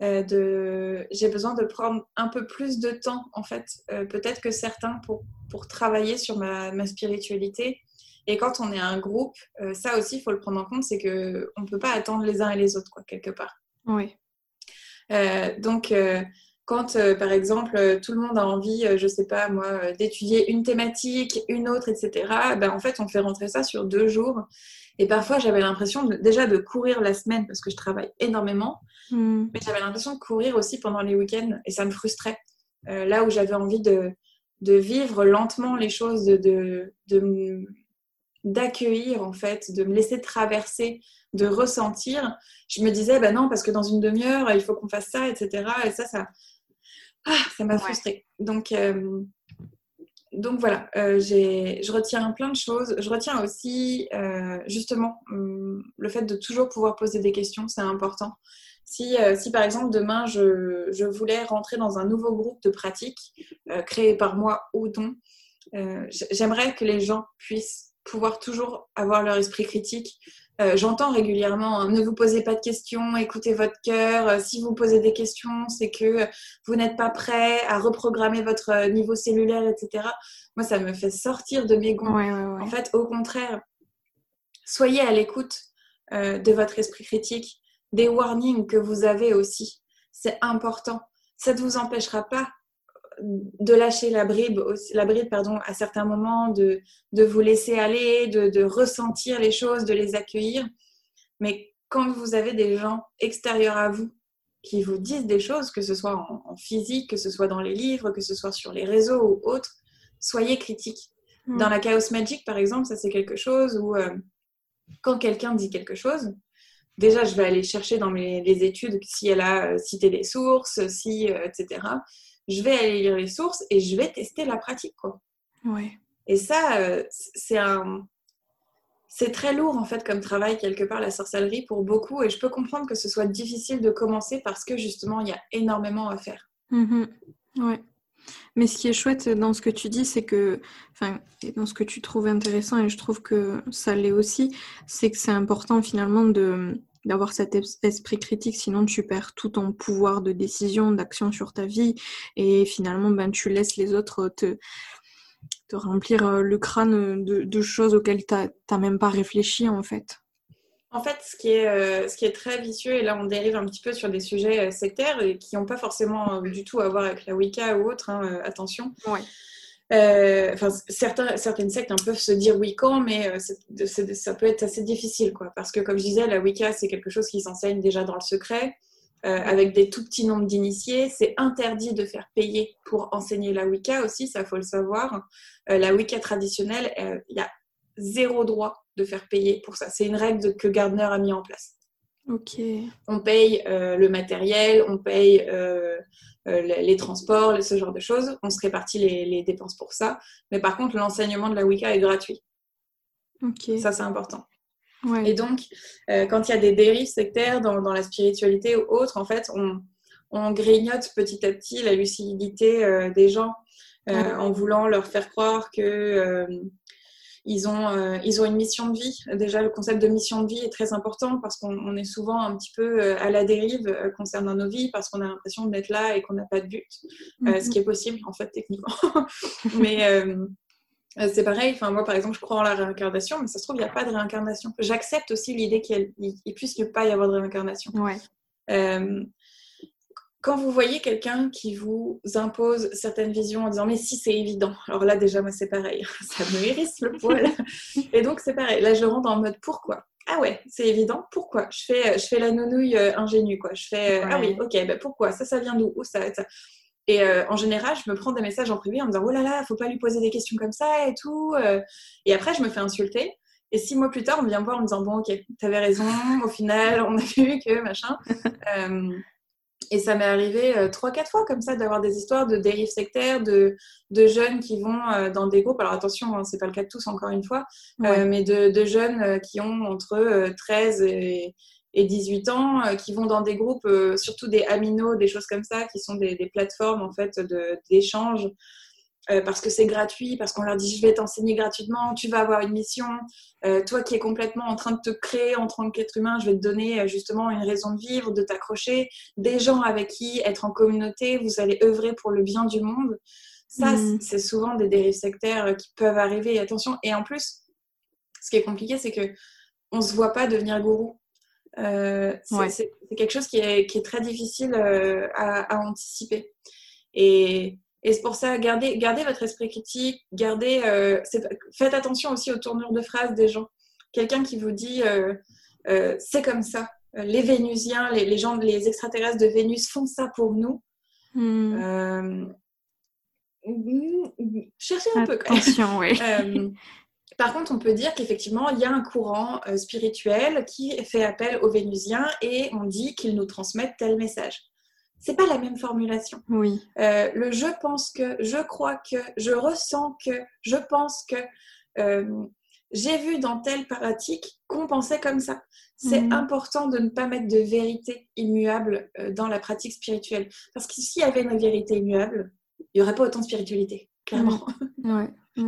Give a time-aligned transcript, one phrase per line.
[0.00, 1.06] de...
[1.12, 3.66] J'ai besoin de prendre un peu plus de temps, en fait.
[3.86, 7.80] Peut-être que certains pour, pour travailler sur ma, ma, spiritualité.
[8.26, 9.36] Et quand on est un groupe,
[9.72, 12.40] ça aussi, il faut le prendre en compte, c'est qu'on ne peut pas attendre les
[12.40, 13.54] uns et les autres, quoi, quelque part.
[13.86, 14.14] Oui.
[15.58, 15.92] donc,
[16.64, 19.92] quand, euh, par exemple, euh, tout le monde a envie, euh, je sais pas moi,
[19.92, 22.10] d'étudier une thématique, une autre, etc.,
[22.58, 24.42] ben, en fait, on fait rentrer ça sur deux jours.
[24.98, 29.46] Et parfois, j'avais l'impression déjà de courir la semaine parce que je travaille énormément, hmm.
[29.52, 32.38] mais j'avais l'impression de courir aussi pendant les week-ends et ça me frustrait.
[32.86, 34.12] là où j'avais envie de,
[34.60, 37.66] de, vivre lentement les choses, de, de,
[38.44, 41.00] d'accueillir en fait, de me laisser traverser,
[41.32, 42.36] de ressentir,
[42.68, 45.28] je me disais, ben non, parce que dans une demi-heure, il faut qu'on fasse ça,
[45.28, 45.64] etc.
[45.84, 46.26] Et ça, ça,
[47.24, 48.26] ah, ça m'a frustrée.
[48.38, 49.22] Donc, euh,
[50.32, 52.94] donc voilà, euh, je retiens plein de choses.
[52.98, 57.82] Je retiens aussi euh, justement hum, le fait de toujours pouvoir poser des questions, c'est
[57.82, 58.32] important.
[58.84, 63.32] Si, si, par exemple demain je, je, voulais rentrer dans un nouveau groupe de pratique
[63.86, 65.14] créé par moi ou non,
[66.30, 70.18] j'aimerais que les gens puissent pouvoir toujours avoir leur esprit critique,
[70.60, 74.28] euh, j'entends régulièrement, hein, ne vous posez pas de questions, écoutez votre cœur.
[74.28, 76.28] Euh, si vous posez des questions, c'est que
[76.66, 80.04] vous n'êtes pas prêt à reprogrammer votre euh, niveau cellulaire, etc.
[80.56, 82.60] Moi, ça me fait sortir de mes gonds.
[82.60, 83.60] En fait, au contraire,
[84.64, 85.58] soyez à l'écoute
[86.12, 87.58] de votre esprit critique,
[87.92, 89.80] des warnings que vous avez aussi.
[90.12, 91.00] C'est important.
[91.38, 92.50] Ça ne vous empêchera pas
[93.22, 94.60] de lâcher la bride,
[94.94, 96.80] la bride pardon, à certains moments, de,
[97.12, 100.66] de vous laisser aller, de, de, ressentir les choses, de les accueillir.
[101.40, 104.10] Mais quand vous avez des gens extérieurs à vous
[104.62, 107.74] qui vous disent des choses, que ce soit en, physique, que ce soit dans les
[107.74, 109.74] livres, que ce soit sur les réseaux ou autres,
[110.20, 111.10] soyez critiques.
[111.46, 111.58] Mm.
[111.58, 114.10] Dans la Chaos Magic, par exemple, ça c'est quelque chose où euh,
[115.00, 116.34] quand quelqu'un dit quelque chose,
[116.98, 120.22] déjà je vais aller chercher dans mes, les études si elle a euh, cité des
[120.22, 121.80] sources, si, euh, etc
[122.48, 124.96] je vais aller lire les sources et je vais tester la pratique.
[124.96, 125.20] Quoi.
[125.64, 125.98] Ouais.
[126.26, 128.06] Et ça, euh, c'est un.
[129.08, 132.38] C'est très lourd en fait comme travail quelque part la sorcellerie pour beaucoup et je
[132.38, 136.08] peux comprendre que ce soit difficile de commencer parce que justement il y a énormément
[136.08, 136.48] à faire.
[136.70, 137.08] Mm-hmm.
[137.58, 137.82] Ouais.
[138.56, 140.60] Mais ce qui est chouette dans ce que tu dis, c'est que,
[140.92, 144.54] enfin, et dans ce que tu trouves intéressant, et je trouve que ça l'est aussi,
[144.86, 149.72] c'est que c'est important finalement de, d'avoir cet esprit critique, sinon tu perds tout ton
[149.72, 151.94] pouvoir de décision, d'action sur ta vie,
[152.36, 154.58] et finalement ben, tu laisses les autres te,
[155.68, 160.18] te remplir euh, le crâne de, choses auxquelles tu n'as même pas réfléchi en fait.
[160.94, 163.56] En fait, ce qui, est, euh, ce qui est très vicieux, et là on dérive
[163.56, 166.80] un petit peu sur des sujets euh, sectaires et qui n'ont pas forcément du tout
[166.80, 168.92] à voir avec la Wicca ou autre, hein, attention.
[169.06, 169.20] Ouais.
[169.92, 175.32] Euh, enfin, certaines sectes peuvent se dire Wiccan, mais euh, ça peut être assez difficile,
[175.32, 175.52] quoi.
[175.54, 178.20] Parce que, comme je disais, la Wicca, c'est quelque chose qui s'enseigne déjà dans le
[178.20, 178.74] secret,
[179.26, 181.10] euh, avec des tout petits nombres d'initiés.
[181.10, 185.28] C'est interdit de faire payer pour enseigner la Wicca aussi, ça faut le savoir.
[185.68, 186.92] la Wicca traditionnelle,
[187.28, 187.50] il y a
[187.98, 189.90] zéro droit de faire payer pour ça.
[189.90, 191.76] C'est une règle que Gardner a mis en place.
[192.28, 192.60] Ok.
[193.08, 195.44] On paye le matériel, on paye
[196.48, 198.36] euh, les transports, ce genre de choses.
[198.42, 200.18] On se répartit les, dépenses pour ça.
[200.50, 202.42] Mais par contre, l'enseignement de la Wicca est gratuit.
[203.78, 204.44] Ça, c'est important.
[205.24, 205.60] Et donc,
[206.10, 209.50] euh, quand il y a des dérives sectaires dans, la spiritualité ou autre, en fait,
[209.54, 213.52] on, grignote petit à petit la lucidité euh, des gens
[214.08, 216.48] en voulant leur faire croire que
[217.44, 219.18] ils ont, euh, ils ont une mission de vie.
[219.34, 222.56] Déjà, le concept de mission de vie est très important parce qu'on est souvent un
[222.56, 225.88] petit peu euh, à la dérive euh, concernant nos vies parce qu'on a l'impression d'être
[225.88, 227.68] là et qu'on n'a pas de but, ce mhm.
[227.70, 228.94] qui est possible en fait techniquement.
[229.78, 230.24] mais
[231.34, 233.76] c'est pareil, enfin, moi par exemple, je crois en la réincarnation, mais ça se trouve,
[233.76, 234.72] il n'y a pas de réincarnation.
[234.78, 236.12] J'accepte aussi l'idée qu'il
[236.54, 237.92] puisse ne pas y avoir de réincarnation.
[237.94, 238.16] Ouais
[240.42, 244.74] quand vous voyez quelqu'un qui vous impose certaines visions en disant mais si c'est évident,
[244.88, 247.48] alors là déjà moi c'est pareil, ça me hérisse le poil.
[248.12, 250.04] Et donc c'est pareil, là je rentre en mode pourquoi?
[250.26, 251.68] Ah ouais, c'est évident, pourquoi?
[251.70, 253.70] Je fais, je fais la nounouille euh, ingénue quoi.
[253.74, 255.32] Je fais ah oui, ok, ben pourquoi?
[255.32, 255.94] Ça, ça vient d'où?
[256.02, 256.44] Ça, ça?
[257.08, 259.30] Et euh, en général, je me prends des messages en privé en me disant oh
[259.30, 261.54] là là, faut pas lui poser des questions comme ça et tout.
[261.56, 261.80] Euh.
[262.26, 263.32] Et après, je me fais insulter.
[263.72, 265.80] Et six mois plus tard, on vient me voir en me disant bon ok, t'avais
[265.80, 266.04] raison.
[266.44, 268.16] Au final, on a vu que machin.
[269.90, 272.88] Et ça m'est arrivé euh, trois, quatre fois comme ça d'avoir des histoires de dérives
[272.88, 273.76] sectaires, de,
[274.10, 275.80] de jeunes qui vont euh, dans des groupes.
[275.80, 277.64] Alors attention, hein, c'est pas le cas de tous encore une fois,
[278.04, 281.54] euh, mais de, de, jeunes qui ont entre 13 et,
[281.94, 285.86] et 18 ans, qui vont dans des groupes, surtout des aminos, des choses comme ça,
[285.88, 287.40] qui sont des, des plateformes en fait
[287.90, 288.48] d'échange
[289.30, 292.40] euh, parce que c'est gratuit, parce qu'on leur dit je vais t'enseigner gratuitement, tu vas
[292.40, 293.06] avoir une mission.
[293.64, 296.46] Euh, toi qui es complètement en train de te créer en tant qu'être humain, je
[296.46, 300.40] vais te donner euh, justement une raison de vivre, de t'accrocher, des gens avec qui
[300.44, 303.16] être en communauté, vous allez œuvrer pour le bien du monde.
[303.68, 304.20] Ça, mm.
[304.20, 306.58] c'est souvent des dérives sectaires qui peuvent arriver.
[306.58, 306.98] Attention.
[307.04, 307.62] Et en plus,
[308.40, 309.32] ce qui est compliqué, c'est que
[309.92, 311.20] on se voit pas devenir gourou.
[311.76, 316.52] c'est quelque chose qui est, qui est très difficile à, à anticiper.
[317.14, 321.20] Et et c'est pour ça, gardez, gardez votre esprit critique, gardez, euh,
[321.72, 323.68] faites attention aussi aux tournures de phrases des gens.
[324.12, 325.34] Quelqu'un qui vous dit euh,
[325.88, 330.52] euh, c'est comme ça, les Vénusiens, les, gens, les extraterrestres de Vénus font ça pour
[330.52, 330.82] nous.
[331.34, 332.52] Hmm.
[334.78, 335.34] cherchez un peu.
[335.34, 336.18] Attention, oui.
[337.38, 341.58] Par contre, on peut dire qu'effectivement, il y a un courant spirituel qui fait appel
[341.62, 344.71] aux Vénusiens et on dit qu'ils nous transmettent tel message
[345.22, 346.42] c'est pas la même formulation.
[346.48, 346.82] Oui.
[346.98, 351.36] Euh, le je pense que, je crois que, je ressens que, je pense que,
[351.98, 352.44] euh,
[352.90, 355.62] j'ai vu dans telle pratique qu'on pensait comme ça.
[355.96, 356.32] C'est mhm.
[356.32, 360.48] important de ne pas mettre de vérité immuable euh, dans la pratique spirituelle.
[360.74, 364.10] Parce que s'il y avait une vérité immuable, il n'y aurait pas autant de spiritualité,
[364.26, 364.66] clairement.
[365.04, 365.24] Oui,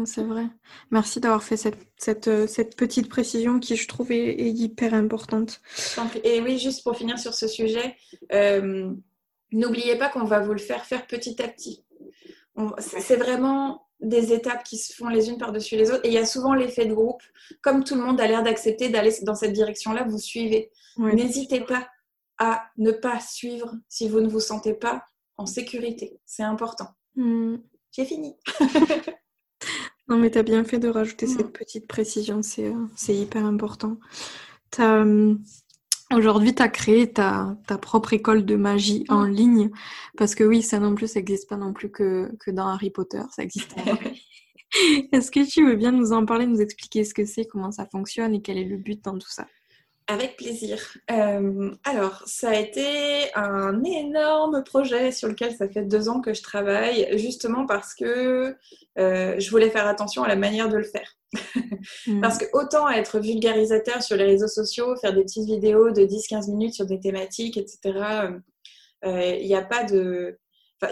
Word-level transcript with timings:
c'est 0.07 0.25
vrai. 0.25 0.47
Merci 0.91 1.21
d'avoir 1.21 1.43
fait 1.43 1.57
cette, 1.57 1.79
cette, 1.97 2.47
cette, 2.49 2.75
petite 2.75 3.09
précision 3.09 3.61
qui, 3.61 3.77
je 3.77 3.87
trouve, 3.87 4.11
est, 4.13 4.51
hyper 4.51 4.95
importante. 4.95 5.61
Et 6.25 6.41
oui, 6.41 6.59
juste 6.59 6.83
pour 6.83 6.97
finir 6.97 7.19
sur 7.19 7.35
ce 7.35 7.47
sujet, 7.47 7.95
N'oubliez 9.55 9.97
pas 9.97 10.09
qu'on 10.09 10.25
va 10.25 10.41
vous 10.41 10.53
le 10.53 10.59
faire 10.59 10.85
faire 10.85 11.07
petit 11.07 11.41
à 11.41 11.49
petit. 11.49 11.85
C'est 12.79 13.17
vraiment 13.17 13.87
des 14.01 14.33
étapes 14.33 14.65
qui 14.65 14.77
se 14.79 14.95
font 14.95 15.09
les 15.09 15.29
unes 15.29 15.39
par-dessus 15.39 15.77
les 15.77 15.91
autres. 15.91 16.05
Et 16.05 16.09
il 16.09 16.15
y 16.15 16.19
a 16.19 16.27
souvent 16.27 16.55
l'effet 16.55 16.87
de 16.87 16.95
groupe. 16.95 17.23
Comme 17.63 17.85
tout 17.85 17.95
le 17.95 18.03
monde 18.03 18.21
a 18.21 18.27
l'air 18.27 18.43
d'accepter 18.43 18.89
d'aller 18.89 19.13
dans 19.23 19.35
cette 19.35 19.53
direction-là, 19.53 20.05
vous 20.05 20.19
suivez. 20.19 20.71
N'hésitez 20.99 21.61
pas 21.61 21.89
à 22.39 22.65
ne 22.79 22.91
pas 22.91 23.21
suivre 23.21 23.73
si 23.89 24.09
vous 24.09 24.21
ne 24.21 24.29
vous 24.29 24.41
sentez 24.41 24.75
pas 24.75 25.05
en 25.37 25.47
sécurité. 25.47 26.19
C'est 26.25 26.43
important. 26.43 26.89
Hmm. 27.15 27.57
J'ai 27.93 28.05
fini. 28.05 28.37
non, 30.09 30.17
mais 30.17 30.31
tu 30.33 30.39
as 30.39 30.43
bien 30.43 30.65
fait 30.65 30.81
de 30.81 30.89
rajouter 30.89 31.29
cette 31.29 31.53
petite 31.53 31.87
précision. 31.87 32.43
C'est 32.43 32.67
euh, 32.67 33.13
hyper 33.13 33.45
important. 33.45 33.99
Tu 34.73 34.83
as, 34.83 35.05
Aujourd'hui, 36.15 36.55
tu 36.55 36.63
as 36.63 36.69
créé 36.69 37.13
ta, 37.13 37.57
propre 37.83 38.13
école 38.13 38.45
de 38.45 38.57
magie 38.57 39.05
en 39.09 39.25
ligne, 39.25 39.71
parce 40.17 40.35
que 40.35 40.45
oui, 40.45 40.63
ça 40.63 40.79
non 40.79 40.95
plus, 40.95 41.09
ça 41.09 41.19
n'existe 41.21 41.49
pas 41.49 41.57
non 41.57 41.73
plus 41.73 41.91
que, 41.91 42.31
que 42.41 42.51
dans 42.51 42.69
Harry 42.69 42.91
Potter, 42.91 43.23
ça 43.31 43.43
existe. 43.43 43.75
Est-ce 45.13 45.31
que 45.31 45.49
tu 45.49 45.67
veux 45.67 45.77
bien 45.77 45.93
nous 45.93 46.13
en 46.13 46.25
parler, 46.25 46.47
nous 46.47 46.61
expliquer 46.61 47.05
ce 47.05 47.15
que 47.15 47.25
c'est, 47.25 47.45
comment 47.45 47.73
ça 47.73 47.87
fonctionne 47.87 48.35
et 48.35 48.43
quel 48.43 48.59
est 48.59 48.65
le 48.65 48.77
but 48.77 49.03
dans 49.05 49.19
tout 49.19 49.31
ça? 49.31 49.47
Avec 50.07 50.37
plaisir. 50.37 50.79
Euh, 51.11 51.71
alors, 51.85 52.23
ça 52.27 52.51
a 52.51 52.55
été 52.55 53.35
un 53.35 53.83
énorme 53.85 54.63
projet 54.63 55.13
sur 55.13 55.29
lequel 55.29 55.55
ça 55.57 55.69
fait 55.69 55.85
deux 55.85 56.09
ans 56.09 56.21
que 56.21 56.35
je 56.35 56.43
travaille, 56.43 57.19
justement 57.19 57.67
parce 57.67 57.95
que 57.95 58.55
euh, 58.99 59.35
je 59.39 59.51
voulais 59.51 59.71
faire 59.71 59.87
attention 59.87 60.23
à 60.23 60.29
la 60.29 60.37
manière 60.37 60.69
de 60.69 60.77
le 60.77 60.85
faire. 60.85 61.17
Mm. 62.07 62.21
Parce 62.21 62.39
que 62.39 62.45
autant 62.53 62.89
être 62.89 63.19
vulgarisateur 63.19 64.03
sur 64.03 64.17
les 64.17 64.25
réseaux 64.25 64.49
sociaux, 64.49 64.95
faire 64.97 65.13
des 65.13 65.23
petites 65.23 65.47
vidéos 65.47 65.91
de 65.91 66.03
10-15 66.03 66.51
minutes 66.51 66.75
sur 66.75 66.87
des 66.87 67.01
thématiques, 67.01 67.57
etc., 67.57 67.79
euh, 69.05 69.37
il 69.41 69.47
n'y 69.47 69.55
a 69.55 69.63
pas 69.63 69.85
de... 69.85 70.39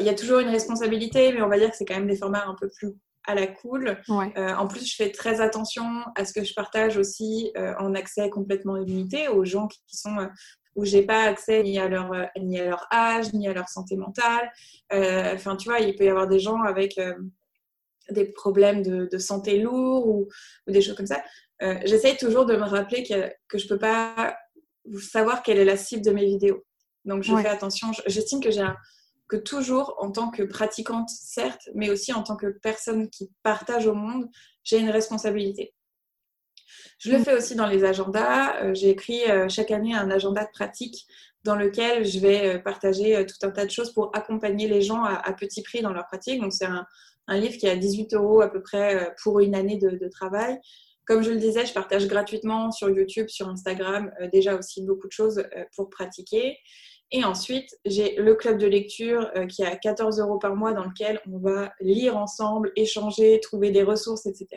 il 0.00 0.04
y 0.06 0.08
a 0.08 0.14
toujours 0.14 0.40
une 0.40 0.48
responsabilité, 0.48 1.32
mais 1.32 1.42
on 1.42 1.48
va 1.48 1.58
dire 1.58 1.70
que 1.70 1.76
c'est 1.76 1.84
quand 1.84 1.94
même 1.94 2.08
des 2.08 2.16
formats 2.16 2.44
un 2.46 2.56
peu 2.60 2.68
plus 2.68 2.92
à 3.24 3.34
la 3.34 3.46
cool. 3.46 4.00
Euh, 4.10 4.54
en 4.54 4.66
plus, 4.66 4.90
je 4.90 4.96
fais 4.96 5.10
très 5.10 5.40
attention 5.40 5.84
à 6.16 6.24
ce 6.24 6.32
que 6.32 6.44
je 6.44 6.54
partage 6.54 6.96
aussi 6.96 7.52
euh, 7.56 7.74
en 7.78 7.94
accès 7.94 8.28
complètement 8.30 8.76
illimité 8.76 9.28
aux 9.28 9.44
gens 9.44 9.68
qui 9.68 9.96
sont 9.96 10.18
euh, 10.18 10.26
où 10.74 10.84
j'ai 10.84 11.02
pas 11.02 11.24
accès 11.24 11.62
ni 11.62 11.78
à 11.78 11.88
leur 11.88 12.10
ni 12.40 12.58
à 12.58 12.64
leur 12.64 12.86
âge 12.90 13.32
ni 13.34 13.46
à 13.46 13.52
leur 13.52 13.68
santé 13.68 13.96
mentale. 13.96 14.50
Enfin, 14.90 15.56
tu 15.56 15.68
vois, 15.68 15.80
il 15.80 15.94
peut 15.96 16.04
y 16.04 16.08
avoir 16.08 16.26
des 16.26 16.40
gens 16.40 16.62
avec 16.62 16.98
des 18.08 18.24
problèmes 18.24 18.82
de, 18.82 19.18
santé 19.18 19.58
lourds 19.58 20.08
ou, 20.08 20.28
des 20.66 20.80
choses 20.80 20.96
comme 20.96 21.06
ça. 21.06 21.22
J'essaye 21.84 22.16
toujours 22.16 22.46
de 22.46 22.56
me 22.56 22.64
rappeler 22.64 23.02
que, 23.02 23.30
que 23.48 23.58
je 23.58 23.68
peux 23.68 23.78
pas 23.78 24.34
savoir 24.98 25.42
quelle 25.42 25.58
est 25.58 25.66
la 25.66 25.76
cible 25.76 26.02
de 26.02 26.10
mes 26.10 26.24
vidéos. 26.24 26.64
Donc, 27.04 27.22
je 27.22 27.36
fais 27.36 27.48
attention. 27.48 27.88
J'estime 28.06 28.40
que 28.40 28.50
j'ai 28.50 28.62
un 28.62 28.76
que 29.32 29.38
toujours, 29.38 29.96
en 29.98 30.12
tant 30.12 30.30
que 30.30 30.42
pratiquante, 30.42 31.08
certes, 31.08 31.70
mais 31.74 31.88
aussi 31.88 32.12
en 32.12 32.22
tant 32.22 32.36
que 32.36 32.48
personne 32.48 33.08
qui 33.08 33.30
partage 33.42 33.86
au 33.86 33.94
monde, 33.94 34.28
j'ai 34.62 34.78
une 34.78 34.90
responsabilité. 34.90 35.74
Je 36.98 37.10
le 37.10 37.18
mm. 37.18 37.24
fais 37.24 37.34
aussi 37.34 37.54
dans 37.54 37.66
les 37.66 37.82
agendas. 37.82 38.62
Euh, 38.62 38.74
j'ai 38.74 38.90
écrit 38.90 39.22
euh, 39.30 39.48
chaque 39.48 39.70
année 39.70 39.94
un 39.94 40.10
agenda 40.10 40.44
de 40.44 40.50
pratique 40.52 41.06
dans 41.44 41.56
lequel 41.56 42.04
je 42.04 42.18
vais 42.18 42.56
euh, 42.56 42.58
partager 42.58 43.24
tout 43.24 43.46
un 43.46 43.50
tas 43.50 43.64
de 43.64 43.70
choses 43.70 43.94
pour 43.94 44.14
accompagner 44.14 44.68
les 44.68 44.82
gens 44.82 45.02
à, 45.02 45.32
petit 45.32 45.62
prix 45.62 45.80
dans 45.80 45.94
leur 45.94 46.06
pratique. 46.08 46.38
Donc, 46.38 46.52
c'est 46.52 46.66
un, 46.66 46.86
livre 47.28 47.56
qui 47.56 47.64
est 47.64 47.70
à 47.70 47.76
18 47.76 48.12
euros 48.12 48.42
à 48.42 48.48
peu 48.48 48.60
près 48.60 49.14
pour 49.22 49.40
une 49.40 49.54
année 49.54 49.78
de, 49.78 50.08
travail. 50.08 50.60
Comme 51.06 51.22
je 51.22 51.30
le 51.30 51.38
disais, 51.38 51.64
je 51.64 51.72
partage 51.72 52.06
gratuitement 52.06 52.70
sur 52.70 52.90
YouTube, 52.90 53.28
sur 53.28 53.48
Instagram, 53.48 54.12
déjà 54.30 54.54
aussi 54.56 54.82
beaucoup 54.84 55.06
de 55.06 55.12
choses 55.12 55.42
pour 55.74 55.88
pratiquer. 55.88 56.58
Et 57.14 57.24
ensuite, 57.24 57.78
j'ai 57.84 58.16
le 58.16 58.34
club 58.34 58.58
de 58.58 58.66
lecture 58.66 59.30
euh, 59.36 59.46
qui 59.46 59.62
est 59.62 59.66
à 59.66 59.76
14 59.76 60.18
euros 60.18 60.38
par 60.38 60.56
mois 60.56 60.72
dans 60.72 60.84
lequel 60.84 61.20
on 61.30 61.38
va 61.38 61.72
lire 61.80 62.16
ensemble, 62.16 62.72
échanger, 62.74 63.38
trouver 63.40 63.70
des 63.70 63.82
ressources, 63.82 64.24
etc. 64.24 64.48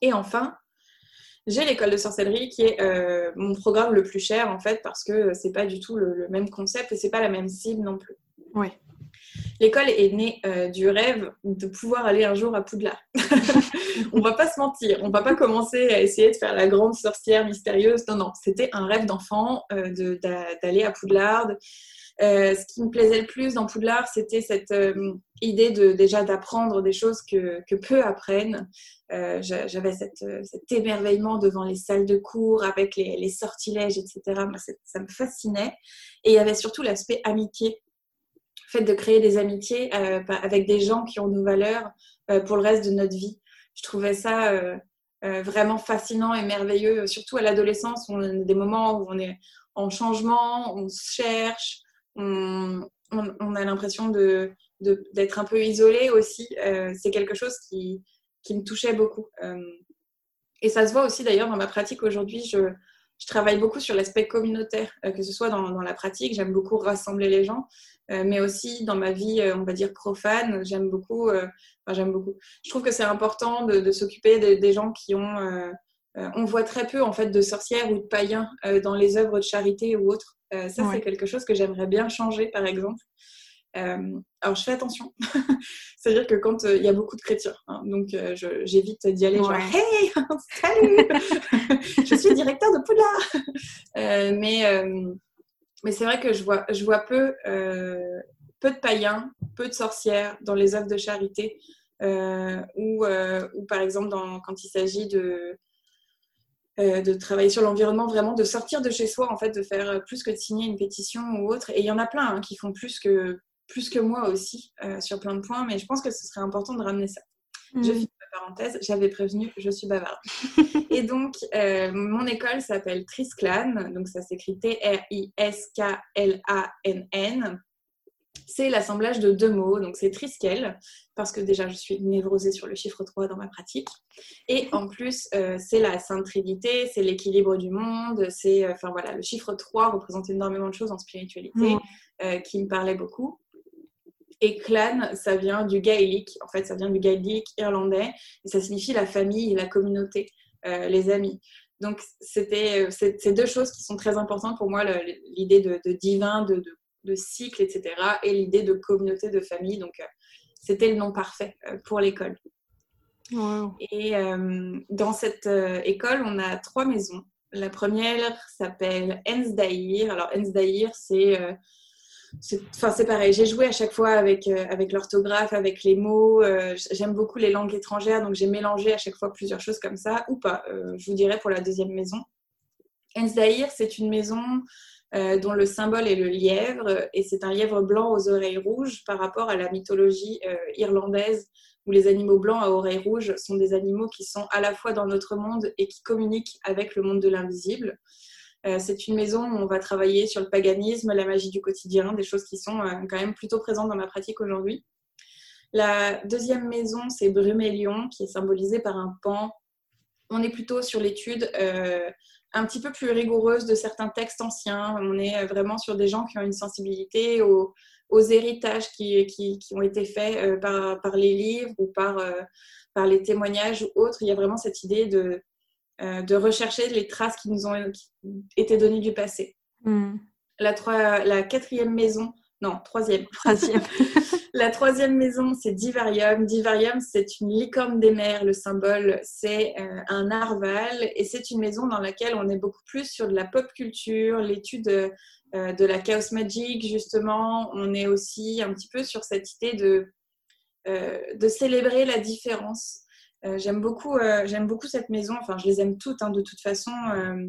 Et 0.00 0.14
enfin, 0.14 0.56
j'ai 1.46 1.64
l'école 1.66 1.90
de 1.90 1.98
sorcellerie 1.98 2.48
qui 2.48 2.62
est 2.62 2.80
euh, 2.80 3.32
mon 3.36 3.54
programme 3.54 3.92
le 3.92 4.02
plus 4.02 4.18
cher 4.18 4.48
en 4.50 4.58
fait 4.58 4.80
parce 4.82 5.04
que 5.04 5.34
c'est 5.34 5.52
pas 5.52 5.66
du 5.66 5.78
tout 5.78 5.96
le, 5.96 6.26
même 6.30 6.48
concept 6.48 6.92
et 6.92 6.96
c'est 6.96 7.10
pas 7.10 7.20
la 7.20 7.28
même 7.28 7.48
cible 7.48 7.82
non 7.82 7.98
plus. 7.98 8.16
Oui. 8.54 8.68
L'école 9.60 9.88
est 9.88 10.12
née 10.12 10.40
du 10.72 10.88
rêve 10.88 11.30
de 11.44 11.66
pouvoir 11.66 12.06
aller 12.06 12.24
un 12.24 12.34
jour 12.34 12.54
à 12.54 12.62
Poudlard. 12.62 13.00
on 14.12 14.20
va 14.20 14.32
pas 14.32 14.48
se 14.48 14.60
mentir, 14.60 15.00
on 15.02 15.10
va 15.10 15.22
pas 15.22 15.34
commencer 15.34 15.88
à 15.88 16.00
essayer 16.00 16.30
de 16.30 16.36
faire 16.36 16.54
la 16.54 16.66
grande 16.66 16.94
sorcière 16.94 17.44
mystérieuse. 17.46 18.06
Non, 18.08 18.16
non, 18.16 18.32
c'était 18.42 18.70
un 18.72 18.86
rêve 18.86 19.06
d'enfant 19.06 19.64
d'aller 19.70 20.82
à 20.82 20.92
Poudlard. 20.92 21.48
ce 22.20 22.74
qui 22.74 22.82
me 22.82 22.90
plaisait 22.90 23.20
le 23.20 23.26
plus 23.26 23.54
dans 23.54 23.66
Poudlard, 23.66 24.08
c'était 24.12 24.42
cette 24.42 24.72
idée 25.40 25.70
de 25.70 25.92
déjà 25.92 26.22
d'apprendre 26.22 26.82
des 26.82 26.92
choses 26.92 27.22
que, 27.22 27.62
que 27.68 27.74
peu 27.74 28.02
apprennent. 28.02 28.68
Euh, 29.12 29.40
j'avais 29.40 29.92
euh, 30.22 30.42
cet 30.42 30.72
émerveillement 30.72 31.38
devant 31.38 31.64
les 31.64 31.76
salles 31.76 32.06
de 32.06 32.16
cours 32.16 32.64
avec 32.64 32.96
les, 32.96 33.28
sortilèges, 33.28 33.98
etc. 33.98 34.22
ça 34.84 35.00
me 35.00 35.08
fascinait. 35.08 35.74
Et 36.24 36.30
il 36.30 36.34
y 36.34 36.38
avait 36.38 36.54
surtout 36.54 36.82
l'aspect 36.82 37.20
amitié, 37.24 37.80
fait 38.68 38.82
de 38.82 38.94
créer 38.94 39.20
des 39.20 39.38
amitiés 39.38 39.94
euh, 39.94 40.20
avec 40.42 40.66
des 40.66 40.80
gens 40.80 41.04
qui 41.04 41.20
ont 41.20 41.28
nos 41.28 41.44
valeurs 41.44 41.90
pour 42.46 42.56
le 42.56 42.62
reste 42.62 42.84
de 42.84 42.90
notre 42.90 43.14
vie. 43.14 43.40
Je 43.74 43.84
trouvais 43.84 44.12
ça 44.12 44.52
vraiment 45.22 45.78
fascinant 45.78 46.34
et 46.34 46.44
merveilleux, 46.44 47.06
surtout 47.06 47.36
à 47.36 47.42
l'adolescence, 47.42 48.08
on 48.08 48.20
a 48.20 48.28
des 48.28 48.54
moments 48.54 48.98
où 48.98 49.06
on 49.08 49.18
est 49.18 49.38
en 49.76 49.90
changement, 49.90 50.74
on 50.76 50.88
se 50.88 51.12
cherche, 51.12 51.82
on, 52.16 52.82
a 53.12 53.64
l'impression 53.64 54.08
de 54.08 54.50
d'être 54.80 55.38
un 55.38 55.44
peu 55.44 55.62
isolé 55.62 56.10
aussi. 56.10 56.48
c'est 56.94 57.12
quelque 57.12 57.34
chose 57.34 57.56
qui, 57.68 58.02
qui 58.46 58.54
me 58.54 58.62
touchait 58.62 58.94
beaucoup. 58.94 59.28
Euh, 59.42 59.60
et 60.62 60.68
ça 60.68 60.86
se 60.86 60.92
voit 60.92 61.04
aussi 61.04 61.24
d'ailleurs 61.24 61.50
dans 61.50 61.56
ma 61.56 61.66
pratique 61.66 62.02
aujourd'hui. 62.02 62.44
Je, 62.44 62.58
je 63.18 63.26
travaille 63.26 63.58
beaucoup 63.58 63.80
sur 63.80 63.94
l'aspect 63.94 64.26
communautaire, 64.26 64.92
euh, 65.04 65.10
que 65.10 65.22
ce 65.22 65.32
soit 65.32 65.48
dans, 65.48 65.70
dans 65.70 65.80
la 65.80 65.94
pratique, 65.94 66.34
j'aime 66.34 66.52
beaucoup 66.52 66.76
rassembler 66.78 67.28
les 67.28 67.44
gens, 67.44 67.66
euh, 68.10 68.24
mais 68.24 68.40
aussi 68.40 68.84
dans 68.84 68.94
ma 68.94 69.12
vie, 69.12 69.42
on 69.54 69.64
va 69.64 69.72
dire 69.72 69.92
profane, 69.92 70.64
j'aime 70.64 70.90
beaucoup, 70.90 71.30
enfin, 71.30 71.50
j'aime 71.90 72.12
beaucoup. 72.12 72.34
Je 72.64 72.70
trouve 72.70 72.82
que 72.82 72.92
c'est 72.92 73.04
important 73.04 73.66
de, 73.66 73.90
s'occuper 73.90 74.58
des 74.58 74.72
gens 74.72 74.92
qui 74.92 75.14
ont, 75.14 75.72
on 76.14 76.44
voit 76.44 76.62
très 76.62 76.86
peu 76.86 77.02
en 77.02 77.12
fait 77.12 77.30
de 77.30 77.40
sorcières 77.40 77.90
ou 77.90 77.96
de 77.96 78.06
païens 78.06 78.48
dans 78.84 78.94
les 78.94 79.16
œuvres 79.16 79.38
de 79.38 79.44
charité 79.44 79.96
ou 79.96 80.08
autres. 80.12 80.36
ça, 80.52 80.68
c'est 80.92 81.00
quelque 81.00 81.26
chose 81.26 81.44
que 81.44 81.54
j'aimerais 81.54 81.88
bien 81.88 82.08
changer, 82.08 82.46
par 82.46 82.64
exemple. 82.64 83.02
Euh, 83.76 84.20
alors, 84.40 84.56
je 84.56 84.62
fais 84.62 84.72
attention. 84.72 85.12
C'est-à-dire 85.98 86.26
que 86.26 86.34
quand 86.34 86.64
euh, 86.64 86.76
il 86.76 86.82
y 86.82 86.88
a 86.88 86.92
beaucoup 86.92 87.16
de 87.16 87.20
chrétiens, 87.20 87.54
hein, 87.68 87.82
donc 87.84 88.14
euh, 88.14 88.34
j'évite 88.64 89.06
d'y 89.06 89.26
aller 89.26 89.38
genre 89.38 89.52
Hey, 89.52 90.12
salut 90.60 91.08
Je 92.06 92.14
suis 92.14 92.34
directeur 92.34 92.72
de 92.72 92.82
Poudlard 92.84 94.34
Mais, 94.38 94.84
mais 95.84 95.92
c'est 95.92 96.04
vrai 96.04 96.20
que 96.20 96.32
je 96.32 96.42
vois, 96.42 96.64
je 96.70 96.84
vois 96.84 97.00
peu, 97.00 97.34
peu 97.44 98.70
de 98.70 98.80
païens, 98.80 99.30
peu 99.56 99.68
de 99.68 99.74
sorcières 99.74 100.36
dans 100.40 100.54
les 100.54 100.74
œuvres 100.74 100.88
de 100.88 100.96
charité, 100.96 101.58
ou, 102.02 103.04
ou 103.04 103.66
par 103.66 103.80
exemple 103.80 104.08
dans, 104.08 104.40
quand 104.40 104.64
il 104.64 104.68
s'agit 104.68 105.08
de, 105.08 105.58
de 106.78 107.12
travailler 107.14 107.50
sur 107.50 107.62
l'environnement, 107.62 108.06
vraiment 108.06 108.34
de 108.34 108.44
sortir 108.44 108.80
de 108.80 108.90
chez 108.90 109.06
soi, 109.06 109.30
en 109.30 109.36
fait, 109.36 109.50
de 109.50 109.62
faire 109.62 110.02
plus 110.04 110.22
que 110.22 110.30
de 110.30 110.36
signer 110.36 110.66
une 110.66 110.76
pétition 110.76 111.22
ou 111.40 111.52
autre. 111.52 111.70
Et 111.70 111.80
il 111.80 111.84
y 111.84 111.90
en 111.90 111.98
a 111.98 112.06
plein 112.06 112.26
hein, 112.26 112.40
qui 112.40 112.56
font 112.56 112.72
plus 112.72 112.98
que, 113.00 113.38
plus 113.68 113.90
que 113.90 113.98
moi 113.98 114.28
aussi 114.28 114.72
euh, 114.84 115.00
sur 115.00 115.20
plein 115.20 115.34
de 115.34 115.40
points, 115.40 115.64
mais 115.64 115.78
je 115.78 115.86
pense 115.86 116.00
que 116.00 116.10
ce 116.10 116.26
serait 116.26 116.40
important 116.40 116.74
de 116.74 116.82
ramener 116.82 117.08
ça. 117.08 117.20
Je 117.74 117.80
mm. 117.80 117.94
finis 117.94 118.10
ma 118.20 118.26
parenthèse, 118.40 118.78
j'avais 118.82 119.08
prévenu, 119.08 119.52
je 119.56 119.70
suis 119.70 119.86
bavarde. 119.86 120.18
et 120.90 121.02
donc, 121.02 121.36
euh, 121.54 121.92
mon 121.92 122.26
école 122.26 122.60
s'appelle 122.60 123.04
Trisklan, 123.04 123.90
donc 123.92 124.08
ça 124.08 124.22
s'écrit 124.22 124.58
T-R-I-S-K-L-A-N-N. 124.58 125.22
C'est 128.48 128.68
l'assemblage 128.70 129.18
de 129.18 129.32
deux 129.32 129.50
mots, 129.50 129.80
donc 129.80 129.96
c'est 129.96 130.10
Triskel, 130.10 130.78
parce 131.16 131.32
que 131.32 131.40
déjà 131.40 131.68
je 131.68 131.74
suis 131.74 132.00
névrosée 132.00 132.52
sur 132.52 132.68
le 132.68 132.76
chiffre 132.76 133.02
3 133.02 133.26
dans 133.26 133.36
ma 133.36 133.48
pratique. 133.48 133.88
Et 134.46 134.68
en 134.72 134.86
plus, 134.88 135.26
euh, 135.34 135.58
c'est 135.58 135.80
la 135.80 135.98
Sainte 135.98 136.26
Trinité, 136.26 136.88
c'est 136.94 137.02
l'équilibre 137.02 137.56
du 137.56 137.70
monde, 137.70 138.28
c'est, 138.30 138.70
enfin 138.70 138.90
voilà, 138.90 139.12
le 139.12 139.22
chiffre 139.22 139.54
3 139.54 139.90
représente 139.90 140.30
énormément 140.30 140.68
de 140.68 140.74
choses 140.74 140.92
en 140.92 140.98
spiritualité 140.98 141.76
qui 142.44 142.62
me 142.62 142.68
parlaient 142.68 142.94
beaucoup. 142.94 143.38
Et 144.40 144.58
clan, 144.58 145.10
ça 145.14 145.36
vient 145.36 145.64
du 145.64 145.80
gaélique. 145.80 146.38
En 146.42 146.48
fait, 146.48 146.64
ça 146.64 146.74
vient 146.74 146.90
du 146.90 147.00
gaélique 147.00 147.46
irlandais. 147.56 148.10
Et 148.44 148.48
ça 148.48 148.60
signifie 148.60 148.92
la 148.92 149.06
famille 149.06 149.54
la 149.54 149.66
communauté, 149.66 150.30
euh, 150.66 150.88
les 150.88 151.10
amis. 151.10 151.40
Donc, 151.80 152.00
c'était 152.20 152.86
euh, 152.86 152.90
ces 152.90 153.32
deux 153.32 153.46
choses 153.46 153.70
qui 153.72 153.82
sont 153.82 153.96
très 153.96 154.16
importantes 154.16 154.58
pour 154.58 154.70
moi, 154.70 154.84
l'idée 155.36 155.60
de, 155.60 155.92
divin, 155.92 156.44
de, 156.44 156.62
de, 157.04 157.14
cycle, 157.14 157.62
etc. 157.62 157.94
Et 158.22 158.32
l'idée 158.32 158.62
de 158.62 158.74
communauté, 158.74 159.30
de 159.30 159.40
famille. 159.40 159.78
Donc, 159.78 159.92
euh, 160.00 160.04
c'était 160.60 160.88
le 160.88 160.96
nom 160.96 161.12
parfait 161.12 161.56
pour 161.84 162.00
l'école. 162.00 162.36
Et 163.80 164.12
dans 164.88 165.12
cette 165.12 165.48
école, 165.84 166.22
on 166.24 166.38
a 166.38 166.56
trois 166.56 166.84
maisons. 166.84 167.22
La 167.52 167.70
première 167.70 168.36
s'appelle 168.48 169.22
Ensdaïr. 169.28 170.12
Alors, 170.12 170.30
Ensdaïr, 170.34 170.90
c'est 170.94 171.38
Enfin, 172.74 172.90
c'est 172.90 173.06
pareil. 173.06 173.32
J'ai 173.32 173.46
joué 173.46 173.66
à 173.66 173.72
chaque 173.72 173.92
fois 173.92 174.10
avec, 174.10 174.46
euh, 174.48 174.66
avec 174.68 174.92
l'orthographe, 174.92 175.52
avec 175.52 175.82
les 175.82 175.96
mots. 175.96 176.42
Euh, 176.42 176.74
j'aime 176.92 177.14
beaucoup 177.14 177.38
les 177.38 177.50
langues 177.50 177.74
étrangères, 177.74 178.22
donc 178.22 178.34
j'ai 178.34 178.46
mélangé 178.46 178.92
à 178.92 178.98
chaque 178.98 179.16
fois 179.16 179.32
plusieurs 179.32 179.60
choses 179.60 179.78
comme 179.78 179.96
ça, 179.96 180.24
ou 180.28 180.36
pas. 180.36 180.64
Euh, 180.70 180.94
je 180.96 181.10
vous 181.10 181.16
dirai 181.16 181.38
pour 181.38 181.50
la 181.50 181.60
deuxième 181.60 181.92
maison. 181.92 182.18
Ensdaïr, 183.16 183.68
c'est 183.70 183.98
une 183.98 184.08
maison 184.08 184.42
dont 185.40 185.54
le 185.54 185.64
symbole 185.64 186.06
est 186.08 186.16
le 186.16 186.28
lièvre, 186.28 187.08
et 187.14 187.22
c'est 187.22 187.42
un 187.42 187.50
lièvre 187.50 187.80
blanc 187.80 188.12
aux 188.12 188.28
oreilles 188.28 188.58
rouges 188.58 189.02
par 189.06 189.18
rapport 189.18 189.48
à 189.48 189.56
la 189.56 189.70
mythologie 189.70 190.40
irlandaise, 190.76 191.48
où 191.86 191.92
les 191.92 192.06
animaux 192.06 192.38
blancs 192.38 192.62
à 192.62 192.70
oreilles 192.70 192.98
rouges 192.98 193.34
sont 193.36 193.54
des 193.54 193.72
animaux 193.72 194.08
qui 194.08 194.24
sont 194.24 194.46
à 194.50 194.60
la 194.60 194.74
fois 194.74 194.92
dans 194.92 195.06
notre 195.06 195.36
monde 195.36 195.72
et 195.78 195.88
qui 195.88 196.02
communiquent 196.02 196.58
avec 196.64 196.96
le 196.96 197.02
monde 197.02 197.20
de 197.20 197.30
l'invisible. 197.30 197.98
Euh, 198.66 198.78
c'est 198.80 199.06
une 199.06 199.14
maison 199.14 199.44
où 199.44 199.56
on 199.56 199.66
va 199.66 199.78
travailler 199.78 200.26
sur 200.26 200.40
le 200.40 200.50
paganisme, 200.50 201.12
la 201.12 201.24
magie 201.24 201.50
du 201.50 201.60
quotidien, 201.60 202.12
des 202.14 202.24
choses 202.24 202.44
qui 202.44 202.58
sont 202.58 202.80
euh, 202.80 202.90
quand 203.08 203.18
même 203.18 203.34
plutôt 203.34 203.60
présentes 203.60 203.88
dans 203.88 203.96
ma 203.96 204.06
pratique 204.06 204.40
aujourd'hui. 204.40 204.84
La 205.72 206.24
deuxième 206.24 206.68
maison, 206.68 207.08
c'est 207.08 207.30
Brumélion, 207.30 208.08
qui 208.08 208.24
est 208.24 208.28
symbolisée 208.28 208.80
par 208.80 208.96
un 208.96 209.16
pan. 209.22 209.52
On 210.30 210.42
est 210.42 210.50
plutôt 210.50 210.82
sur 210.82 211.00
l'étude 211.00 211.48
euh, 211.58 212.10
un 212.54 212.64
petit 212.66 212.80
peu 212.80 212.90
plus 212.90 213.10
rigoureuse 213.10 213.66
de 213.66 213.74
certains 213.74 214.08
textes 214.08 214.40
anciens. 214.40 214.96
On 215.00 215.18
est 215.18 215.46
vraiment 215.46 215.78
sur 215.78 215.94
des 215.94 216.08
gens 216.08 216.24
qui 216.24 216.38
ont 216.38 216.42
une 216.42 216.52
sensibilité 216.52 217.42
aux, 217.42 217.74
héritages 218.10 218.90
qui, 218.92 219.58
ont 219.72 219.82
été 219.82 220.04
faits 220.04 220.60
par, 220.60 221.16
les 221.16 221.34
livres 221.34 221.74
ou 221.78 221.88
par, 221.88 222.16
par 222.94 223.06
les 223.06 223.22
témoignages 223.22 223.82
ou 223.82 224.00
autres. 224.00 224.22
Il 224.22 224.28
y 224.28 224.32
a 224.32 224.36
vraiment 224.36 224.56
cette 224.56 224.82
idée 224.82 225.06
de, 225.06 225.42
euh, 226.02 226.20
de 226.20 226.34
rechercher 226.34 226.88
les 226.90 227.06
traces 227.06 227.36
qui 227.36 227.50
nous 227.50 227.66
ont 227.66 227.74
été 228.56 228.76
données 228.76 229.00
du 229.00 229.14
passé. 229.14 229.56
Hmm. 229.82 230.16
La, 230.58 230.74
la 231.24 231.42
quatrième 231.42 231.94
maison, 231.94 232.34
non, 232.60 232.78
troisième. 232.84 233.26
Troisième. 233.28 233.80
la 234.54 234.70
troisième 234.70 235.16
maison, 235.16 235.54
c'est 235.54 235.72
Divarium. 235.72 236.44
Divarium, 236.44 237.00
c'est 237.00 237.40
une 237.40 237.48
licorne 237.48 237.98
des 237.98 238.10
mers. 238.10 238.44
Le 238.44 238.52
symbole, 238.52 239.20
c'est 239.22 239.74
euh, 239.78 240.00
un 240.08 240.24
narval. 240.24 241.10
Et 241.16 241.24
c'est 241.24 241.50
une 241.50 241.60
maison 241.60 241.86
dans 241.86 242.00
laquelle 242.00 242.34
on 242.34 242.48
est 242.50 242.58
beaucoup 242.58 242.82
plus 242.84 243.10
sur 243.10 243.28
de 243.28 243.34
la 243.34 243.46
pop 243.46 243.66
culture, 243.74 244.38
l'étude 244.40 244.88
euh, 245.54 245.72
de 245.72 245.84
la 245.86 245.98
chaos 245.98 246.32
magic, 246.32 246.86
justement. 246.86 247.70
On 247.72 247.94
est 247.94 248.06
aussi 248.06 248.62
un 248.62 248.72
petit 248.74 248.88
peu 248.88 249.02
sur 249.02 249.24
cette 249.24 249.50
idée 249.54 249.72
de, 249.74 250.12
de 250.86 251.48
célébrer 251.48 252.04
la 252.04 252.18
différence. 252.18 253.05
Euh, 253.44 253.58
j'aime 253.58 253.80
beaucoup, 253.80 254.16
euh, 254.16 254.46
j'aime 254.46 254.66
beaucoup 254.66 254.86
cette 254.86 255.08
maison. 255.08 255.34
Enfin, 255.40 255.58
je 255.58 255.66
les 255.66 255.80
aime 255.80 255.98
toutes 255.98 256.22
hein, 256.22 256.30
de 256.30 256.40
toute 256.40 256.60
façon, 256.60 256.92
euh, 257.14 257.46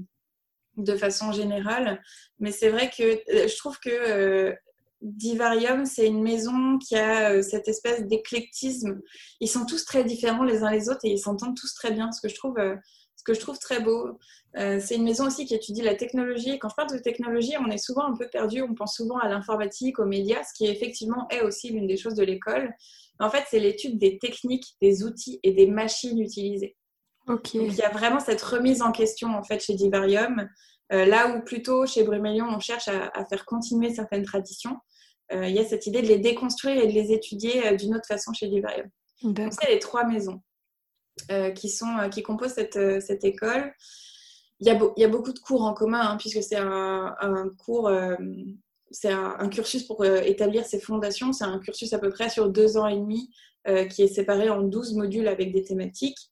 de 0.77 0.95
façon 0.95 1.31
générale. 1.31 2.01
Mais 2.39 2.51
c'est 2.51 2.69
vrai 2.69 2.89
que 2.89 3.03
je 3.03 3.57
trouve 3.57 3.79
que 3.79 4.53
Divarium, 5.01 5.85
c'est 5.85 6.07
une 6.07 6.23
maison 6.23 6.77
qui 6.79 6.95
a 6.95 7.41
cette 7.41 7.67
espèce 7.67 8.05
d'éclectisme. 8.05 8.99
Ils 9.39 9.47
sont 9.47 9.65
tous 9.65 9.85
très 9.85 10.03
différents 10.03 10.43
les 10.43 10.63
uns 10.63 10.71
les 10.71 10.89
autres 10.89 11.05
et 11.05 11.11
ils 11.11 11.19
s'entendent 11.19 11.55
tous 11.55 11.73
très 11.75 11.91
bien, 11.91 12.11
ce 12.11 12.19
que 12.19 12.29
je 12.29 12.35
trouve, 12.35 12.55
ce 13.15 13.23
que 13.23 13.33
je 13.33 13.39
trouve 13.39 13.59
très 13.59 13.79
beau. 13.79 14.17
c'est 14.55 14.95
une 14.95 15.03
maison 15.03 15.27
aussi 15.27 15.45
qui 15.45 15.53
étudie 15.53 15.81
la 15.81 15.95
technologie. 15.95 16.57
Quand 16.59 16.69
je 16.69 16.75
parle 16.75 16.91
de 16.91 16.97
technologie, 16.97 17.53
on 17.59 17.69
est 17.69 17.77
souvent 17.77 18.05
un 18.05 18.15
peu 18.15 18.27
perdu. 18.27 18.63
On 18.63 18.73
pense 18.73 18.95
souvent 18.95 19.17
à 19.17 19.29
l'informatique, 19.29 19.99
aux 19.99 20.05
médias, 20.05 20.43
ce 20.43 20.53
qui 20.55 20.65
effectivement 20.65 21.27
est 21.29 21.41
aussi 21.41 21.69
l'une 21.69 21.87
des 21.87 21.97
choses 21.97 22.15
de 22.15 22.23
l'école. 22.23 22.73
En 23.19 23.29
fait, 23.29 23.43
c'est 23.49 23.59
l'étude 23.59 23.97
des 23.97 24.19
techniques, 24.19 24.75
des 24.81 25.03
outils 25.03 25.39
et 25.43 25.51
des 25.51 25.67
machines 25.67 26.19
utilisées. 26.19 26.75
Donc, 27.27 27.53
il 27.53 27.73
y 27.73 27.81
a 27.81 27.89
vraiment 27.89 28.19
cette 28.19 28.41
remise 28.41 28.81
en 28.81 28.91
question 28.91 29.35
en 29.35 29.43
fait 29.43 29.59
chez 29.59 29.73
Divarium, 29.73 30.47
euh, 30.93 31.05
là 31.05 31.29
où 31.29 31.43
plutôt 31.43 31.85
chez 31.85 32.03
Brumélion, 32.03 32.47
on 32.49 32.59
cherche 32.59 32.87
à, 32.87 33.25
faire 33.25 33.45
continuer 33.45 33.93
certaines 33.93 34.23
traditions. 34.23 34.77
Euh, 35.33 35.47
il 35.47 35.55
y 35.55 35.59
a 35.59 35.65
cette 35.65 35.85
idée 35.87 36.01
de 36.01 36.07
les 36.07 36.19
déconstruire 36.19 36.81
et 36.81 36.87
de 36.87 36.93
les 36.93 37.11
étudier 37.11 37.67
euh, 37.67 37.75
d'une 37.75 37.95
autre 37.95 38.07
façon 38.07 38.31
chez 38.31 38.47
Divarium. 38.47 38.87
Donc, 39.23 39.53
c'est 39.53 39.69
les 39.69 39.79
trois 39.79 40.05
maisons 40.05 40.41
qui, 41.55 41.69
sont, 41.69 42.09
qui 42.11 42.21
composent 42.21 42.53
cette, 42.53 43.01
cette 43.01 43.25
école. 43.25 43.73
Il 44.59 44.67
y, 44.67 44.69
a 44.69 44.79
il 44.95 45.01
y, 45.01 45.03
a 45.03 45.07
beaucoup 45.07 45.33
de 45.33 45.39
cours 45.39 45.63
en 45.63 45.73
commun, 45.73 46.11
hein, 46.11 46.17
puisque 46.17 46.43
c'est 46.43 46.57
un, 46.57 47.15
un, 47.19 47.49
cours 47.57 47.91
c'est 48.91 49.11
un, 49.11 49.49
cursus 49.49 49.83
pour 49.83 50.05
établir 50.05 50.65
ses 50.65 50.79
fondations. 50.79 51.33
C'est 51.33 51.43
un 51.43 51.59
cursus 51.59 51.93
à 51.93 51.99
peu 51.99 52.09
près 52.09 52.29
sur 52.29 52.49
deux 52.49 52.77
ans 52.77 52.87
et 52.87 52.97
demi 52.97 53.29
qui 53.89 54.01
est 54.01 54.07
séparé 54.07 54.49
en 54.49 54.61
12 54.61 54.95
modules 54.95 55.27
avec 55.27 55.51
des 55.51 55.63
thématiques. 55.63 56.31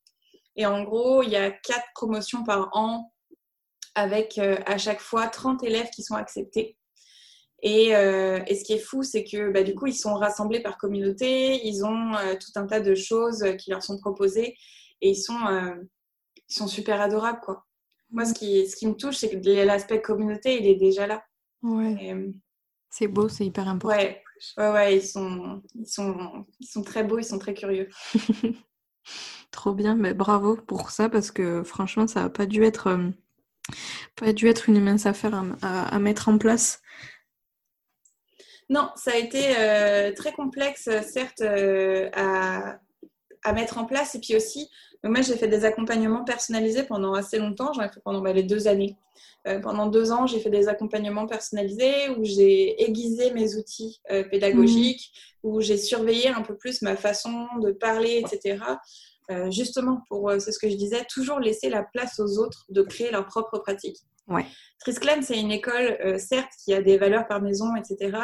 Et 0.56 0.64
en 0.64 0.84
gros, 0.84 1.22
il 1.22 1.28
y 1.28 1.36
a 1.36 1.50
quatre 1.50 1.86
promotions 1.94 2.44
par 2.44 2.70
an 2.72 3.12
avec 3.94 4.38
à 4.38 4.78
chaque 4.78 5.00
fois 5.00 5.26
30 5.26 5.62
élèves 5.64 5.90
qui 5.94 6.02
sont 6.02 6.14
acceptés. 6.14 6.78
Et, 7.62 7.88
et, 7.88 8.54
ce 8.54 8.64
qui 8.64 8.72
est 8.72 8.78
fou, 8.78 9.02
c'est 9.02 9.24
que 9.24 9.50
bah, 9.50 9.62
du 9.62 9.74
coup, 9.74 9.86
ils 9.86 9.94
sont 9.94 10.14
rassemblés 10.14 10.60
par 10.60 10.78
communauté, 10.78 11.66
ils 11.66 11.84
ont 11.84 12.12
tout 12.40 12.52
un 12.58 12.66
tas 12.66 12.80
de 12.80 12.94
choses 12.94 13.44
qui 13.58 13.70
leur 13.70 13.82
sont 13.82 13.98
proposées 13.98 14.56
et 15.02 15.10
ils 15.10 15.16
sont, 15.16 15.38
ils 16.48 16.54
sont 16.54 16.68
super 16.68 17.00
adorables. 17.00 17.40
Quoi. 17.40 17.66
Moi, 18.10 18.24
ce 18.24 18.34
qui, 18.34 18.68
ce 18.68 18.76
qui 18.76 18.86
me 18.86 18.94
touche, 18.94 19.16
c'est 19.16 19.30
que 19.30 19.64
l'aspect 19.64 20.00
communauté, 20.00 20.58
il 20.60 20.66
est 20.66 20.76
déjà 20.76 21.06
là. 21.06 21.24
Ouais. 21.62 22.14
Euh, 22.96 22.98
c'est 22.98 23.08
beau, 23.08 23.28
c'est 23.28 23.46
hyper 23.46 23.68
important. 23.68 23.96
Ouais, 23.96 24.22
ouais, 24.58 24.70
ouais 24.70 24.96
ils, 24.96 25.06
sont, 25.06 25.62
ils, 25.74 25.86
sont, 25.86 26.46
ils 26.60 26.66
sont 26.66 26.82
très 26.82 27.04
beaux, 27.04 27.18
ils 27.18 27.24
sont 27.24 27.38
très 27.38 27.54
curieux. 27.54 27.88
Trop 29.50 29.72
bien, 29.72 29.94
mais 29.94 30.14
bravo 30.14 30.56
pour 30.56 30.90
ça 30.90 31.08
parce 31.08 31.30
que 31.30 31.62
franchement, 31.62 32.06
ça 32.06 32.22
n'a 32.22 32.28
pas 32.28 32.46
dû 32.46 32.64
être, 32.64 32.88
euh, 32.88 33.10
pas 34.16 34.32
dû 34.32 34.48
être 34.48 34.68
une 34.68 34.76
immense 34.76 35.06
affaire 35.06 35.34
à, 35.62 35.82
à, 35.82 35.98
mettre 35.98 36.28
en 36.28 36.38
place. 36.38 36.82
Non, 38.68 38.90
ça 38.96 39.12
a 39.12 39.16
été 39.16 39.56
euh, 39.56 40.12
très 40.12 40.32
complexe, 40.32 40.90
certes, 41.02 41.40
à, 41.40 42.80
à, 43.44 43.52
mettre 43.52 43.78
en 43.78 43.84
place. 43.84 44.16
Et 44.16 44.20
puis 44.20 44.34
aussi, 44.34 44.68
moi, 45.08 45.20
j'ai 45.22 45.36
fait 45.36 45.48
des 45.48 45.64
accompagnements 45.64 46.24
personnalisés 46.24 46.84
pendant 46.84 47.14
assez 47.14 47.38
longtemps. 47.38 47.72
J'en 47.72 47.82
ai 47.82 47.88
fait 47.88 48.00
pendant 48.04 48.20
bah, 48.20 48.32
les 48.32 48.42
deux 48.42 48.68
années. 48.68 48.96
Euh, 49.46 49.60
pendant 49.60 49.86
deux 49.86 50.12
ans, 50.12 50.26
j'ai 50.26 50.40
fait 50.40 50.50
des 50.50 50.68
accompagnements 50.68 51.26
personnalisés 51.26 52.10
où 52.10 52.24
j'ai 52.24 52.82
aiguisé 52.82 53.32
mes 53.32 53.54
outils 53.56 54.00
euh, 54.10 54.24
pédagogiques, 54.24 55.12
mmh. 55.44 55.48
où 55.48 55.60
j'ai 55.60 55.76
surveillé 55.76 56.28
un 56.28 56.42
peu 56.42 56.56
plus 56.56 56.82
ma 56.82 56.96
façon 56.96 57.46
de 57.62 57.70
parler, 57.70 58.24
etc. 58.24 58.58
Euh, 59.30 59.50
justement, 59.50 60.02
pour, 60.08 60.32
c'est 60.38 60.52
ce 60.52 60.58
que 60.58 60.68
je 60.68 60.76
disais, 60.76 61.04
toujours 61.08 61.38
laisser 61.38 61.68
la 61.68 61.84
place 61.84 62.18
aux 62.18 62.38
autres 62.38 62.64
de 62.68 62.82
créer 62.82 63.10
leur 63.10 63.26
propre 63.26 63.58
pratique. 63.58 63.98
Ouais. 64.28 64.46
Trisclan, 64.80 65.22
c'est 65.22 65.38
une 65.38 65.52
école, 65.52 66.18
certes, 66.18 66.50
qui 66.64 66.74
a 66.74 66.82
des 66.82 66.98
valeurs 66.98 67.28
par 67.28 67.40
maison, 67.40 67.76
etc., 67.76 68.18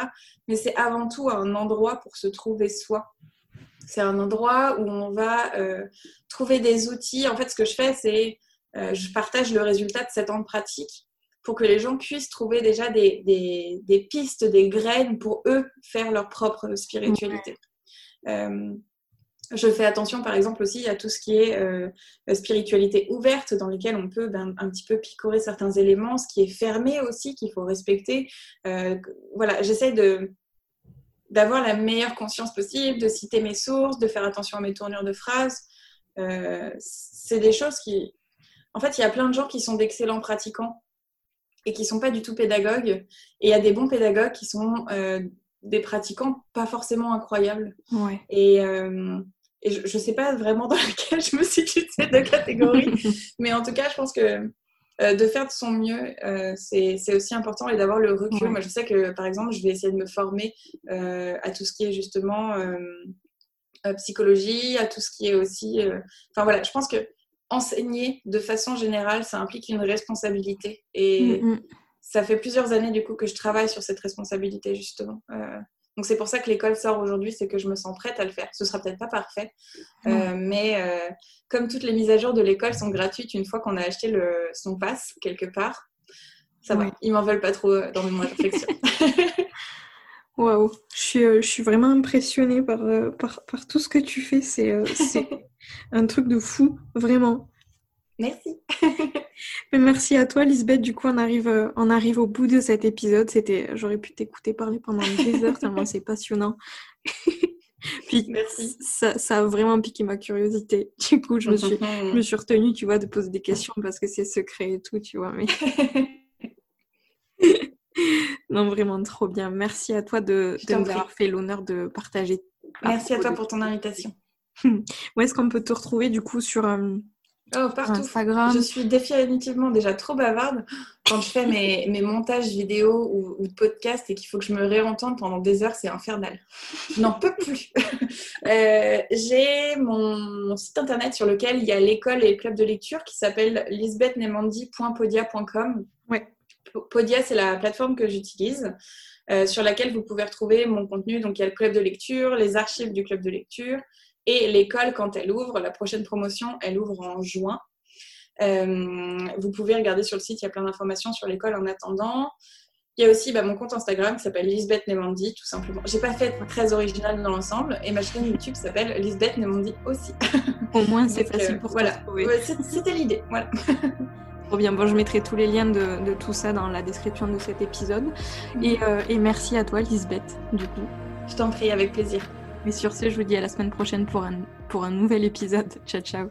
mais 0.49 0.57
c'est 0.57 0.75
avant 0.75 1.07
tout 1.07 1.29
un 1.29 1.55
endroit 1.55 2.01
pour 2.01 2.17
se 2.17 2.27
trouver 2.27 2.67
soi. 2.67 3.13
C'est 3.87 4.01
un 4.01 4.17
endroit 4.19 4.79
où 4.79 4.89
on 4.89 5.11
va 5.11 5.51
trouver 6.29 6.59
des 6.59 6.89
outils. 6.89 7.27
En 7.27 7.35
fait, 7.35 7.49
ce 7.49 7.55
que 7.55 7.65
je 7.65 7.73
fais, 7.73 7.93
c'est 7.93 8.39
je 8.73 9.13
partage 9.13 9.53
le 9.53 9.61
résultat 9.61 10.03
de 10.03 10.09
sept 10.09 10.29
ans 10.29 10.39
de 10.39 10.45
pratique 10.45 11.05
pour 11.43 11.55
que 11.55 11.63
les 11.63 11.79
gens 11.79 11.97
puissent 11.97 12.29
trouver 12.29 12.61
déjà 12.61 12.89
des, 12.89 14.07
pistes, 14.09 14.45
des 14.45 14.69
graines 14.69 15.19
pour 15.19 15.43
eux 15.45 15.65
faire 15.83 16.11
leur 16.11 16.29
propre 16.29 16.73
spiritualité. 16.75 17.55
Euh, 18.27 18.73
je 19.53 19.69
fais 19.69 19.85
attention, 19.85 20.23
par 20.23 20.33
exemple, 20.33 20.63
aussi 20.63 20.87
à 20.87 20.95
tout 20.95 21.09
ce 21.09 21.19
qui 21.19 21.35
est 21.35 21.57
euh, 21.57 21.89
spiritualité 22.33 23.07
ouverte, 23.09 23.53
dans 23.53 23.67
lesquelles 23.67 23.97
on 23.97 24.09
peut 24.09 24.29
ben, 24.29 24.55
un 24.57 24.69
petit 24.69 24.85
peu 24.85 24.99
picorer 24.99 25.39
certains 25.39 25.69
éléments, 25.71 26.17
ce 26.17 26.27
qui 26.33 26.41
est 26.41 26.47
fermé 26.47 27.01
aussi, 27.01 27.35
qu'il 27.35 27.51
faut 27.51 27.65
respecter. 27.65 28.29
Euh, 28.65 28.95
voilà, 29.35 29.61
j'essaie 29.61 29.91
de 29.91 30.31
d'avoir 31.33 31.63
la 31.63 31.75
meilleure 31.75 32.13
conscience 32.15 32.53
possible, 32.53 32.99
de 32.99 33.07
citer 33.07 33.41
mes 33.41 33.55
sources, 33.55 33.97
de 33.97 34.07
faire 34.07 34.23
attention 34.23 34.57
à 34.59 34.61
mes 34.61 34.73
tournures 34.73 35.03
de 35.03 35.13
phrases. 35.13 35.61
c'est 36.79 37.39
des 37.39 37.51
choses 37.51 37.79
qui... 37.79 38.13
En 38.75 38.79
fait, 38.79 38.97
il 38.97 39.01
y 39.01 39.03
a 39.03 39.09
plein 39.09 39.27
de 39.27 39.33
gens 39.33 39.47
qui 39.47 39.59
sont 39.59 39.75
d'excellents 39.75 40.21
pratiquants 40.21 40.83
et 41.65 41.73
qui 41.73 41.85
sont 41.85 41.99
pas 41.99 42.11
du 42.11 42.21
tout 42.21 42.35
pédagogues. 42.35 43.05
Et 43.41 43.47
il 43.47 43.49
y 43.49 43.53
a 43.53 43.59
des 43.59 43.73
bons 43.73 43.87
pédagogues 43.87 44.31
qui 44.31 44.45
sont 44.45 44.85
euh, 44.91 45.21
des 45.63 45.79
pratiquants 45.79 46.43
pas 46.53 46.65
forcément 46.65 47.13
incroyables. 47.13 47.75
Et, 48.29 48.61
euh, 48.61 49.19
et, 49.61 49.71
je 49.71 49.81
ne 49.81 50.01
sais 50.01 50.13
pas 50.13 50.35
vraiment 50.35 50.67
dans 50.67 50.75
laquelle 50.87 51.21
je 51.21 51.35
me 51.35 51.43
situe 51.43 51.81
de 51.81 51.89
ces 51.89 52.07
deux 52.07 52.23
catégories, 52.23 52.91
mais 53.39 53.53
en 53.53 53.63
tout 53.63 53.73
cas, 53.73 53.89
je 53.89 53.95
pense 53.95 54.13
que 54.13 54.51
euh, 55.01 55.15
de 55.15 55.27
faire 55.27 55.45
de 55.45 55.51
son 55.51 55.71
mieux, 55.71 56.15
c'est 56.55 57.15
aussi 57.15 57.33
important 57.33 57.67
et 57.69 57.77
d'avoir 57.77 57.99
le 57.99 58.13
recul. 58.13 58.49
Moi, 58.49 58.61
je 58.61 58.69
sais 58.69 58.85
que, 58.85 59.11
par 59.11 59.25
exemple, 59.25 59.51
je 59.51 59.63
vais 59.63 59.69
essayer 59.69 59.91
de 59.91 59.97
me 59.97 60.07
former 60.07 60.53
à 60.89 61.51
tout 61.51 61.65
ce 61.65 61.73
qui 61.73 61.85
est 61.85 61.91
justement 61.91 62.55
psychologie, 63.97 64.77
à 64.77 64.85
tout 64.85 65.01
ce 65.01 65.11
qui 65.11 65.27
est 65.27 65.35
aussi... 65.35 65.79
Enfin 66.31 66.43
voilà, 66.43 66.63
je 66.63 66.71
pense 66.71 66.87
que 66.87 67.07
enseigner 67.49 68.21
de 68.25 68.39
façon 68.39 68.75
générale, 68.75 69.23
ça 69.23 69.39
implique 69.39 69.69
une 69.69 69.81
responsabilité. 69.81 70.83
Et 70.93 71.41
mm, 71.41 71.53
mm. 71.53 71.61
ça 72.01 72.23
fait 72.23 72.37
plusieurs 72.37 72.71
années 72.71 72.91
du 72.91 73.03
coup 73.03 73.15
que 73.15 73.27
je 73.27 73.35
travaille 73.35 73.69
sur 73.69 73.83
cette 73.83 73.99
responsabilité 73.99 74.75
justement. 74.75 75.21
Euh, 75.93 75.97
donc 75.97 76.05
c'est 76.05 76.17
pour 76.17 76.27
ça 76.27 76.39
que 76.39 76.49
l'école 76.49 76.75
sort 76.75 76.99
aujourd'hui, 76.99 77.31
c'est 77.31 77.47
que 77.47 77.57
je 77.57 77.67
me 77.67 77.75
sens 77.75 77.97
prête 77.97 78.19
à 78.19 78.25
le 78.25 78.31
faire. 78.31 78.49
Ce 78.53 78.65
sera 78.65 78.79
peut-être 78.79 78.99
pas 78.99 79.07
parfait, 79.07 79.51
euh, 80.07 80.35
mais 80.35 80.81
euh, 80.81 81.09
comme 81.49 81.67
toutes 81.67 81.83
les 81.83 81.93
mises 81.93 82.09
à 82.09 82.17
jour 82.17 82.33
de 82.33 82.41
l'école 82.41 82.73
sont 82.73 82.89
gratuites 82.89 83.33
une 83.33 83.45
fois 83.45 83.59
qu'on 83.59 83.77
a 83.77 83.81
acheté 83.81 84.09
le, 84.09 84.49
son 84.53 84.77
pass 84.77 85.13
quelque 85.21 85.45
part, 85.45 85.89
ça 86.61 86.75
va. 86.75 86.91
Ils 87.01 87.11
m'en 87.11 87.23
veulent 87.23 87.41
pas 87.41 87.51
trop 87.51 87.77
dans 87.91 88.03
mes 88.03 88.11
mois 88.11 88.25
de 88.25 88.31
réflexion. 88.31 88.67
Waouh, 90.37 90.71
je 90.95 91.41
suis, 91.41 91.63
vraiment 91.63 91.91
impressionnée 91.91 92.61
par, 92.63 92.79
par, 93.17 93.43
par, 93.45 93.67
tout 93.67 93.79
ce 93.79 93.89
que 93.89 93.99
tu 93.99 94.21
fais. 94.21 94.41
C'est 94.41 94.73
un 95.91 96.07
truc 96.07 96.27
de 96.27 96.39
fou, 96.39 96.79
vraiment. 96.95 97.49
Merci. 98.17 98.59
Mais 99.71 99.79
merci 99.79 100.15
à 100.17 100.25
toi, 100.25 100.45
Lisbeth. 100.45 100.81
Du 100.81 100.93
coup, 100.93 101.07
on 101.07 101.17
arrive, 101.17 101.47
euh, 101.47 101.69
on 101.75 101.89
arrive 101.89 102.19
au 102.19 102.27
bout 102.27 102.47
de 102.47 102.59
cet 102.61 102.85
épisode. 102.85 103.29
C'était, 103.29 103.69
j'aurais 103.75 103.97
pu 103.97 104.13
t'écouter 104.13 104.53
parler 104.53 104.79
pendant 104.79 105.03
des 105.17 105.43
heures 105.43 105.59
tellement 105.59 105.85
c'est 105.85 106.01
passionnant. 106.01 106.57
Puis 108.07 108.25
merci. 108.29 108.77
Ça, 108.79 109.17
ça, 109.17 109.39
a 109.39 109.43
vraiment 109.43 109.79
piqué 109.81 110.03
ma 110.03 110.17
curiosité. 110.17 110.91
Du 111.09 111.21
coup, 111.21 111.39
je 111.39 111.49
me 111.49 111.57
suis, 111.57 111.77
je 111.77 112.13
me 112.13 112.21
suis 112.21 112.35
retenue, 112.35 112.73
tu 112.73 112.85
vois, 112.85 112.97
de 112.97 113.05
poser 113.05 113.29
des 113.29 113.41
questions 113.41 113.73
parce 113.81 113.99
que 113.99 114.07
c'est 114.07 114.25
secret 114.25 114.71
et 114.71 114.81
tout, 114.81 114.99
tu 114.99 115.17
vois. 115.17 115.33
Mais 115.33 115.45
non, 118.49 118.69
vraiment 118.69 119.01
trop 119.03 119.27
bien. 119.27 119.49
Merci 119.49 119.93
à 119.93 120.01
toi 120.01 120.21
de, 120.21 120.57
de 120.67 120.75
nous 120.75 120.89
avoir 120.89 121.11
fait 121.11 121.27
l'honneur 121.27 121.61
de 121.61 121.87
partager. 121.87 122.39
Merci 122.83 123.13
à 123.13 123.19
toi 123.19 123.31
pour 123.31 123.47
ton 123.47 123.61
invitation. 123.61 124.13
Où 124.63 125.21
est-ce 125.21 125.33
qu'on 125.33 125.49
peut 125.49 125.63
te 125.63 125.73
retrouver 125.73 126.09
du 126.09 126.21
coup 126.21 126.41
sur 126.41 126.65
euh, 126.65 126.97
oh, 127.55 127.69
partout. 127.75 128.01
Instagram 128.01 128.51
Je 128.53 128.59
suis 128.59 128.85
définitivement 128.85 129.71
déjà 129.71 129.93
trop 129.93 130.15
bavarde 130.15 130.65
quand 131.05 131.21
je 131.21 131.29
fais 131.29 131.45
mes, 131.45 131.85
mes 131.89 132.01
montages 132.01 132.47
vidéo 132.47 133.09
ou, 133.11 133.45
de 133.45 133.53
podcast 133.53 134.09
et 134.09 134.15
qu'il 134.15 134.27
faut 134.27 134.39
que 134.39 134.45
je 134.45 134.53
me 134.53 134.65
réentende 134.65 135.19
pendant 135.19 135.39
des 135.39 135.61
heures, 135.63 135.75
c'est 135.75 135.89
infernal. 135.89 136.39
Je 136.95 137.01
n'en 137.01 137.11
peux 137.13 137.35
plus. 137.35 137.71
Euh, 138.45 139.01
j'ai 139.09 139.77
mon, 139.77 140.57
site 140.57 140.77
internet 140.77 141.13
sur 141.13 141.25
lequel 141.25 141.59
il 141.59 141.63
y 141.63 141.71
a 141.71 141.79
l'école 141.79 142.25
et 142.25 142.31
le 142.31 142.37
club 142.37 142.55
de 142.55 142.65
lecture 142.65 143.05
qui 143.05 143.17
s'appelle 143.17 143.65
lisbethnemandy.podia.com. 143.69 145.85
Ouais. 146.09 146.27
Podia, 146.91 147.23
c'est 147.23 147.35
la 147.35 147.55
plateforme 147.55 147.95
que 147.95 148.05
j'utilise. 148.07 148.75
Euh, 149.31 149.47
sur 149.47 149.63
laquelle 149.63 149.93
vous 149.93 150.03
pouvez 150.03 150.23
retrouver 150.23 150.65
mon 150.65 150.85
contenu. 150.85 151.21
Donc, 151.21 151.39
il 151.39 151.43
y 151.43 151.45
a 151.45 151.47
le 151.47 151.53
club 151.53 151.73
de 151.73 151.79
lecture, 151.79 152.35
les 152.35 152.57
archives 152.57 152.91
du 152.91 153.05
club 153.05 153.21
de 153.21 153.29
lecture, 153.29 153.79
et 154.25 154.51
l'école, 154.51 154.93
quand 154.93 155.15
elle 155.15 155.31
ouvre, 155.31 155.59
la 155.59 155.71
prochaine 155.71 156.03
promotion, 156.03 156.47
elle 156.61 156.79
ouvre 156.79 157.01
en 157.01 157.21
juin. 157.21 157.59
Euh, 158.41 159.27
vous 159.37 159.51
pouvez 159.51 159.75
regarder 159.75 160.03
sur 160.03 160.17
le 160.17 160.21
site, 160.21 160.41
il 160.41 160.45
y 160.45 160.47
a 160.47 160.51
plein 160.51 160.63
d'informations 160.63 161.13
sur 161.13 161.27
l'école 161.27 161.55
en 161.55 161.65
attendant. 161.65 162.29
Il 162.95 163.03
y 163.03 163.07
a 163.07 163.11
aussi 163.11 163.31
bah, 163.31 163.41
mon 163.41 163.55
compte 163.55 163.73
Instagram 163.73 164.17
qui 164.17 164.23
s'appelle 164.23 164.45
Lisbeth 164.45 164.87
Nemandi, 164.87 165.33
tout 165.33 165.45
simplement. 165.45 165.81
J'ai 165.85 165.99
pas 165.99 166.13
fait 166.13 166.37
très 166.47 166.73
original 166.73 167.21
dans 167.23 167.29
l'ensemble 167.29 167.79
et 167.83 167.91
ma 167.91 168.03
chaîne 168.03 168.25
YouTube 168.27 168.55
s'appelle 168.55 169.01
Lisbeth 169.01 169.37
Nemandi 169.37 169.73
aussi. 169.85 170.13
Au 170.73 170.83
moins, 170.83 171.07
c'est 171.07 171.25
facile 171.25 171.59
pour 171.59 171.71
voilà. 171.71 171.99
C'était 172.61 172.91
l'idée. 172.91 173.23
Voilà. 173.29 173.49
Trop 174.47 174.57
bien. 174.57 174.73
Bon, 174.73 174.85
je 174.85 174.95
mettrai 174.95 175.21
tous 175.21 175.35
les 175.35 175.47
liens 175.47 175.65
de, 175.65 176.13
tout 176.19 176.33
ça 176.33 176.53
dans 176.53 176.67
la 176.67 176.83
description 176.83 177.27
de 177.27 177.39
cet 177.39 177.61
épisode. 177.63 178.05
Et, 178.61 178.77
euh, 178.83 179.01
et 179.09 179.17
merci 179.17 179.57
à 179.57 179.63
toi, 179.63 179.81
Lisbeth, 179.81 180.37
du 180.51 180.67
coup. 180.67 180.87
Je 181.27 181.35
t'en 181.35 181.49
prie, 181.49 181.71
avec 181.71 181.93
plaisir. 181.93 182.21
Et 182.65 182.71
sur 182.71 182.93
ce, 182.93 183.09
je 183.09 183.15
vous 183.15 183.23
dis 183.23 183.35
à 183.35 183.41
la 183.41 183.49
semaine 183.49 183.71
prochaine 183.71 184.05
pour 184.05 184.23
un, 184.23 184.41
pour 184.69 184.85
un 184.85 184.91
nouvel 184.91 185.23
épisode. 185.25 185.73
Ciao, 185.85 186.01
ciao. 186.01 186.29